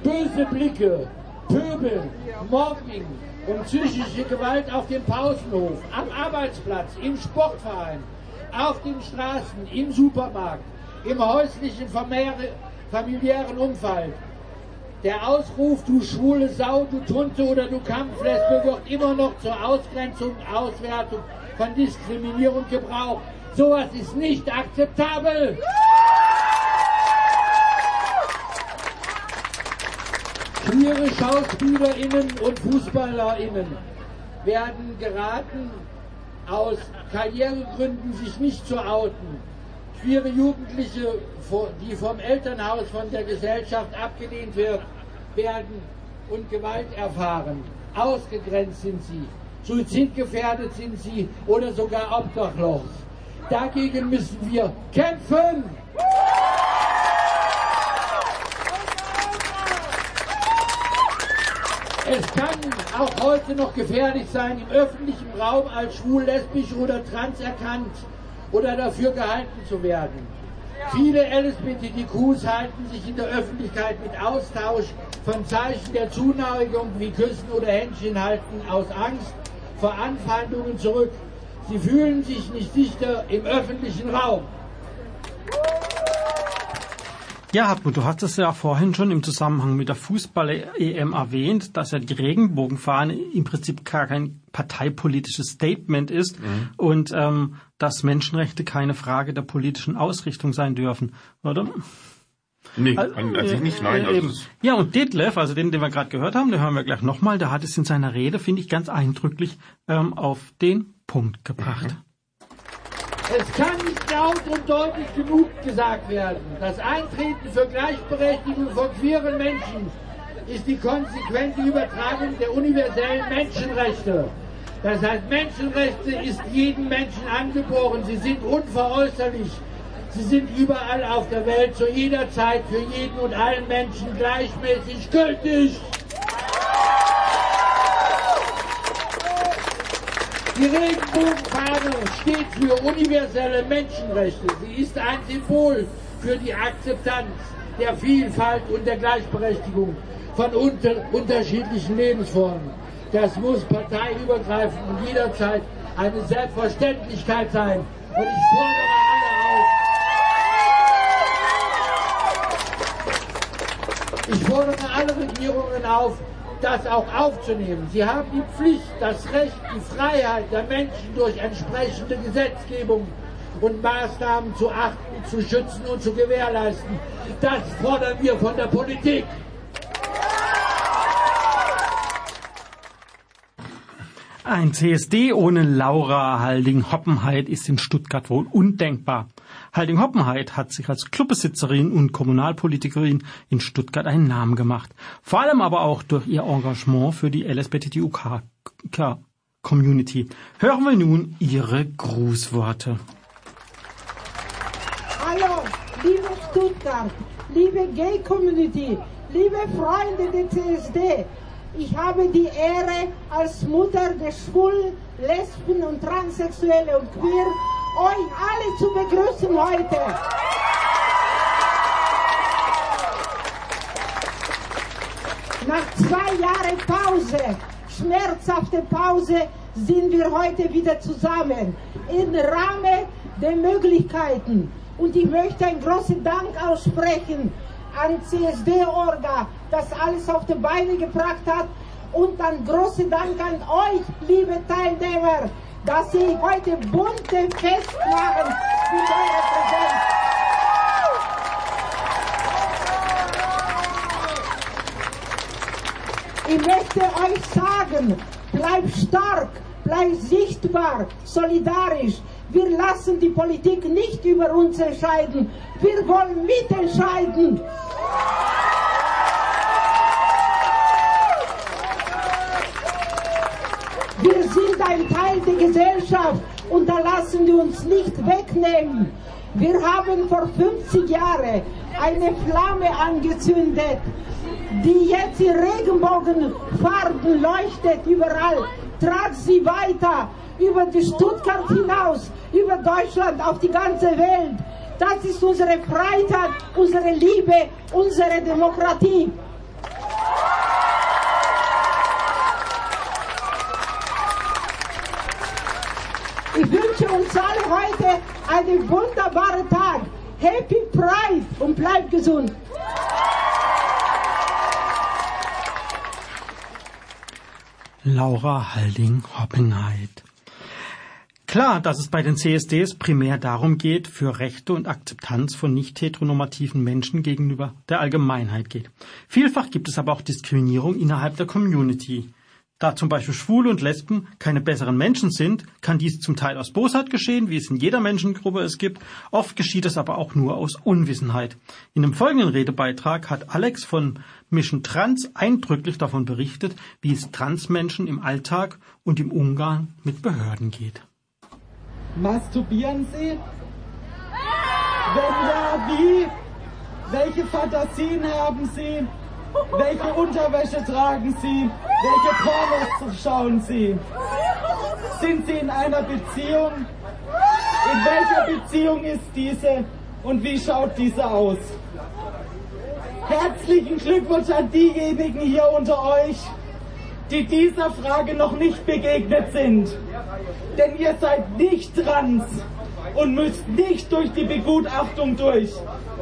böse 0.03 0.45
Blicke, 0.45 1.07
Pöbel, 1.47 2.03
Mobbing 2.49 3.05
und 3.47 3.63
psychische 3.65 4.23
Gewalt 4.23 4.71
auf 4.71 4.87
dem 4.87 5.03
Pausenhof, 5.03 5.79
am 5.91 6.09
Arbeitsplatz, 6.11 6.91
im 7.01 7.17
Sportverein, 7.17 8.01
auf 8.57 8.81
den 8.83 9.01
Straßen, 9.01 9.67
im 9.73 9.91
Supermarkt, 9.91 10.63
im 11.03 11.19
häuslichen 11.19 11.87
familiären 11.89 13.57
Umfeld, 13.57 14.13
der 15.03 15.27
Ausruf, 15.27 15.83
du 15.85 16.01
schwule 16.01 16.49
Sau, 16.49 16.87
du 16.89 16.99
Tunte 17.11 17.43
oder 17.43 17.67
du 17.67 17.79
Kampflesbe, 17.79 18.61
wird 18.63 18.89
immer 18.89 19.13
noch 19.13 19.37
zur 19.39 19.63
Ausgrenzung, 19.63 20.35
Auswertung 20.53 21.19
von 21.57 21.73
Diskriminierung 21.75 22.65
gebraucht. 22.69 23.21
Sowas 23.55 23.87
ist 23.93 24.15
nicht 24.15 24.51
akzeptabel. 24.51 25.57
Queere 30.65 31.07
SchauspielerInnen 31.09 32.39
und 32.39 32.59
FußballerInnen 32.59 33.77
werden 34.45 34.97
geraten, 34.99 35.71
aus 36.49 36.77
Karrieregründen 37.11 38.13
sich 38.13 38.39
nicht 38.39 38.67
zu 38.67 38.77
outen. 38.77 39.50
Queere 40.01 40.29
Jugendliche, 40.29 41.13
die 41.79 41.95
vom 41.95 42.19
Elternhaus, 42.19 42.89
von 42.91 43.11
der 43.11 43.23
Gesellschaft 43.23 43.93
abgelehnt 43.93 44.55
wird, 44.55 44.81
werden 45.35 45.81
und 46.29 46.49
Gewalt 46.49 46.87
erfahren. 46.97 47.63
Ausgegrenzt 47.95 48.81
sind 48.81 48.99
sie, 49.03 49.23
suizidgefährdet 49.63 50.73
sind 50.73 50.99
sie 50.99 51.29
oder 51.45 51.71
sogar 51.73 52.17
obdachlos. 52.17 52.81
Dagegen 53.47 54.09
müssen 54.09 54.37
wir 54.49 54.73
kämpfen. 54.91 55.65
Es 62.09 62.25
kann 62.33 62.59
auch 62.97 63.23
heute 63.23 63.53
noch 63.53 63.73
gefährlich 63.75 64.25
sein, 64.33 64.61
im 64.67 64.75
öffentlichen 64.75 65.29
Raum 65.39 65.67
als 65.67 65.95
schwul, 65.97 66.23
lesbisch 66.23 66.73
oder 66.73 67.05
trans 67.05 67.39
erkannt 67.39 67.95
oder 68.51 68.75
dafür 68.75 69.11
gehalten 69.11 69.65
zu 69.67 69.81
werden. 69.83 70.27
Viele 70.91 71.21
LSBTQs 71.21 72.45
halten 72.45 72.89
sich 72.91 73.07
in 73.07 73.15
der 73.15 73.27
Öffentlichkeit 73.27 73.97
mit 74.01 74.19
Austausch 74.19 74.85
von 75.23 75.45
Zeichen 75.45 75.93
der 75.93 76.11
Zuneigung 76.11 76.89
wie 76.97 77.11
Küssen 77.11 77.49
oder 77.55 77.67
Händchen 77.67 78.21
halten 78.21 78.61
aus 78.69 78.87
Angst 78.91 79.33
vor 79.79 79.93
Anfeindungen 79.93 80.77
zurück. 80.77 81.11
Sie 81.69 81.77
fühlen 81.77 82.23
sich 82.23 82.51
nicht 82.51 82.73
sicher 82.73 83.23
im 83.29 83.45
öffentlichen 83.45 84.09
Raum. 84.09 84.41
Ja, 87.53 87.67
Hartmut, 87.67 87.97
du 87.97 88.05
hast 88.05 88.23
es 88.23 88.37
ja 88.37 88.53
vorhin 88.53 88.95
schon 88.95 89.11
im 89.11 89.23
Zusammenhang 89.23 89.75
mit 89.75 89.89
der 89.89 89.95
Fußball-EM 89.95 91.11
erwähnt, 91.11 91.75
dass 91.75 91.91
ja 91.91 91.99
die 91.99 92.13
Regenbogenfahne 92.13 93.13
im 93.13 93.43
Prinzip 93.43 93.83
gar 93.83 94.07
kein 94.07 94.41
parteipolitisches 94.53 95.47
Statement 95.47 96.11
ist 96.11 96.39
mhm. 96.39 96.69
und 96.77 97.11
ähm, 97.13 97.55
dass 97.77 98.03
Menschenrechte 98.03 98.63
keine 98.63 98.93
Frage 98.93 99.33
der 99.33 99.41
politischen 99.41 99.97
Ausrichtung 99.97 100.53
sein 100.53 100.75
dürfen, 100.75 101.13
oder? 101.43 101.67
Nee, 102.77 102.95
also, 102.95 103.15
an 103.15 103.47
sich 103.47 103.59
nicht, 103.59 103.81
nein. 103.81 104.05
Äh, 104.05 104.07
also 104.07 104.29
ja, 104.61 104.75
und 104.75 104.95
Detlef, 104.95 105.37
also 105.37 105.53
den, 105.53 105.71
den 105.71 105.81
wir 105.81 105.89
gerade 105.89 106.09
gehört 106.09 106.35
haben, 106.35 106.51
den 106.51 106.61
hören 106.61 106.75
wir 106.75 106.85
gleich 106.85 107.01
nochmal, 107.01 107.37
der 107.37 107.51
hat 107.51 107.65
es 107.65 107.77
in 107.77 107.83
seiner 107.83 108.13
Rede, 108.13 108.39
finde 108.39 108.61
ich, 108.61 108.69
ganz 108.69 108.87
eindrücklich 108.87 109.57
ähm, 109.89 110.13
auf 110.13 110.39
den 110.61 110.93
Punkt 111.05 111.43
gebracht. 111.43 111.89
Mhm. 111.89 112.10
Es 113.37 113.49
kann 113.53 113.77
nicht 113.85 114.11
laut 114.11 114.41
und 114.45 114.69
deutlich 114.69 115.07
genug 115.15 115.49
gesagt 115.63 116.09
werden. 116.09 116.37
Das 116.59 116.77
Eintreten 116.79 117.49
für 117.53 117.65
Gleichberechtigung 117.65 118.69
von 118.71 118.89
queeren 118.99 119.37
Menschen 119.37 119.89
ist 120.47 120.67
die 120.67 120.75
konsequente 120.75 121.61
Übertragung 121.61 122.37
der 122.39 122.53
universellen 122.53 123.29
Menschenrechte. 123.29 124.25
Das 124.83 125.01
heißt, 125.01 125.29
Menschenrechte 125.29 126.11
ist 126.11 126.41
jedem 126.51 126.89
Menschen 126.89 127.25
angeboren. 127.33 128.03
Sie 128.05 128.17
sind 128.17 128.43
unveräußerlich. 128.43 129.51
Sie 130.09 130.23
sind 130.23 130.49
überall 130.57 131.03
auf 131.05 131.29
der 131.29 131.45
Welt 131.45 131.77
zu 131.77 131.89
jeder 131.89 132.29
Zeit 132.31 132.63
für 132.69 132.81
jeden 132.97 133.17
und 133.17 133.33
allen 133.33 133.65
Menschen 133.69 134.07
gleichmäßig 134.17 135.09
gültig. 135.09 135.79
Die 140.57 140.65
Regenbogenfahne 140.65 141.91
steht 142.21 142.47
für 142.59 142.73
universelle 142.83 143.63
Menschenrechte. 143.63 144.47
Sie 144.61 144.81
ist 144.81 144.97
ein 144.97 145.19
Symbol 145.27 145.87
für 146.19 146.35
die 146.37 146.53
Akzeptanz 146.53 147.27
der 147.79 147.95
Vielfalt 147.95 148.63
und 148.69 148.85
der 148.85 148.97
Gleichberechtigung 148.97 149.95
von 150.35 150.53
unter 150.53 150.91
unterschiedlichen 151.13 151.95
Lebensformen. 151.97 152.69
Das 153.11 153.35
muss 153.37 153.63
parteiübergreifend 153.65 154.81
und 154.89 155.07
jederzeit 155.07 155.61
eine 155.97 156.21
Selbstverständlichkeit 156.25 157.51
sein. 157.51 157.79
Und 157.79 158.27
ich 158.27 158.43
fordere 158.53 158.85
alle 159.11 159.29
auf, 164.27 164.27
ich 164.27 164.43
fordere 164.43 164.89
alle 164.93 165.15
Regierungen 165.15 165.85
auf, 165.85 166.17
das 166.61 166.85
auch 166.87 167.11
aufzunehmen. 167.13 167.87
Sie 167.91 168.03
haben 168.05 168.29
die 168.31 168.43
Pflicht, 168.55 168.83
das 168.99 169.31
Recht, 169.33 169.55
die 169.75 169.95
Freiheit 169.95 170.51
der 170.51 170.63
Menschen 170.63 171.15
durch 171.15 171.37
entsprechende 171.37 172.17
Gesetzgebung 172.17 173.07
und 173.59 173.81
Maßnahmen 173.81 174.55
zu 174.55 174.71
achten, 174.71 175.25
zu 175.29 175.41
schützen 175.41 175.85
und 175.91 176.01
zu 176.01 176.13
gewährleisten. 176.13 176.99
Das 177.41 177.61
fordern 177.81 178.17
wir 178.21 178.35
von 178.37 178.55
der 178.55 178.67
Politik. 178.67 179.25
Ein 184.43 184.73
CSD 184.73 185.31
ohne 185.33 185.63
Laura 185.63 186.39
Halding-Hoppenheit 186.39 187.47
ist 187.47 187.69
in 187.69 187.77
Stuttgart 187.77 188.29
wohl 188.29 188.47
undenkbar. 188.51 189.27
Halding-Hoppenheit 189.73 190.55
hat 190.57 190.73
sich 190.73 190.89
als 190.89 191.11
Clubbesitzerin 191.11 191.93
und 191.93 192.11
Kommunalpolitikerin 192.11 193.23
in 193.47 193.61
Stuttgart 193.61 194.05
einen 194.05 194.27
Namen 194.27 194.57
gemacht. 194.57 194.93
Vor 195.21 195.39
allem 195.39 195.61
aber 195.61 195.79
auch 195.81 196.03
durch 196.03 196.27
ihr 196.27 196.43
Engagement 196.43 197.15
für 197.15 197.31
die 197.31 197.43
LSBTQ-Community. 197.43 200.27
Hören 200.59 200.83
wir 200.83 200.97
nun 200.97 201.37
ihre 201.39 201.85
Grußworte. 201.85 202.99
Hallo, 205.25 205.63
liebe 206.03 206.27
Stuttgart, 206.49 207.09
liebe 207.55 207.87
Gay-Community, 207.95 208.97
liebe 209.31 209.55
Freunde 209.77 210.29
der 210.33 210.49
CSD, 210.49 211.23
ich 211.77 211.95
habe 211.95 212.27
die 212.27 212.47
Ehre, 212.47 213.07
als 213.29 213.65
Mutter 213.65 214.13
der 214.15 214.33
Schwulen, 214.33 214.97
Lesben 215.17 215.81
und 215.83 216.01
Transsexuelle 216.01 216.99
und 216.99 217.09
Queer 217.13 217.45
euch 217.97 218.27
alle 218.39 218.77
zu 218.77 218.93
begrüßen 218.93 219.49
heute. 219.49 219.97
Nach 225.67 225.85
zwei 225.95 226.33
Jahren 226.35 226.77
Pause, 226.87 227.57
schmerzhafte 227.89 228.81
Pause, 228.89 229.47
sind 229.75 230.11
wir 230.11 230.31
heute 230.31 230.71
wieder 230.73 230.99
zusammen 230.99 231.75
im 232.09 232.35
Rahmen 232.35 233.05
der 233.41 233.55
Möglichkeiten. 233.55 234.71
Und 234.97 235.15
ich 235.15 235.25
möchte 235.25 235.65
einen 235.65 235.81
großen 235.81 236.23
Dank 236.23 236.49
aussprechen 236.61 237.53
an 237.97 238.21
CSD-Orga, 238.23 239.47
das 239.69 239.87
alles 239.93 240.29
auf 240.29 240.45
die 240.45 240.55
Beine 240.55 240.97
gebracht 240.97 241.45
hat. 241.45 241.67
Und 242.13 242.39
dann 242.39 242.65
großen 242.65 243.09
Dank 243.09 243.39
an 243.39 243.61
euch, 243.61 244.01
liebe 244.27 244.59
Teilnehmer, 244.67 245.49
dass 245.85 246.11
Sie 246.11 246.37
heute 246.41 246.77
bunte 246.91 247.49
Fest 247.57 247.95
machen 248.09 248.53
mit 248.91 249.09
eurer 249.09 249.43
Präsenz. 249.51 250.11
Ich 256.47 256.59
möchte 256.67 257.01
euch 257.01 257.45
sagen, 257.53 258.17
bleibt 258.51 258.95
stark, 258.95 259.49
bleibt 259.83 260.21
sichtbar, 260.21 261.07
solidarisch. 261.23 262.21
Wir 262.49 262.69
lassen 262.77 263.19
die 263.19 263.29
Politik 263.29 263.85
nicht 263.85 264.25
über 264.25 264.53
uns 264.53 264.77
entscheiden. 264.79 265.49
Wir 265.79 266.05
wollen 266.07 266.45
mitentscheiden. 266.45 267.61
Wir 274.21 274.43
sind 274.81 274.89
ein 274.89 275.09
Teil 275.09 275.39
der 275.41 275.67
Gesellschaft 275.67 276.41
und 276.69 276.87
da 276.87 276.99
lassen 276.99 277.45
wir 277.45 277.59
uns 277.59 277.83
nicht 277.83 278.17
wegnehmen. 278.25 279.11
Wir 279.53 279.73
haben 279.81 280.27
vor 280.29 280.47
50 280.57 281.09
Jahren 281.09 281.61
eine 281.99 282.33
Flamme 282.47 282.89
angezündet, 282.97 283.97
die 284.83 285.09
jetzt 285.09 285.41
in 285.41 285.51
Regenbogenfarben 285.51 287.41
leuchtet 287.41 288.05
überall. 288.05 288.65
Tragt 288.99 289.35
sie 289.35 289.65
weiter 289.65 290.29
über 290.59 290.85
die 290.85 291.03
Stuttgart 291.03 291.67
hinaus, 291.67 292.31
über 292.53 292.77
Deutschland, 292.77 293.45
auf 293.45 293.59
die 293.59 293.69
ganze 293.69 294.17
Welt. 294.17 294.55
Das 294.99 295.25
ist 295.25 295.43
unsere 295.43 295.79
Freiheit, 295.79 296.51
unsere 296.75 297.11
Liebe, 297.11 297.69
unsere 297.91 298.41
Demokratie. 298.41 299.31
Ich 306.53 306.69
wünsche 306.69 307.00
uns 307.11 307.35
alle 307.35 307.63
heute 307.69 308.21
einen 308.47 308.89
wunderbaren 308.89 309.69
Tag. 309.69 310.01
Happy 310.39 310.77
Pride 310.91 311.45
und 311.59 311.75
bleibt 311.75 312.11
gesund. 312.11 312.51
Laura 318.03 318.75
Halding-Hoppenheit. 318.75 320.23
Klar, 321.45 321.81
dass 321.81 321.99
es 321.99 322.07
bei 322.07 322.21
den 322.23 322.37
CSDs 322.37 322.95
primär 322.95 323.37
darum 323.37 323.77
geht, 323.77 324.07
für 324.07 324.39
Rechte 324.39 324.73
und 324.73 324.87
Akzeptanz 324.87 325.53
von 325.53 325.73
nicht 325.73 326.01
heteronormativen 326.01 326.81
Menschen 326.81 327.23
gegenüber 327.23 327.73
der 327.89 327.99
Allgemeinheit 327.99 328.69
geht. 328.69 328.89
Vielfach 329.27 329.69
gibt 329.69 329.89
es 329.89 329.99
aber 329.99 330.13
auch 330.13 330.21
Diskriminierung 330.21 330.95
innerhalb 330.95 331.35
der 331.35 331.45
Community. 331.45 332.29
Da 332.81 332.95
zum 332.95 333.09
Beispiel 333.09 333.35
Schwule 333.35 333.69
und 333.69 333.79
Lesben 333.81 334.27
keine 334.39 334.59
besseren 334.59 334.97
Menschen 334.97 335.29
sind, 335.29 335.65
kann 335.81 335.99
dies 335.99 336.19
zum 336.19 336.35
Teil 336.35 336.57
aus 336.57 336.73
Bosheit 336.73 337.11
geschehen, 337.11 337.47
wie 337.51 337.57
es 337.57 337.69
in 337.69 337.75
jeder 337.75 337.99
Menschengruppe 337.99 338.61
es 338.61 338.79
gibt. 338.79 338.99
Oft 339.29 339.55
geschieht 339.55 339.85
es 339.85 339.99
aber 339.99 340.17
auch 340.17 340.33
nur 340.33 340.57
aus 340.57 340.77
Unwissenheit. 340.83 341.57
In 341.93 342.01
dem 342.01 342.15
folgenden 342.15 342.49
Redebeitrag 342.49 343.29
hat 343.29 343.53
Alex 343.53 343.83
von 343.83 344.17
Mission 344.49 344.81
Trans 344.81 345.29
eindrücklich 345.35 345.99
davon 345.99 346.25
berichtet, 346.25 346.75
wie 347.03 347.13
es 347.13 347.29
Transmenschen 347.29 348.07
im 348.07 348.19
Alltag 348.19 348.79
und 349.03 349.19
im 349.19 349.31
Umgang 349.31 349.89
mit 350.03 350.23
Behörden 350.23 350.71
geht. 350.71 351.03
Masturbieren 352.15 353.05
Sie? 353.13 353.37
Wenn 355.13 355.35
ja, 355.47 355.87
wie? 355.87 356.25
Welche 357.11 357.45
Fantasien 357.45 358.23
haben 358.23 358.67
Sie? 358.75 359.05
Welche 359.53 360.13
Unterwäsche 360.13 360.83
tragen 360.85 361.35
Sie? 361.41 361.69
Welche 362.03 362.35
Pornos 362.43 363.21
schauen 363.23 363.61
Sie? 363.61 363.97
Sind 365.19 365.45
Sie 365.45 365.53
in 365.53 365.69
einer 365.69 366.01
Beziehung? 366.03 366.71
In 367.91 367.99
welcher 368.05 368.61
Beziehung 368.61 369.03
ist 369.03 369.23
diese 369.35 369.83
und 370.23 370.43
wie 370.43 370.57
schaut 370.57 370.97
diese 370.97 371.25
aus? 371.25 371.57
Herzlichen 373.27 373.97
Glückwunsch 373.97 374.49
an 374.49 374.71
diejenigen 374.71 375.39
hier 375.39 375.69
unter 375.77 376.01
euch, 376.03 376.37
die 377.29 377.45
dieser 377.45 377.91
Frage 377.91 378.33
noch 378.33 378.53
nicht 378.53 378.85
begegnet 378.85 379.51
sind. 379.51 379.89
Denn 380.77 380.97
ihr 380.97 381.15
seid 381.19 381.57
nicht 381.57 381.95
trans 381.95 382.43
und 383.15 383.35
müsst 383.35 383.67
nicht 383.67 384.11
durch 384.11 384.31
die 384.33 384.45
Begutachtung 384.45 385.35
durch, 385.35 385.71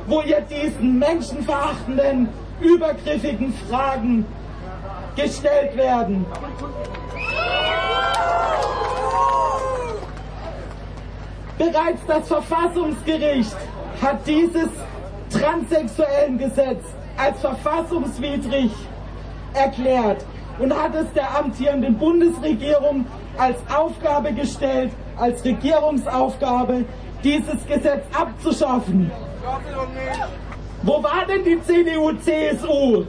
wo 0.07 0.21
ihr 0.21 0.41
diesen 0.41 0.99
menschenverachtenden 0.99 2.29
übergriffigen 2.61 3.53
Fragen 3.69 4.25
gestellt 5.15 5.75
werden. 5.75 6.25
Bereits 11.57 12.05
das 12.07 12.27
Verfassungsgericht 12.27 13.55
hat 14.01 14.25
dieses 14.25 14.69
transsexuellen 15.29 16.37
Gesetz 16.37 16.83
als 17.17 17.39
verfassungswidrig 17.41 18.71
erklärt 19.53 20.25
und 20.59 20.73
hat 20.73 20.95
es 20.95 21.11
der 21.13 21.37
amtierenden 21.37 21.97
Bundesregierung 21.97 23.05
als 23.37 23.57
Aufgabe 23.73 24.33
gestellt, 24.33 24.91
als 25.17 25.43
Regierungsaufgabe, 25.43 26.85
dieses 27.23 27.65
Gesetz 27.67 28.03
abzuschaffen. 28.17 29.11
Wo 30.83 31.03
war 31.03 31.25
denn 31.27 31.43
die 31.43 31.61
CDU, 31.61 32.13
CSU? 32.13 33.05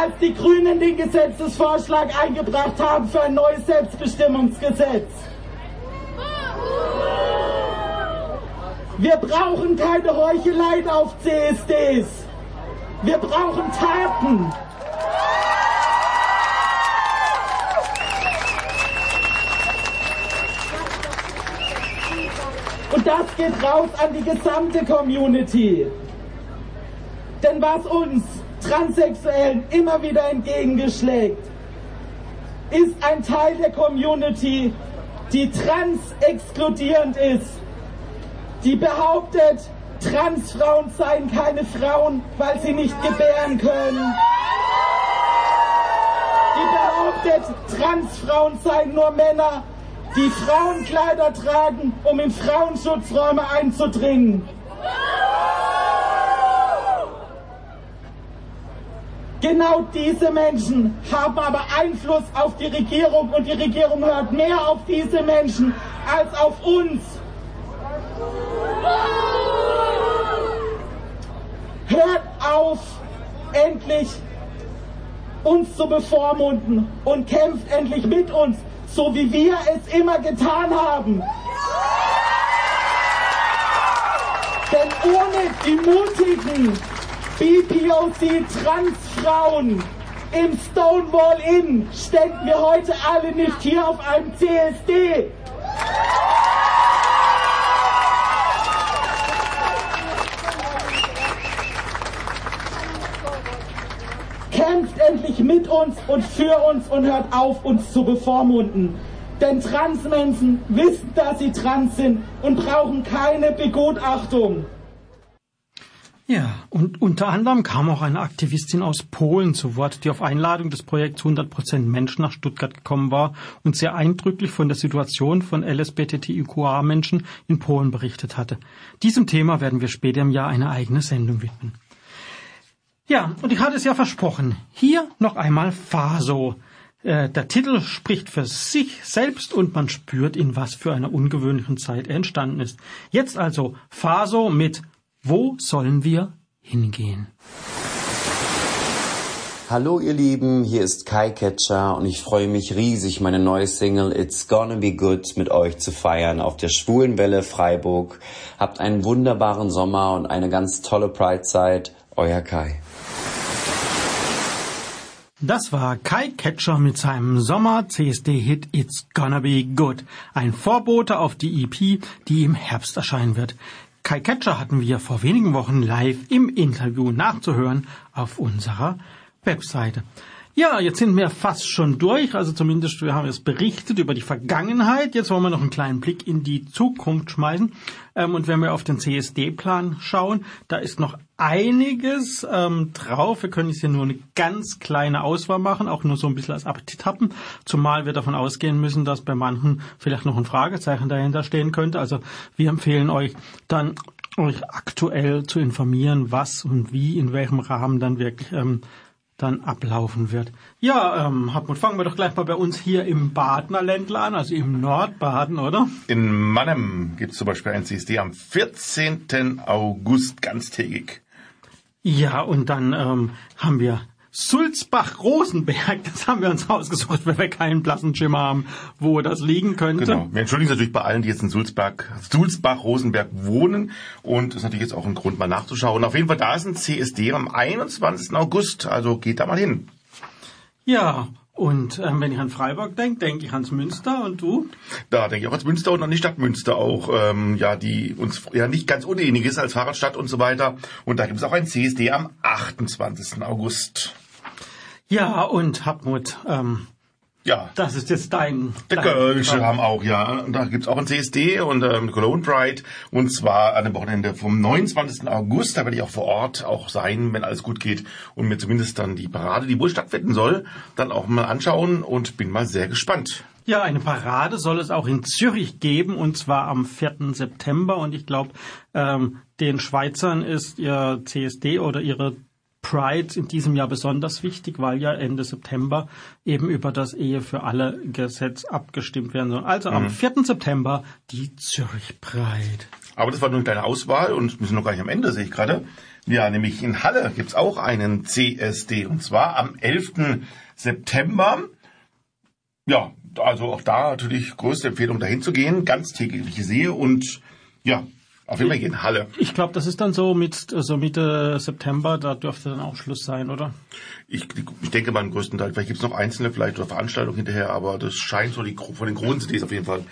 Als 0.00 0.12
die 0.20 0.34
Grünen 0.34 0.78
den 0.78 0.96
Gesetzesvorschlag 0.96 2.10
eingebracht 2.22 2.78
haben 2.78 3.08
für 3.08 3.22
ein 3.22 3.34
neues 3.34 3.64
Selbstbestimmungsgesetz. 3.66 5.08
Wir 8.98 9.16
brauchen 9.16 9.76
keine 9.76 10.14
Heucheleien 10.14 10.88
auf 10.88 11.14
CSDs. 11.22 12.06
Wir 13.02 13.18
brauchen 13.18 13.64
Taten. 13.72 14.52
Das 23.04 23.36
geht 23.36 23.62
raus 23.62 23.90
an 24.02 24.14
die 24.14 24.22
gesamte 24.22 24.82
Community. 24.84 25.86
Denn 27.42 27.60
was 27.60 27.84
uns 27.84 28.24
Transsexuellen 28.66 29.64
immer 29.68 30.00
wieder 30.00 30.30
entgegengeschlägt, 30.30 31.44
ist 32.70 32.94
ein 33.02 33.22
Teil 33.22 33.56
der 33.56 33.72
Community, 33.72 34.72
die 35.32 35.50
trans-exkludierend 35.50 37.16
ist, 37.18 37.50
die 38.64 38.76
behauptet, 38.76 39.60
Transfrauen 40.00 40.90
seien 40.96 41.30
keine 41.30 41.64
Frauen, 41.64 42.22
weil 42.38 42.58
sie 42.60 42.72
nicht 42.72 42.94
gebären 43.02 43.58
können. 43.58 44.14
Die 46.56 47.26
behauptet, 47.26 47.54
Transfrauen 47.78 48.58
seien 48.64 48.94
nur 48.94 49.10
Männer, 49.10 49.62
die 50.16 50.30
Frauenkleider 50.30 51.32
tragen, 51.32 51.92
um 52.04 52.20
in 52.20 52.30
Frauenschutzräume 52.30 53.42
einzudringen. 53.50 54.48
Genau 59.40 59.84
diese 59.92 60.30
Menschen 60.30 60.96
haben 61.12 61.38
aber 61.38 61.66
Einfluss 61.78 62.22
auf 62.34 62.56
die 62.56 62.66
Regierung 62.66 63.28
und 63.30 63.46
die 63.46 63.52
Regierung 63.52 64.02
hört 64.02 64.32
mehr 64.32 64.56
auf 64.68 64.78
diese 64.88 65.22
Menschen 65.22 65.74
als 66.10 66.32
auf 66.38 66.54
uns. 66.64 67.02
Hört 71.88 72.22
auf, 72.40 72.78
endlich 73.52 74.08
uns 75.42 75.76
zu 75.76 75.86
bevormunden 75.86 76.88
und 77.04 77.28
kämpft 77.28 77.70
endlich 77.70 78.06
mit 78.06 78.30
uns, 78.30 78.56
so 78.94 79.12
wie 79.12 79.30
wir 79.32 79.56
es 79.74 79.92
immer 79.92 80.18
getan 80.18 80.72
haben. 80.72 81.22
Denn 84.70 85.12
ohne 85.12 85.50
die 85.66 85.74
mutigen 85.74 86.78
BPOC 87.38 88.44
Transfrauen 88.62 89.82
im 90.32 90.58
Stonewall 90.70 91.40
Inn 91.40 91.88
ständen 91.92 92.46
wir 92.46 92.58
heute 92.58 92.94
alle 93.08 93.32
nicht 93.32 93.60
hier 93.60 93.86
auf 93.88 93.98
einem 94.06 94.32
CSD. 94.36 95.30
Kämpft 104.52 104.93
endlich 105.08 105.38
mit 105.40 105.68
uns 105.68 105.96
und 106.08 106.24
für 106.24 106.56
uns 106.70 106.88
und 106.88 107.04
hört 107.04 107.26
auf, 107.32 107.64
uns 107.64 107.92
zu 107.92 108.04
bevormunden. 108.04 108.94
Denn 109.40 109.60
Transmenschen 109.60 110.60
wissen, 110.68 111.10
dass 111.14 111.38
sie 111.38 111.52
trans 111.52 111.96
sind 111.96 112.22
und 112.42 112.56
brauchen 112.56 113.02
keine 113.02 113.52
Begutachtung. 113.52 114.64
Ja, 116.26 116.54
und 116.70 117.02
unter 117.02 117.28
anderem 117.28 117.62
kam 117.62 117.90
auch 117.90 118.00
eine 118.00 118.20
Aktivistin 118.20 118.80
aus 118.80 119.02
Polen 119.02 119.52
zu 119.52 119.76
Wort, 119.76 120.04
die 120.04 120.10
auf 120.10 120.22
Einladung 120.22 120.70
des 120.70 120.82
Projekts 120.82 121.22
100% 121.22 121.80
Menschen 121.80 122.22
nach 122.22 122.32
Stuttgart 122.32 122.72
gekommen 122.72 123.10
war 123.10 123.34
und 123.62 123.76
sehr 123.76 123.94
eindrücklich 123.94 124.50
von 124.50 124.68
der 124.68 124.76
Situation 124.76 125.42
von 125.42 125.62
LSBTTIQA-Menschen 125.62 127.26
in 127.46 127.58
Polen 127.58 127.90
berichtet 127.90 128.38
hatte. 128.38 128.56
Diesem 129.02 129.26
Thema 129.26 129.60
werden 129.60 129.82
wir 129.82 129.88
später 129.88 130.22
im 130.22 130.30
Jahr 130.30 130.48
eine 130.48 130.70
eigene 130.70 131.02
Sendung 131.02 131.42
widmen. 131.42 131.74
Ja, 133.06 133.36
und 133.42 133.52
ich 133.52 133.58
hatte 133.58 133.76
es 133.76 133.84
ja 133.84 133.94
versprochen. 133.94 134.56
Hier 134.72 135.06
noch 135.18 135.36
einmal 135.36 135.72
Faso. 135.72 136.54
Äh, 137.02 137.28
der 137.28 137.48
Titel 137.48 137.82
spricht 137.82 138.30
für 138.30 138.46
sich 138.46 139.04
selbst 139.04 139.52
und 139.52 139.74
man 139.74 139.90
spürt, 139.90 140.36
in 140.36 140.56
was 140.56 140.74
für 140.74 140.94
einer 140.94 141.12
ungewöhnlichen 141.12 141.76
Zeit 141.76 142.06
er 142.06 142.16
entstanden 142.16 142.60
ist. 142.60 142.78
Jetzt 143.10 143.36
also 143.36 143.74
Faso 143.90 144.48
mit 144.48 144.80
Wo 145.22 145.54
sollen 145.58 146.02
wir 146.02 146.32
hingehen? 146.62 147.26
Hallo 149.68 150.00
ihr 150.00 150.14
Lieben, 150.14 150.64
hier 150.64 150.82
ist 150.82 151.04
Kai 151.04 151.30
Ketcher 151.30 151.96
und 151.96 152.06
ich 152.06 152.22
freue 152.22 152.48
mich 152.48 152.74
riesig, 152.74 153.20
meine 153.20 153.38
neue 153.38 153.66
Single 153.66 154.12
It's 154.18 154.48
Gonna 154.48 154.76
Be 154.76 154.94
Good 154.94 155.36
mit 155.36 155.50
euch 155.50 155.76
zu 155.76 155.90
feiern 155.90 156.40
auf 156.40 156.56
der 156.56 156.68
Schwulenwelle 156.68 157.42
Freiburg. 157.42 158.18
Habt 158.58 158.80
einen 158.80 159.04
wunderbaren 159.04 159.70
Sommer 159.70 160.14
und 160.14 160.26
eine 160.26 160.48
ganz 160.48 160.80
tolle 160.80 161.10
Pride-Zeit. 161.10 161.94
Euer 162.16 162.40
Kai. 162.40 162.80
Das 165.46 165.72
war 165.72 165.96
Kai 165.96 166.28
Ketcher 166.28 166.78
mit 166.78 166.96
seinem 166.96 167.38
Sommer-CSD-Hit 167.38 168.68
It's 168.72 169.06
Gonna 169.12 169.40
Be 169.40 169.62
Good. 169.62 170.02
Ein 170.32 170.54
Vorbote 170.54 171.18
auf 171.18 171.34
die 171.34 171.62
EP, 171.62 172.02
die 172.28 172.44
im 172.44 172.54
Herbst 172.54 172.96
erscheinen 172.96 173.36
wird. 173.36 173.54
Kai 174.02 174.20
Ketcher 174.20 174.58
hatten 174.58 174.80
wir 174.80 174.98
vor 174.98 175.22
wenigen 175.22 175.52
Wochen 175.52 175.82
live 175.82 176.16
im 176.30 176.48
Interview 176.48 177.12
nachzuhören 177.12 177.86
auf 178.14 178.38
unserer 178.38 178.96
Webseite. 179.42 180.02
Ja, 180.56 180.78
jetzt 180.78 181.00
sind 181.00 181.16
wir 181.16 181.30
fast 181.30 181.68
schon 181.68 181.98
durch, 181.98 182.36
also 182.36 182.52
zumindest 182.52 183.02
wir 183.02 183.12
haben 183.12 183.26
jetzt 183.26 183.44
berichtet 183.44 183.98
über 183.98 184.14
die 184.14 184.20
Vergangenheit. 184.20 185.16
Jetzt 185.16 185.32
wollen 185.32 185.42
wir 185.42 185.50
noch 185.50 185.60
einen 185.60 185.70
kleinen 185.70 185.98
Blick 185.98 186.28
in 186.28 186.44
die 186.44 186.64
Zukunft 186.64 187.32
schmeißen. 187.32 187.72
Ähm, 188.14 188.36
und 188.36 188.46
wenn 188.46 188.60
wir 188.60 188.72
auf 188.72 188.84
den 188.84 189.00
CSD-Plan 189.00 189.96
schauen, 189.98 190.44
da 190.68 190.76
ist 190.76 191.00
noch 191.00 191.18
einiges 191.36 192.46
ähm, 192.48 192.92
drauf. 192.92 193.42
Wir 193.42 193.50
können 193.50 193.70
jetzt 193.70 193.80
hier 193.80 193.88
nur 193.88 194.04
eine 194.04 194.20
ganz 194.36 194.78
kleine 194.78 195.24
Auswahl 195.24 195.58
machen, 195.58 195.88
auch 195.88 196.04
nur 196.04 196.16
so 196.16 196.28
ein 196.28 196.36
bisschen 196.36 196.54
als 196.54 196.66
Appetit 196.66 197.04
haben. 197.04 197.30
Zumal 197.64 198.06
wir 198.06 198.12
davon 198.12 198.36
ausgehen 198.36 198.80
müssen, 198.80 199.04
dass 199.04 199.22
bei 199.22 199.34
manchen 199.34 199.80
vielleicht 199.98 200.24
noch 200.24 200.36
ein 200.36 200.44
Fragezeichen 200.44 201.08
dahinter 201.08 201.42
stehen 201.42 201.72
könnte. 201.72 201.98
Also 201.98 202.20
wir 202.54 202.68
empfehlen 202.68 203.10
euch 203.10 203.34
dann 203.66 203.96
euch 204.36 204.62
aktuell 204.68 205.44
zu 205.44 205.58
informieren, 205.58 206.30
was 206.30 206.64
und 206.64 206.92
wie, 206.92 207.18
in 207.18 207.32
welchem 207.32 207.58
Rahmen 207.60 207.98
dann 207.98 208.18
wirklich 208.18 208.52
ähm, 208.52 208.82
dann 209.36 209.62
ablaufen 209.62 210.30
wird. 210.30 210.52
Ja, 210.80 211.26
ähm, 211.26 211.54
Hartmut, 211.54 211.78
fangen 211.78 211.98
wir 211.98 212.04
doch 212.04 212.16
gleich 212.16 212.36
mal 212.36 212.44
bei 212.44 212.54
uns 212.54 212.78
hier 212.78 213.04
im 213.04 213.32
Badener 213.32 213.82
Ländler 213.82 214.22
an, 214.22 214.34
also 214.34 214.54
im 214.54 214.80
Nordbaden, 214.80 215.58
oder? 215.58 215.88
In 216.06 216.32
Mannem 216.32 217.16
gibt 217.16 217.32
es 217.32 217.38
zum 217.38 217.46
Beispiel 217.46 217.72
ein 217.72 217.84
CSD 217.84 218.18
am 218.18 218.32
14. 218.32 219.60
August 219.66 220.40
ganztägig. 220.40 221.22
Ja, 222.02 222.42
und 222.42 222.68
dann 222.68 222.92
ähm, 222.92 223.30
haben 223.56 223.80
wir 223.80 224.02
Sulzbach-Rosenberg, 224.36 226.02
das 226.02 226.26
haben 226.26 226.42
wir 226.42 226.50
uns 226.50 226.68
ausgesucht, 226.68 227.20
weil 227.24 227.38
wir 227.38 227.48
keinen 227.48 227.84
blassen 227.84 228.16
Schimmer 228.16 228.40
haben, 228.40 228.66
wo 228.98 229.20
das 229.20 229.40
liegen 229.40 229.76
könnte. 229.76 230.06
Genau. 230.06 230.28
Wir 230.32 230.40
entschuldigen 230.40 230.68
uns 230.68 230.76
natürlich 230.76 230.92
bei 230.92 231.02
allen, 231.02 231.22
die 231.22 231.28
jetzt 231.28 231.42
in 231.42 231.50
Sulzbach, 231.50 231.92
Sulzbach-Rosenberg 232.32 233.28
wohnen. 233.30 233.92
Und 234.22 234.50
das 234.50 234.58
ist 234.58 234.62
natürlich 234.64 234.82
jetzt 234.82 234.92
auch 234.92 235.06
ein 235.06 235.14
Grund, 235.14 235.38
mal 235.38 235.46
nachzuschauen. 235.46 236.02
Auf 236.02 236.16
jeden 236.16 236.26
Fall, 236.26 236.36
da 236.36 236.56
ist 236.56 236.66
ein 236.66 236.74
CSD 236.74 237.32
am 237.32 237.46
21. 237.46 238.34
August, 238.34 238.86
also 238.86 239.18
geht 239.18 239.38
da 239.38 239.46
mal 239.46 239.56
hin. 239.56 239.86
Ja, 240.84 241.28
und 241.52 242.00
ähm, 242.00 242.20
wenn 242.20 242.32
ich 242.32 242.38
an 242.40 242.50
Freiburg 242.50 242.96
denke, 242.96 243.20
denke 243.20 243.46
ich 243.46 243.52
ans 243.52 243.70
Münster 243.70 244.24
und 244.24 244.42
du? 244.42 244.68
Da 245.10 245.28
denke 245.28 245.44
ich 245.44 245.46
auch 245.46 245.52
ans 245.52 245.64
Münster 245.64 245.92
und 245.92 246.02
an 246.02 246.10
die 246.10 246.16
Stadt 246.16 246.38
Münster 246.38 246.74
auch, 246.74 247.08
ähm, 247.12 247.54
ja, 247.56 247.76
die 247.76 248.16
uns 248.18 248.42
ja 248.52 248.66
nicht 248.66 248.88
ganz 248.88 249.04
unähnlich 249.04 249.44
ist 249.44 249.58
als 249.58 249.74
Fahrradstadt 249.74 250.16
und 250.16 250.26
so 250.26 250.40
weiter. 250.40 250.76
Und 251.04 251.20
da 251.20 251.26
gibt 251.26 251.38
es 251.38 251.44
auch 251.44 251.52
ein 251.52 251.68
CSD 251.68 252.10
am 252.10 252.30
28. 252.42 253.40
August. 253.44 254.16
Ja, 255.08 255.42
und 255.42 255.84
Hartmut, 255.84 256.38
ähm, 256.46 256.86
ja. 257.44 257.68
Das 257.74 257.94
ist 257.94 258.08
jetzt 258.08 258.32
dein. 258.32 258.74
Der 258.90 259.02
Kölsche 259.02 259.62
haben 259.62 259.78
auch, 259.78 260.02
ja. 260.02 260.42
Da 260.48 260.64
gibt's 260.64 260.88
auch 260.88 260.96
ein 260.96 261.06
CSD 261.06 261.60
und 261.60 261.82
ähm, 261.82 262.10
Cologne 262.10 262.42
Pride. 262.42 262.82
Und 263.10 263.28
zwar 263.30 263.76
an 263.76 263.84
dem 263.84 263.94
Wochenende 263.94 264.34
vom 264.34 264.62
29. 264.62 265.28
August. 265.28 265.76
Da 265.76 265.84
werde 265.84 265.96
ich 265.96 266.02
auch 266.02 266.08
vor 266.08 266.24
Ort 266.24 266.64
auch 266.64 266.88
sein, 266.88 267.34
wenn 267.34 267.44
alles 267.44 267.62
gut 267.62 267.80
geht. 267.80 268.04
Und 268.34 268.48
mir 268.48 268.56
zumindest 268.56 268.98
dann 268.98 269.14
die 269.14 269.28
Parade, 269.28 269.66
die 269.66 269.78
wohl 269.78 269.90
stattfinden 269.90 270.32
soll, 270.32 270.64
dann 270.96 271.12
auch 271.12 271.26
mal 271.26 271.44
anschauen 271.44 272.02
und 272.02 272.38
bin 272.38 272.48
mal 272.48 272.66
sehr 272.66 272.88
gespannt. 272.88 273.44
Ja, 273.66 273.82
eine 273.82 274.00
Parade 274.00 274.58
soll 274.58 274.78
es 274.78 274.90
auch 274.90 275.06
in 275.06 275.22
Zürich 275.22 275.80
geben 275.80 276.16
und 276.16 276.38
zwar 276.38 276.66
am 276.68 276.86
4. 276.86 277.16
September. 277.32 277.98
Und 277.98 278.14
ich 278.14 278.24
glaube, 278.24 278.52
ähm, 278.94 279.40
den 279.60 279.78
Schweizern 279.80 280.42
ist 280.42 280.78
ihr 280.78 281.20
CSD 281.26 281.78
oder 281.78 282.00
ihre 282.00 282.36
Pride 282.84 283.34
in 283.34 283.48
diesem 283.48 283.74
Jahr 283.74 283.88
besonders 283.88 284.42
wichtig, 284.42 284.78
weil 284.78 285.00
ja 285.00 285.12
Ende 285.12 285.42
September 285.42 286.06
eben 286.44 286.68
über 286.68 286.92
das 286.92 287.14
Ehe 287.14 287.40
für 287.40 287.62
alle 287.62 287.98
Gesetz 288.04 288.66
abgestimmt 288.66 289.32
werden 289.32 289.50
soll. 289.50 289.64
Also 289.64 289.90
mhm. 289.90 289.96
am 289.96 290.10
4. 290.10 290.44
September 290.44 291.02
die 291.30 291.56
Zürich 291.56 292.20
Pride. 292.20 292.84
Aber 293.16 293.30
das 293.30 293.40
war 293.40 293.48
nur 293.48 293.56
eine 293.56 293.64
kleine 293.64 293.84
Auswahl 293.84 294.32
und 294.32 294.60
wir 294.60 294.66
sind 294.66 294.76
noch 294.76 294.84
gar 294.84 294.92
nicht 294.92 295.00
am 295.00 295.08
Ende, 295.08 295.32
sehe 295.32 295.44
ich 295.44 295.50
gerade. 295.50 295.84
Ja, 296.26 296.50
nämlich 296.50 296.82
in 296.82 297.02
Halle 297.02 297.32
gibt's 297.34 297.54
auch 297.54 297.78
einen 297.78 298.26
CSD 298.26 299.06
und 299.06 299.22
zwar 299.22 299.56
am 299.56 299.76
11. 299.80 300.42
September. 300.74 301.64
Ja, 302.86 303.12
also 303.38 303.72
auch 303.72 303.80
da 303.80 304.10
natürlich 304.10 304.56
größte 304.56 304.88
Empfehlung 304.88 305.20
dahin 305.20 305.40
zu 305.40 305.52
gehen, 305.52 305.86
ganztägliche 305.86 306.64
Sehe 306.64 306.92
und 306.92 307.40
ja, 307.82 308.06
auf 308.46 308.58
jeden 308.58 308.70
Fall 308.70 308.80
in 308.80 309.02
Halle. 309.02 309.26
Ich 309.38 309.54
glaube, 309.54 309.72
das 309.72 309.86
ist 309.86 310.00
dann 310.00 310.12
so 310.12 310.34
mit 310.34 310.54
so 310.54 310.96
Mitte 310.96 311.58
September, 311.58 312.18
da 312.18 312.34
dürfte 312.34 312.70
dann 312.70 312.80
auch 312.80 312.96
Schluss 312.96 313.24
sein, 313.24 313.50
oder? 313.50 313.72
Ich, 314.28 314.46
ich 314.82 314.90
denke 314.90 315.12
mal 315.12 315.24
im 315.24 315.30
größten 315.30 315.58
Teil. 315.58 315.72
Vielleicht 315.72 315.88
gibt's 315.88 316.02
noch 316.02 316.12
einzelne 316.12 316.50
vielleicht 316.50 316.78
oder 316.78 316.86
Veranstaltungen 316.86 317.36
hinterher, 317.36 317.70
aber 317.70 317.98
das 317.98 318.14
scheint 318.14 318.54
so 318.54 318.62
die, 318.62 318.76
von 318.76 319.06
den 319.06 319.16
großen 319.16 319.40
CDs 319.40 319.62
auf 319.62 319.72
jeden 319.72 319.86
Fall 319.86 320.04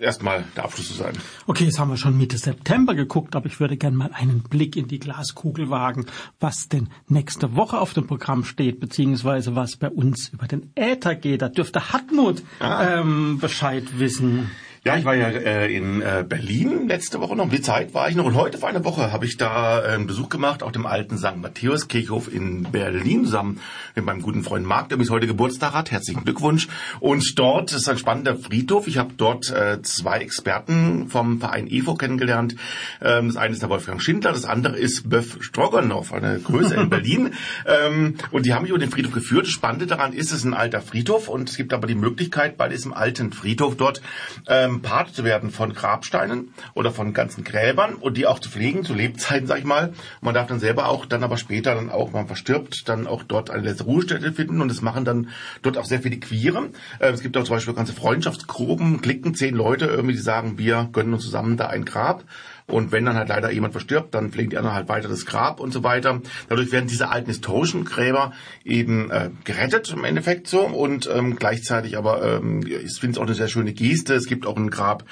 erstmal 0.00 0.44
der 0.56 0.64
Abschluss 0.64 0.88
zu 0.88 0.94
sein. 0.94 1.14
Okay, 1.46 1.64
jetzt 1.64 1.78
haben 1.78 1.90
wir 1.90 1.96
schon 1.96 2.16
Mitte 2.16 2.38
September 2.38 2.94
geguckt, 2.94 3.36
aber 3.36 3.46
ich 3.46 3.60
würde 3.60 3.76
gerne 3.76 3.96
mal 3.96 4.10
einen 4.12 4.42
Blick 4.42 4.76
in 4.76 4.88
die 4.88 4.98
Glaskugel 4.98 5.70
wagen, 5.70 6.06
was 6.40 6.68
denn 6.68 6.88
nächste 7.08 7.56
Woche 7.56 7.78
auf 7.78 7.94
dem 7.94 8.06
Programm 8.06 8.44
steht, 8.44 8.80
beziehungsweise 8.80 9.54
was 9.54 9.76
bei 9.76 9.88
uns 9.88 10.28
über 10.28 10.46
den 10.46 10.70
Äther 10.74 11.14
geht. 11.14 11.42
Da 11.42 11.48
dürfte 11.48 11.92
Hartmut 11.92 12.42
ah. 12.60 12.98
ähm, 12.98 13.38
Bescheid 13.40 13.98
wissen. 13.98 14.50
Ja, 14.86 14.98
ich 14.98 15.06
war 15.06 15.14
ja 15.14 15.28
äh, 15.28 15.74
in 15.74 16.02
äh, 16.02 16.26
Berlin 16.28 16.88
letzte 16.88 17.18
Woche 17.18 17.34
noch, 17.34 17.44
um 17.44 17.50
die 17.50 17.62
Zeit 17.62 17.94
war 17.94 18.10
ich 18.10 18.16
noch 18.16 18.26
und 18.26 18.34
heute 18.34 18.58
vor 18.58 18.68
einer 18.68 18.84
Woche 18.84 19.12
habe 19.12 19.24
ich 19.24 19.38
da 19.38 19.80
äh, 19.80 19.94
einen 19.94 20.06
Besuch 20.06 20.28
gemacht 20.28 20.62
auf 20.62 20.72
dem 20.72 20.84
alten 20.84 21.16
St. 21.16 21.38
Matthäus 21.38 21.88
Kirchhof 21.88 22.30
in 22.30 22.64
Berlin 22.64 23.24
zusammen 23.24 23.60
mit 23.94 24.04
meinem 24.04 24.20
guten 24.20 24.44
Freund 24.44 24.66
Marc, 24.66 24.90
der 24.90 24.98
bis 24.98 25.08
heute 25.08 25.26
Geburtstag 25.26 25.72
hat. 25.72 25.90
Herzlichen 25.90 26.24
Glückwunsch. 26.24 26.68
Und 27.00 27.38
dort 27.38 27.72
ist 27.72 27.88
ein 27.88 27.96
spannender 27.96 28.36
Friedhof. 28.36 28.86
Ich 28.86 28.98
habe 28.98 29.14
dort 29.16 29.50
äh, 29.50 29.80
zwei 29.80 30.18
Experten 30.18 31.08
vom 31.08 31.40
Verein 31.40 31.66
EFO 31.66 31.94
kennengelernt. 31.94 32.54
Ähm, 33.00 33.28
das 33.28 33.38
eine 33.38 33.54
ist 33.54 33.62
der 33.62 33.70
Wolfgang 33.70 34.02
Schindler, 34.02 34.32
das 34.32 34.44
andere 34.44 34.76
ist 34.76 35.08
Böff 35.08 35.38
Stroganow, 35.40 36.12
eine 36.12 36.40
Größe 36.40 36.74
in 36.74 36.90
Berlin. 36.90 37.32
Ähm, 37.64 38.16
und 38.32 38.44
die 38.44 38.52
haben 38.52 38.64
mich 38.64 38.70
über 38.70 38.78
den 38.78 38.90
Friedhof 38.90 39.14
geführt. 39.14 39.46
Das 39.46 39.52
Spannende 39.52 39.86
daran 39.86 40.12
ist, 40.12 40.30
es 40.30 40.40
ist 40.40 40.44
ein 40.44 40.52
alter 40.52 40.82
Friedhof 40.82 41.28
und 41.28 41.48
es 41.48 41.56
gibt 41.56 41.72
aber 41.72 41.86
die 41.86 41.94
Möglichkeit, 41.94 42.58
bei 42.58 42.68
diesem 42.68 42.92
alten 42.92 43.32
Friedhof 43.32 43.78
dort 43.78 44.02
ähm, 44.46 44.73
Pate 44.82 45.12
zu 45.12 45.24
werden 45.24 45.50
von 45.50 45.72
Grabsteinen 45.72 46.54
oder 46.74 46.92
von 46.92 47.12
ganzen 47.12 47.44
Gräbern 47.44 47.94
und 47.94 48.16
die 48.16 48.26
auch 48.26 48.38
zu 48.38 48.50
pflegen, 48.50 48.84
zu 48.84 48.94
Lebzeiten, 48.94 49.46
sag 49.46 49.58
ich 49.58 49.64
mal. 49.64 49.92
man 50.20 50.34
darf 50.34 50.46
dann 50.46 50.60
selber 50.60 50.88
auch 50.88 51.06
dann 51.06 51.22
aber 51.22 51.36
später 51.36 51.74
dann 51.74 51.90
auch, 51.90 52.12
man 52.12 52.26
verstirbt, 52.26 52.88
dann 52.88 53.06
auch 53.06 53.22
dort 53.22 53.50
eine 53.50 53.62
letzte 53.62 53.84
Ruhestätte 53.84 54.32
finden 54.32 54.60
und 54.60 54.68
das 54.68 54.82
machen 54.82 55.04
dann 55.04 55.28
dort 55.62 55.78
auch 55.78 55.84
sehr 55.84 56.00
viele 56.00 56.18
Queere. 56.18 56.70
Äh, 56.98 57.10
es 57.10 57.20
gibt 57.20 57.36
auch 57.36 57.44
zum 57.44 57.56
Beispiel 57.56 57.74
ganze 57.74 57.92
Freundschaftsgruppen, 57.92 59.00
klicken 59.00 59.34
zehn 59.34 59.54
Leute 59.54 59.86
irgendwie, 59.86 60.14
die 60.14 60.20
sagen, 60.20 60.58
wir 60.58 60.88
gönnen 60.92 61.14
uns 61.14 61.24
zusammen 61.24 61.56
da 61.56 61.66
ein 61.66 61.84
Grab 61.84 62.24
Und 62.66 62.92
wenn 62.92 63.04
dann 63.04 63.16
halt 63.16 63.28
leider 63.28 63.50
jemand 63.50 63.72
verstirbt, 63.72 64.14
dann 64.14 64.30
pflegen 64.30 64.50
die 64.50 64.56
anderen 64.56 64.74
halt 64.74 64.88
weiter 64.88 65.08
das 65.08 65.26
Grab 65.26 65.60
und 65.60 65.72
so 65.72 65.82
weiter. 65.82 66.22
Dadurch 66.48 66.72
werden 66.72 66.86
diese 66.86 67.10
alten 67.10 67.28
historischen 67.28 67.84
Gräber 67.84 68.32
eben 68.64 69.10
äh, 69.10 69.30
gerettet 69.44 69.92
im 69.92 70.04
Endeffekt 70.04 70.48
so 70.48 70.62
und 70.62 71.08
ähm, 71.12 71.36
gleichzeitig 71.36 71.98
aber 71.98 72.22
ähm, 72.22 72.66
ich 72.66 72.98
finde 72.98 73.12
es 73.12 73.18
auch 73.18 73.26
eine 73.26 73.34
sehr 73.34 73.48
schöne 73.48 73.74
Geste. 73.74 74.14
Es 74.14 74.26
gibt 74.26 74.46
auch 74.46 74.56
ein 74.56 74.70
Grab 74.70 75.04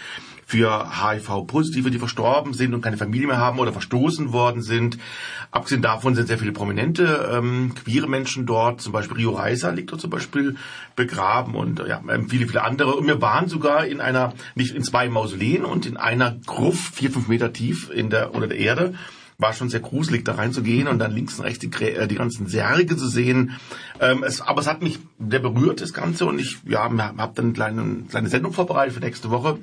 für 0.47 0.91
HIV-Positive, 1.03 1.91
die 1.91 1.99
verstorben 1.99 2.53
sind 2.55 2.75
und 2.75 2.83
keine 2.83 2.97
Familie 2.97 3.27
mehr 3.27 3.39
haben 3.39 3.59
oder 3.59 3.73
verstoßen 3.73 4.33
worden 4.33 4.63
sind. 4.63 4.99
Abgesehen 5.51 5.83
davon 5.83 6.15
sind 6.15 6.29
sehr 6.29 6.39
viele 6.39 6.53
prominente 6.53 7.31
ähm, 7.33 7.75
queere 7.75 8.09
Menschen 8.09 8.47
dort. 8.47 8.81
Zum 8.81 8.93
Beispiel 8.93 9.17
Rio 9.17 9.33
Reiser 9.33 9.73
liegt 9.73 9.93
dort 9.93 10.01
zum 10.01 10.11
Beispiel 10.11 10.57
begraben 10.97 11.55
und 11.55 11.81
ja, 11.87 12.03
ähm, 12.09 12.29
viele, 12.29 12.47
viele 12.47 12.65
andere. 12.65 12.95
Und 12.97 13.07
wir 13.07 13.21
waren 13.21 13.49
sogar 13.49 13.87
in 13.87 14.01
einer, 14.01 14.35
nicht 14.55 14.75
in 14.75 14.83
zwei 14.83 15.09
Mausoleen 15.09 15.65
und 15.65 15.87
in 15.87 15.97
einer 15.97 16.37
Gruft, 16.47 16.95
vier, 16.95 17.11
fünf 17.11 17.29
Meter 17.29 17.53
tief 17.53 17.91
in 17.91 18.11
der, 18.11 18.35
unter 18.35 18.49
der 18.49 18.59
Erde 18.59 18.95
war 19.43 19.53
schon 19.53 19.69
sehr 19.69 19.81
gruselig, 19.81 20.25
da 20.25 20.35
reinzugehen 20.35 20.89
und 20.89 20.99
dann 20.99 21.13
links 21.13 21.39
und 21.39 21.45
rechts 21.45 21.59
die, 21.59 21.85
äh, 21.85 22.07
die 22.07 22.15
ganzen 22.15 22.47
Särge 22.47 22.97
zu 22.97 23.09
sehen. 23.09 23.59
Ähm, 24.01 24.23
es, 24.23 24.41
aber 24.41 24.61
es 24.61 24.67
hat 24.67 24.81
mich 24.83 25.01
sehr 25.19 25.41
berührt, 25.41 25.81
das 25.81 25.93
Ganze, 25.93 26.25
und 26.27 26.39
ich 26.39 26.59
ja, 26.65 26.85
habe 26.85 27.33
dann 27.35 27.45
eine 27.45 27.53
kleine, 27.53 28.05
kleine 28.09 28.29
Sendung 28.29 28.53
vorbereitet 28.53 28.95
für 28.95 29.01
nächste 29.01 29.31
Woche. 29.31 29.59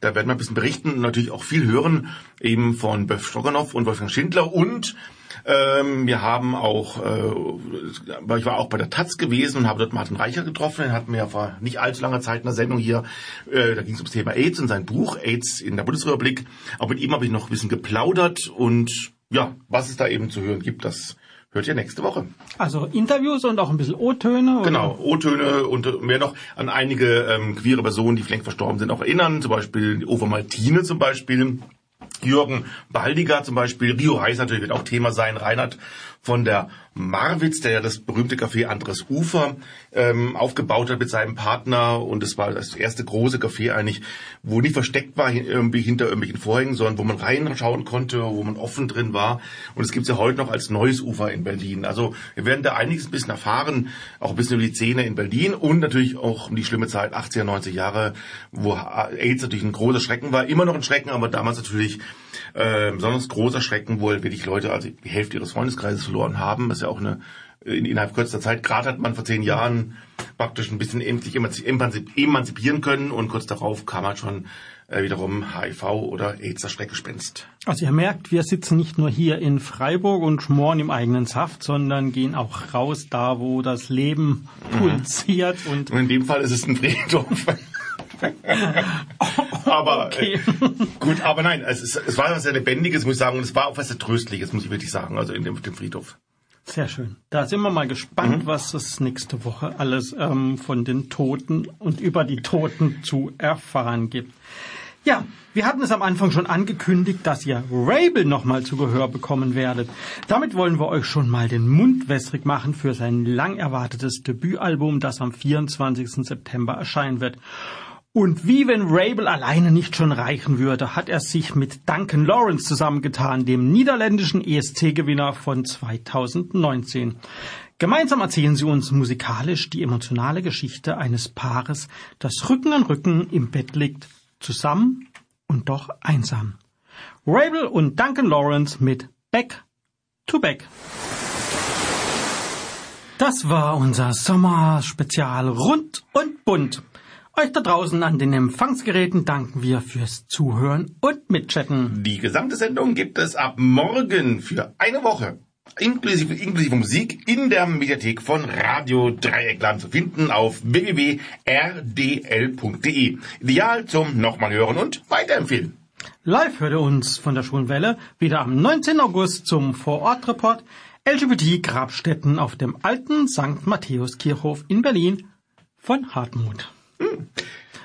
Da 0.00 0.14
werden 0.14 0.28
wir 0.28 0.34
ein 0.34 0.38
bisschen 0.38 0.54
berichten 0.54 0.92
und 0.92 1.00
natürlich 1.00 1.30
auch 1.30 1.42
viel 1.42 1.66
hören, 1.66 2.08
eben 2.40 2.74
von 2.74 3.06
Böf 3.06 3.26
Stroganow 3.26 3.74
und 3.74 3.86
Wolfgang 3.86 4.10
Schindler 4.10 4.52
und 4.52 4.94
ähm, 5.44 6.06
wir 6.06 6.22
haben 6.22 6.54
auch, 6.54 7.04
äh, 7.04 8.36
ich 8.38 8.44
war 8.44 8.58
auch 8.58 8.68
bei 8.68 8.78
der 8.78 8.90
Taz 8.90 9.16
gewesen 9.16 9.58
und 9.58 9.66
habe 9.66 9.78
dort 9.78 9.92
Martin 9.92 10.16
Reicher 10.16 10.42
getroffen. 10.42 10.82
Den 10.82 10.92
hatten 10.92 11.12
wir 11.12 11.18
ja 11.18 11.26
vor 11.26 11.56
nicht 11.60 11.80
allzu 11.80 12.02
langer 12.02 12.20
Zeit 12.20 12.40
in 12.40 12.46
der 12.46 12.54
Sendung 12.54 12.78
hier. 12.78 13.04
Äh, 13.50 13.74
da 13.74 13.82
ging 13.82 13.94
es 13.94 14.00
ums 14.00 14.12
Thema 14.12 14.32
AIDS 14.32 14.60
und 14.60 14.68
sein 14.68 14.84
Buch 14.84 15.18
AIDS 15.18 15.60
in 15.60 15.76
der 15.76 15.84
Bundesrepublik. 15.84 16.44
Auch 16.78 16.88
mit 16.88 17.00
ihm 17.00 17.12
habe 17.12 17.24
ich 17.24 17.30
noch 17.30 17.46
ein 17.46 17.50
bisschen 17.50 17.68
geplaudert 17.68 18.48
und 18.48 19.12
ja, 19.30 19.56
was 19.68 19.88
es 19.88 19.96
da 19.96 20.08
eben 20.08 20.30
zu 20.30 20.40
hören 20.40 20.60
gibt, 20.60 20.84
das 20.84 21.16
hört 21.50 21.66
ihr 21.66 21.74
nächste 21.74 22.02
Woche. 22.02 22.26
Also 22.58 22.86
Interviews 22.86 23.44
und 23.44 23.58
auch 23.58 23.70
ein 23.70 23.76
bisschen 23.76 23.94
O-Töne? 23.94 24.62
Genau, 24.64 24.98
O-Töne 25.00 25.66
und 25.66 26.02
mehr 26.02 26.18
noch 26.18 26.34
an 26.56 26.68
einige 26.68 27.22
ähm, 27.22 27.56
queere 27.56 27.82
Personen, 27.82 28.16
die 28.16 28.22
vielleicht 28.22 28.44
verstorben 28.44 28.78
sind, 28.78 28.90
auch 28.90 29.00
erinnern. 29.00 29.42
Zum 29.42 29.50
Beispiel 29.50 30.04
Ova 30.06 30.26
Maltine 30.26 30.82
zum 30.82 30.98
Beispiel. 30.98 31.58
Jürgen 32.22 32.64
Baldiger 32.90 33.44
zum 33.44 33.54
Beispiel, 33.54 33.92
Rio 33.92 34.16
Reis 34.16 34.38
natürlich 34.38 34.62
wird 34.62 34.72
auch 34.72 34.82
Thema 34.82 35.12
sein, 35.12 35.36
Reinhard 35.36 35.78
von 36.22 36.44
der 36.44 36.68
Marwitz, 36.94 37.60
der 37.60 37.70
ja 37.70 37.80
das 37.80 38.00
berühmte 38.00 38.36
Café 38.36 38.66
Andres 38.66 39.06
Ufer 39.08 39.56
ähm, 39.92 40.36
aufgebaut 40.36 40.90
hat 40.90 40.98
mit 40.98 41.08
seinem 41.08 41.36
Partner 41.36 42.02
und 42.02 42.22
es 42.22 42.36
war 42.36 42.52
das 42.52 42.74
erste 42.74 43.04
große 43.04 43.38
Café 43.38 43.72
eigentlich, 43.72 44.02
wo 44.42 44.60
nicht 44.60 44.74
versteckt 44.74 45.16
war 45.16 45.32
irgendwie 45.32 45.80
hinter 45.80 46.06
irgendwelchen 46.06 46.38
Vorhängen, 46.38 46.74
sondern 46.74 46.98
wo 46.98 47.04
man 47.04 47.16
reinschauen 47.16 47.84
konnte, 47.84 48.22
wo 48.22 48.42
man 48.42 48.56
offen 48.56 48.88
drin 48.88 49.12
war 49.12 49.40
und 49.76 49.84
es 49.84 49.92
gibt 49.92 50.08
ja 50.08 50.16
heute 50.16 50.38
noch 50.38 50.50
als 50.50 50.70
neues 50.70 51.00
Ufer 51.00 51.30
in 51.32 51.44
Berlin. 51.44 51.84
Also 51.84 52.14
wir 52.34 52.44
werden 52.44 52.64
da 52.64 52.74
einiges 52.74 53.06
ein 53.06 53.12
bisschen 53.12 53.30
erfahren, 53.30 53.88
auch 54.18 54.30
ein 54.30 54.36
bisschen 54.36 54.56
über 54.56 54.66
die 54.66 54.74
Szene 54.74 55.06
in 55.06 55.14
Berlin 55.14 55.54
und 55.54 55.78
natürlich 55.78 56.16
auch 56.16 56.50
um 56.50 56.56
die 56.56 56.64
schlimme 56.64 56.88
Zeit 56.88 57.14
80er, 57.14 57.44
90er 57.44 57.70
Jahre, 57.70 58.14
wo 58.50 58.74
AIDS 58.74 59.42
natürlich 59.42 59.64
ein 59.64 59.72
großer 59.72 60.00
Schrecken 60.00 60.32
war, 60.32 60.46
immer 60.46 60.64
noch 60.64 60.74
ein 60.74 60.82
Schrecken, 60.82 61.10
aber 61.10 61.28
damals 61.28 61.58
natürlich 61.58 62.00
äh, 62.54 62.90
besonders 62.92 63.28
großer 63.28 63.60
Schrecken, 63.60 64.00
wo 64.00 64.10
wirklich 64.10 64.46
Leute, 64.46 64.72
also 64.72 64.88
die 64.88 65.08
Hälfte 65.08 65.36
ihres 65.36 65.52
Freundeskreises 65.52 66.04
verloren 66.04 66.38
haben. 66.38 66.68
Das 66.68 66.78
ist 66.78 66.82
ja 66.82 66.88
auch 66.88 67.00
eine 67.00 67.20
in, 67.64 67.84
innerhalb 67.84 68.14
kürzester 68.14 68.40
Zeit. 68.40 68.62
Gerade 68.62 68.88
hat 68.88 68.98
man 68.98 69.14
vor 69.14 69.24
zehn 69.24 69.42
Jahren 69.42 69.96
praktisch 70.36 70.70
ein 70.70 70.78
bisschen 70.78 71.00
sich 71.22 71.36
emanzipieren 71.36 72.80
können 72.80 73.10
und 73.10 73.28
kurz 73.28 73.46
darauf 73.46 73.86
kam 73.86 74.06
halt 74.06 74.18
schon 74.18 74.46
äh, 74.88 75.02
wiederum 75.02 75.54
HIV 75.54 75.82
oder 75.84 76.40
AIDS 76.40 76.62
das 76.62 76.72
Schreckgespenst. 76.72 77.46
Also 77.66 77.84
ihr 77.84 77.92
merkt, 77.92 78.32
wir 78.32 78.42
sitzen 78.42 78.76
nicht 78.76 78.98
nur 78.98 79.10
hier 79.10 79.38
in 79.38 79.60
Freiburg 79.60 80.22
und 80.22 80.42
schmoren 80.42 80.80
im 80.80 80.90
eigenen 80.90 81.26
Saft, 81.26 81.62
sondern 81.62 82.12
gehen 82.12 82.34
auch 82.34 82.72
raus 82.72 83.06
da, 83.10 83.38
wo 83.38 83.62
das 83.62 83.88
Leben 83.88 84.48
mhm. 84.72 84.78
pulsiert. 84.78 85.58
Mhm. 85.66 85.72
Und, 85.72 85.90
und 85.90 85.98
in 85.98 86.08
dem 86.08 86.24
Fall 86.24 86.40
ist 86.40 86.52
es 86.52 86.66
ein 86.66 86.76
Friedhof. 86.76 87.46
aber 89.64 90.06
okay. 90.06 90.34
äh, 90.34 90.86
gut, 91.00 91.20
aber 91.22 91.42
nein, 91.42 91.62
es, 91.66 91.82
ist, 91.82 91.96
es 92.06 92.18
war 92.18 92.30
was 92.30 92.42
sehr 92.42 92.52
Lebendiges, 92.52 93.04
muss 93.04 93.14
ich 93.14 93.18
sagen, 93.18 93.38
und 93.38 93.44
es 93.44 93.54
war 93.54 93.66
auch 93.66 93.76
was 93.76 93.88
sehr 93.88 93.98
Tröstliches, 93.98 94.52
muss 94.52 94.64
ich 94.64 94.70
wirklich 94.70 94.90
sagen, 94.90 95.18
also 95.18 95.32
in 95.32 95.44
dem, 95.44 95.60
dem 95.60 95.74
Friedhof. 95.74 96.18
Sehr 96.64 96.88
schön. 96.88 97.16
Da 97.30 97.46
sind 97.46 97.62
wir 97.62 97.70
mal 97.70 97.88
gespannt, 97.88 98.44
mhm. 98.44 98.46
was 98.46 98.74
es 98.74 99.00
nächste 99.00 99.44
Woche 99.44 99.78
alles 99.78 100.14
ähm, 100.18 100.58
von 100.58 100.84
den 100.84 101.08
Toten 101.08 101.66
und 101.78 102.00
über 102.00 102.24
die 102.24 102.42
Toten 102.42 103.02
zu 103.02 103.32
erfahren 103.38 104.10
gibt. 104.10 104.34
Ja, 105.04 105.24
wir 105.54 105.64
hatten 105.64 105.80
es 105.80 105.90
am 105.90 106.02
Anfang 106.02 106.30
schon 106.30 106.44
angekündigt, 106.44 107.20
dass 107.22 107.46
ihr 107.46 107.64
Rabel 107.72 108.26
nochmal 108.26 108.64
zu 108.64 108.76
Gehör 108.76 109.08
bekommen 109.08 109.54
werdet. 109.54 109.88
Damit 110.26 110.54
wollen 110.54 110.78
wir 110.78 110.88
euch 110.88 111.06
schon 111.06 111.30
mal 111.30 111.48
den 111.48 111.66
Mund 111.66 112.10
wässrig 112.10 112.44
machen 112.44 112.74
für 112.74 112.92
sein 112.92 113.24
lang 113.24 113.56
erwartetes 113.56 114.22
Debütalbum, 114.22 115.00
das 115.00 115.22
am 115.22 115.32
24. 115.32 116.26
September 116.26 116.74
erscheinen 116.74 117.22
wird. 117.22 117.38
Und 118.18 118.48
wie 118.48 118.66
wenn 118.66 118.82
Rabel 118.88 119.28
alleine 119.28 119.70
nicht 119.70 119.94
schon 119.94 120.10
reichen 120.10 120.58
würde, 120.58 120.96
hat 120.96 121.08
er 121.08 121.20
sich 121.20 121.54
mit 121.54 121.88
Duncan 121.88 122.24
Lawrence 122.24 122.64
zusammengetan, 122.64 123.44
dem 123.44 123.70
niederländischen 123.70 124.42
ESC-Gewinner 124.42 125.34
von 125.34 125.64
2019. 125.64 127.20
Gemeinsam 127.78 128.20
erzählen 128.20 128.56
sie 128.56 128.64
uns 128.64 128.90
musikalisch 128.90 129.70
die 129.70 129.84
emotionale 129.84 130.42
Geschichte 130.42 130.98
eines 130.98 131.28
Paares, 131.28 131.86
das 132.18 132.50
Rücken 132.50 132.72
an 132.72 132.82
Rücken 132.82 133.30
im 133.30 133.52
Bett 133.52 133.76
liegt, 133.76 134.08
zusammen 134.40 135.06
und 135.46 135.68
doch 135.68 135.88
einsam. 136.00 136.54
Rabel 137.24 137.66
und 137.66 138.00
Duncan 138.00 138.26
Lawrence 138.26 138.82
mit 138.82 139.08
Back 139.30 139.62
to 140.26 140.40
Back. 140.40 140.66
Das 143.18 143.48
war 143.48 143.76
unser 143.76 144.12
Sommerspezial 144.12 145.46
rund 145.46 146.02
und 146.12 146.44
bunt. 146.44 146.82
Euch 147.40 147.52
da 147.52 147.60
draußen 147.60 148.02
an 148.02 148.18
den 148.18 148.32
Empfangsgeräten 148.32 149.24
danken 149.24 149.62
wir 149.62 149.80
fürs 149.80 150.26
Zuhören 150.26 150.96
und 151.00 151.30
Mitchatten. 151.30 152.02
Die 152.02 152.18
gesamte 152.18 152.56
Sendung 152.56 152.96
gibt 152.96 153.16
es 153.16 153.36
ab 153.36 153.54
morgen 153.58 154.40
für 154.40 154.74
eine 154.76 155.04
Woche. 155.04 155.38
Inklusive, 155.78 156.34
inklusive 156.34 156.74
Musik 156.74 157.28
in 157.28 157.48
der 157.48 157.68
Mediathek 157.68 158.22
von 158.22 158.44
Radio 158.44 159.10
Dreieckland 159.10 159.80
zu 159.80 159.88
finden 159.88 160.32
auf 160.32 160.62
www.rdl.de. 160.64 161.18
Ideal 163.38 163.84
zum 163.84 164.20
nochmal 164.20 164.52
hören 164.52 164.76
und 164.76 165.08
weiterempfehlen. 165.08 165.76
Live 166.24 166.58
hört 166.58 166.72
ihr 166.72 166.80
uns 166.80 167.18
von 167.18 167.36
der 167.36 167.44
Schulwelle 167.44 167.98
wieder 168.18 168.40
am 168.40 168.60
19. 168.60 168.98
August 168.98 169.46
zum 169.46 169.74
Vorortreport 169.74 170.64
LGBT-Grabstätten 171.08 172.40
auf 172.40 172.56
dem 172.56 172.78
alten 172.82 173.28
St. 173.28 173.64
Matthäus-Kirchhof 173.64 174.64
in 174.66 174.82
Berlin 174.82 175.28
von 175.76 176.16
Hartmut. 176.16 176.72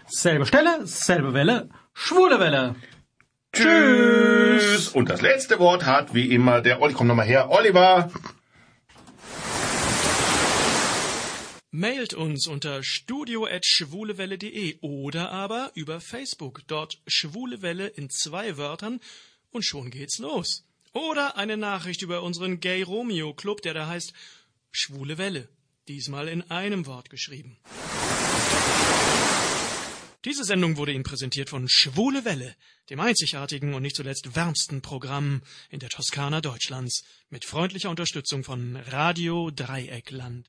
Selbe 0.08 0.46
Stelle, 0.46 0.86
selbe 0.86 1.34
Welle, 1.34 1.70
schwule 1.94 2.40
Welle. 2.40 2.76
Tschüss. 3.52 4.90
Und 4.90 5.10
das 5.10 5.22
letzte 5.22 5.60
Wort 5.60 5.86
hat 5.86 6.14
wie 6.14 6.34
immer 6.34 6.62
der 6.62 6.82
Olli. 6.82 6.94
Komm 6.94 7.08
nochmal 7.08 7.28
her, 7.28 7.50
Oliver. 7.50 8.12
Mailt 11.76 12.14
uns 12.14 12.46
unter 12.46 12.84
studio.schwulewelle.de 12.84 14.78
oder 14.82 15.32
aber 15.32 15.72
über 15.74 16.00
Facebook. 16.00 16.62
Dort 16.68 17.00
Schwule 17.08 17.64
Welle 17.64 17.88
in 17.88 18.12
zwei 18.12 18.58
Wörtern 18.58 19.00
und 19.50 19.66
schon 19.66 19.90
geht's 19.90 20.20
los. 20.20 20.66
Oder 20.94 21.38
eine 21.38 21.58
Nachricht 21.58 22.04
über 22.04 22.22
unseren 22.22 22.60
Gay 22.60 22.84
Romeo 22.84 23.34
Club, 23.34 23.64
der 23.64 23.74
da 23.74 23.88
heißt 23.88 24.14
Schwule 24.72 25.18
Welle. 25.18 25.48
Diesmal 25.88 26.28
in 26.28 26.44
einem 26.52 26.86
Wort 26.86 27.10
geschrieben. 27.10 27.58
Diese 30.26 30.46
Sendung 30.46 30.78
wurde 30.78 30.94
Ihnen 30.94 31.04
präsentiert 31.04 31.50
von 31.50 31.68
Schwule 31.68 32.24
Welle, 32.24 32.56
dem 32.90 33.02
einzigartigen 33.02 33.74
und 33.74 33.82
nicht 33.82 33.96
zuletzt 33.96 34.36
wärmsten 34.36 34.82
Programm 34.82 35.42
in 35.70 35.80
der 35.80 35.90
Toskana 35.90 36.40
Deutschlands, 36.40 37.04
mit 37.30 37.44
freundlicher 37.44 37.90
Unterstützung 37.90 38.44
von 38.46 38.78
Radio 38.78 39.52
Dreieckland. 39.52 40.42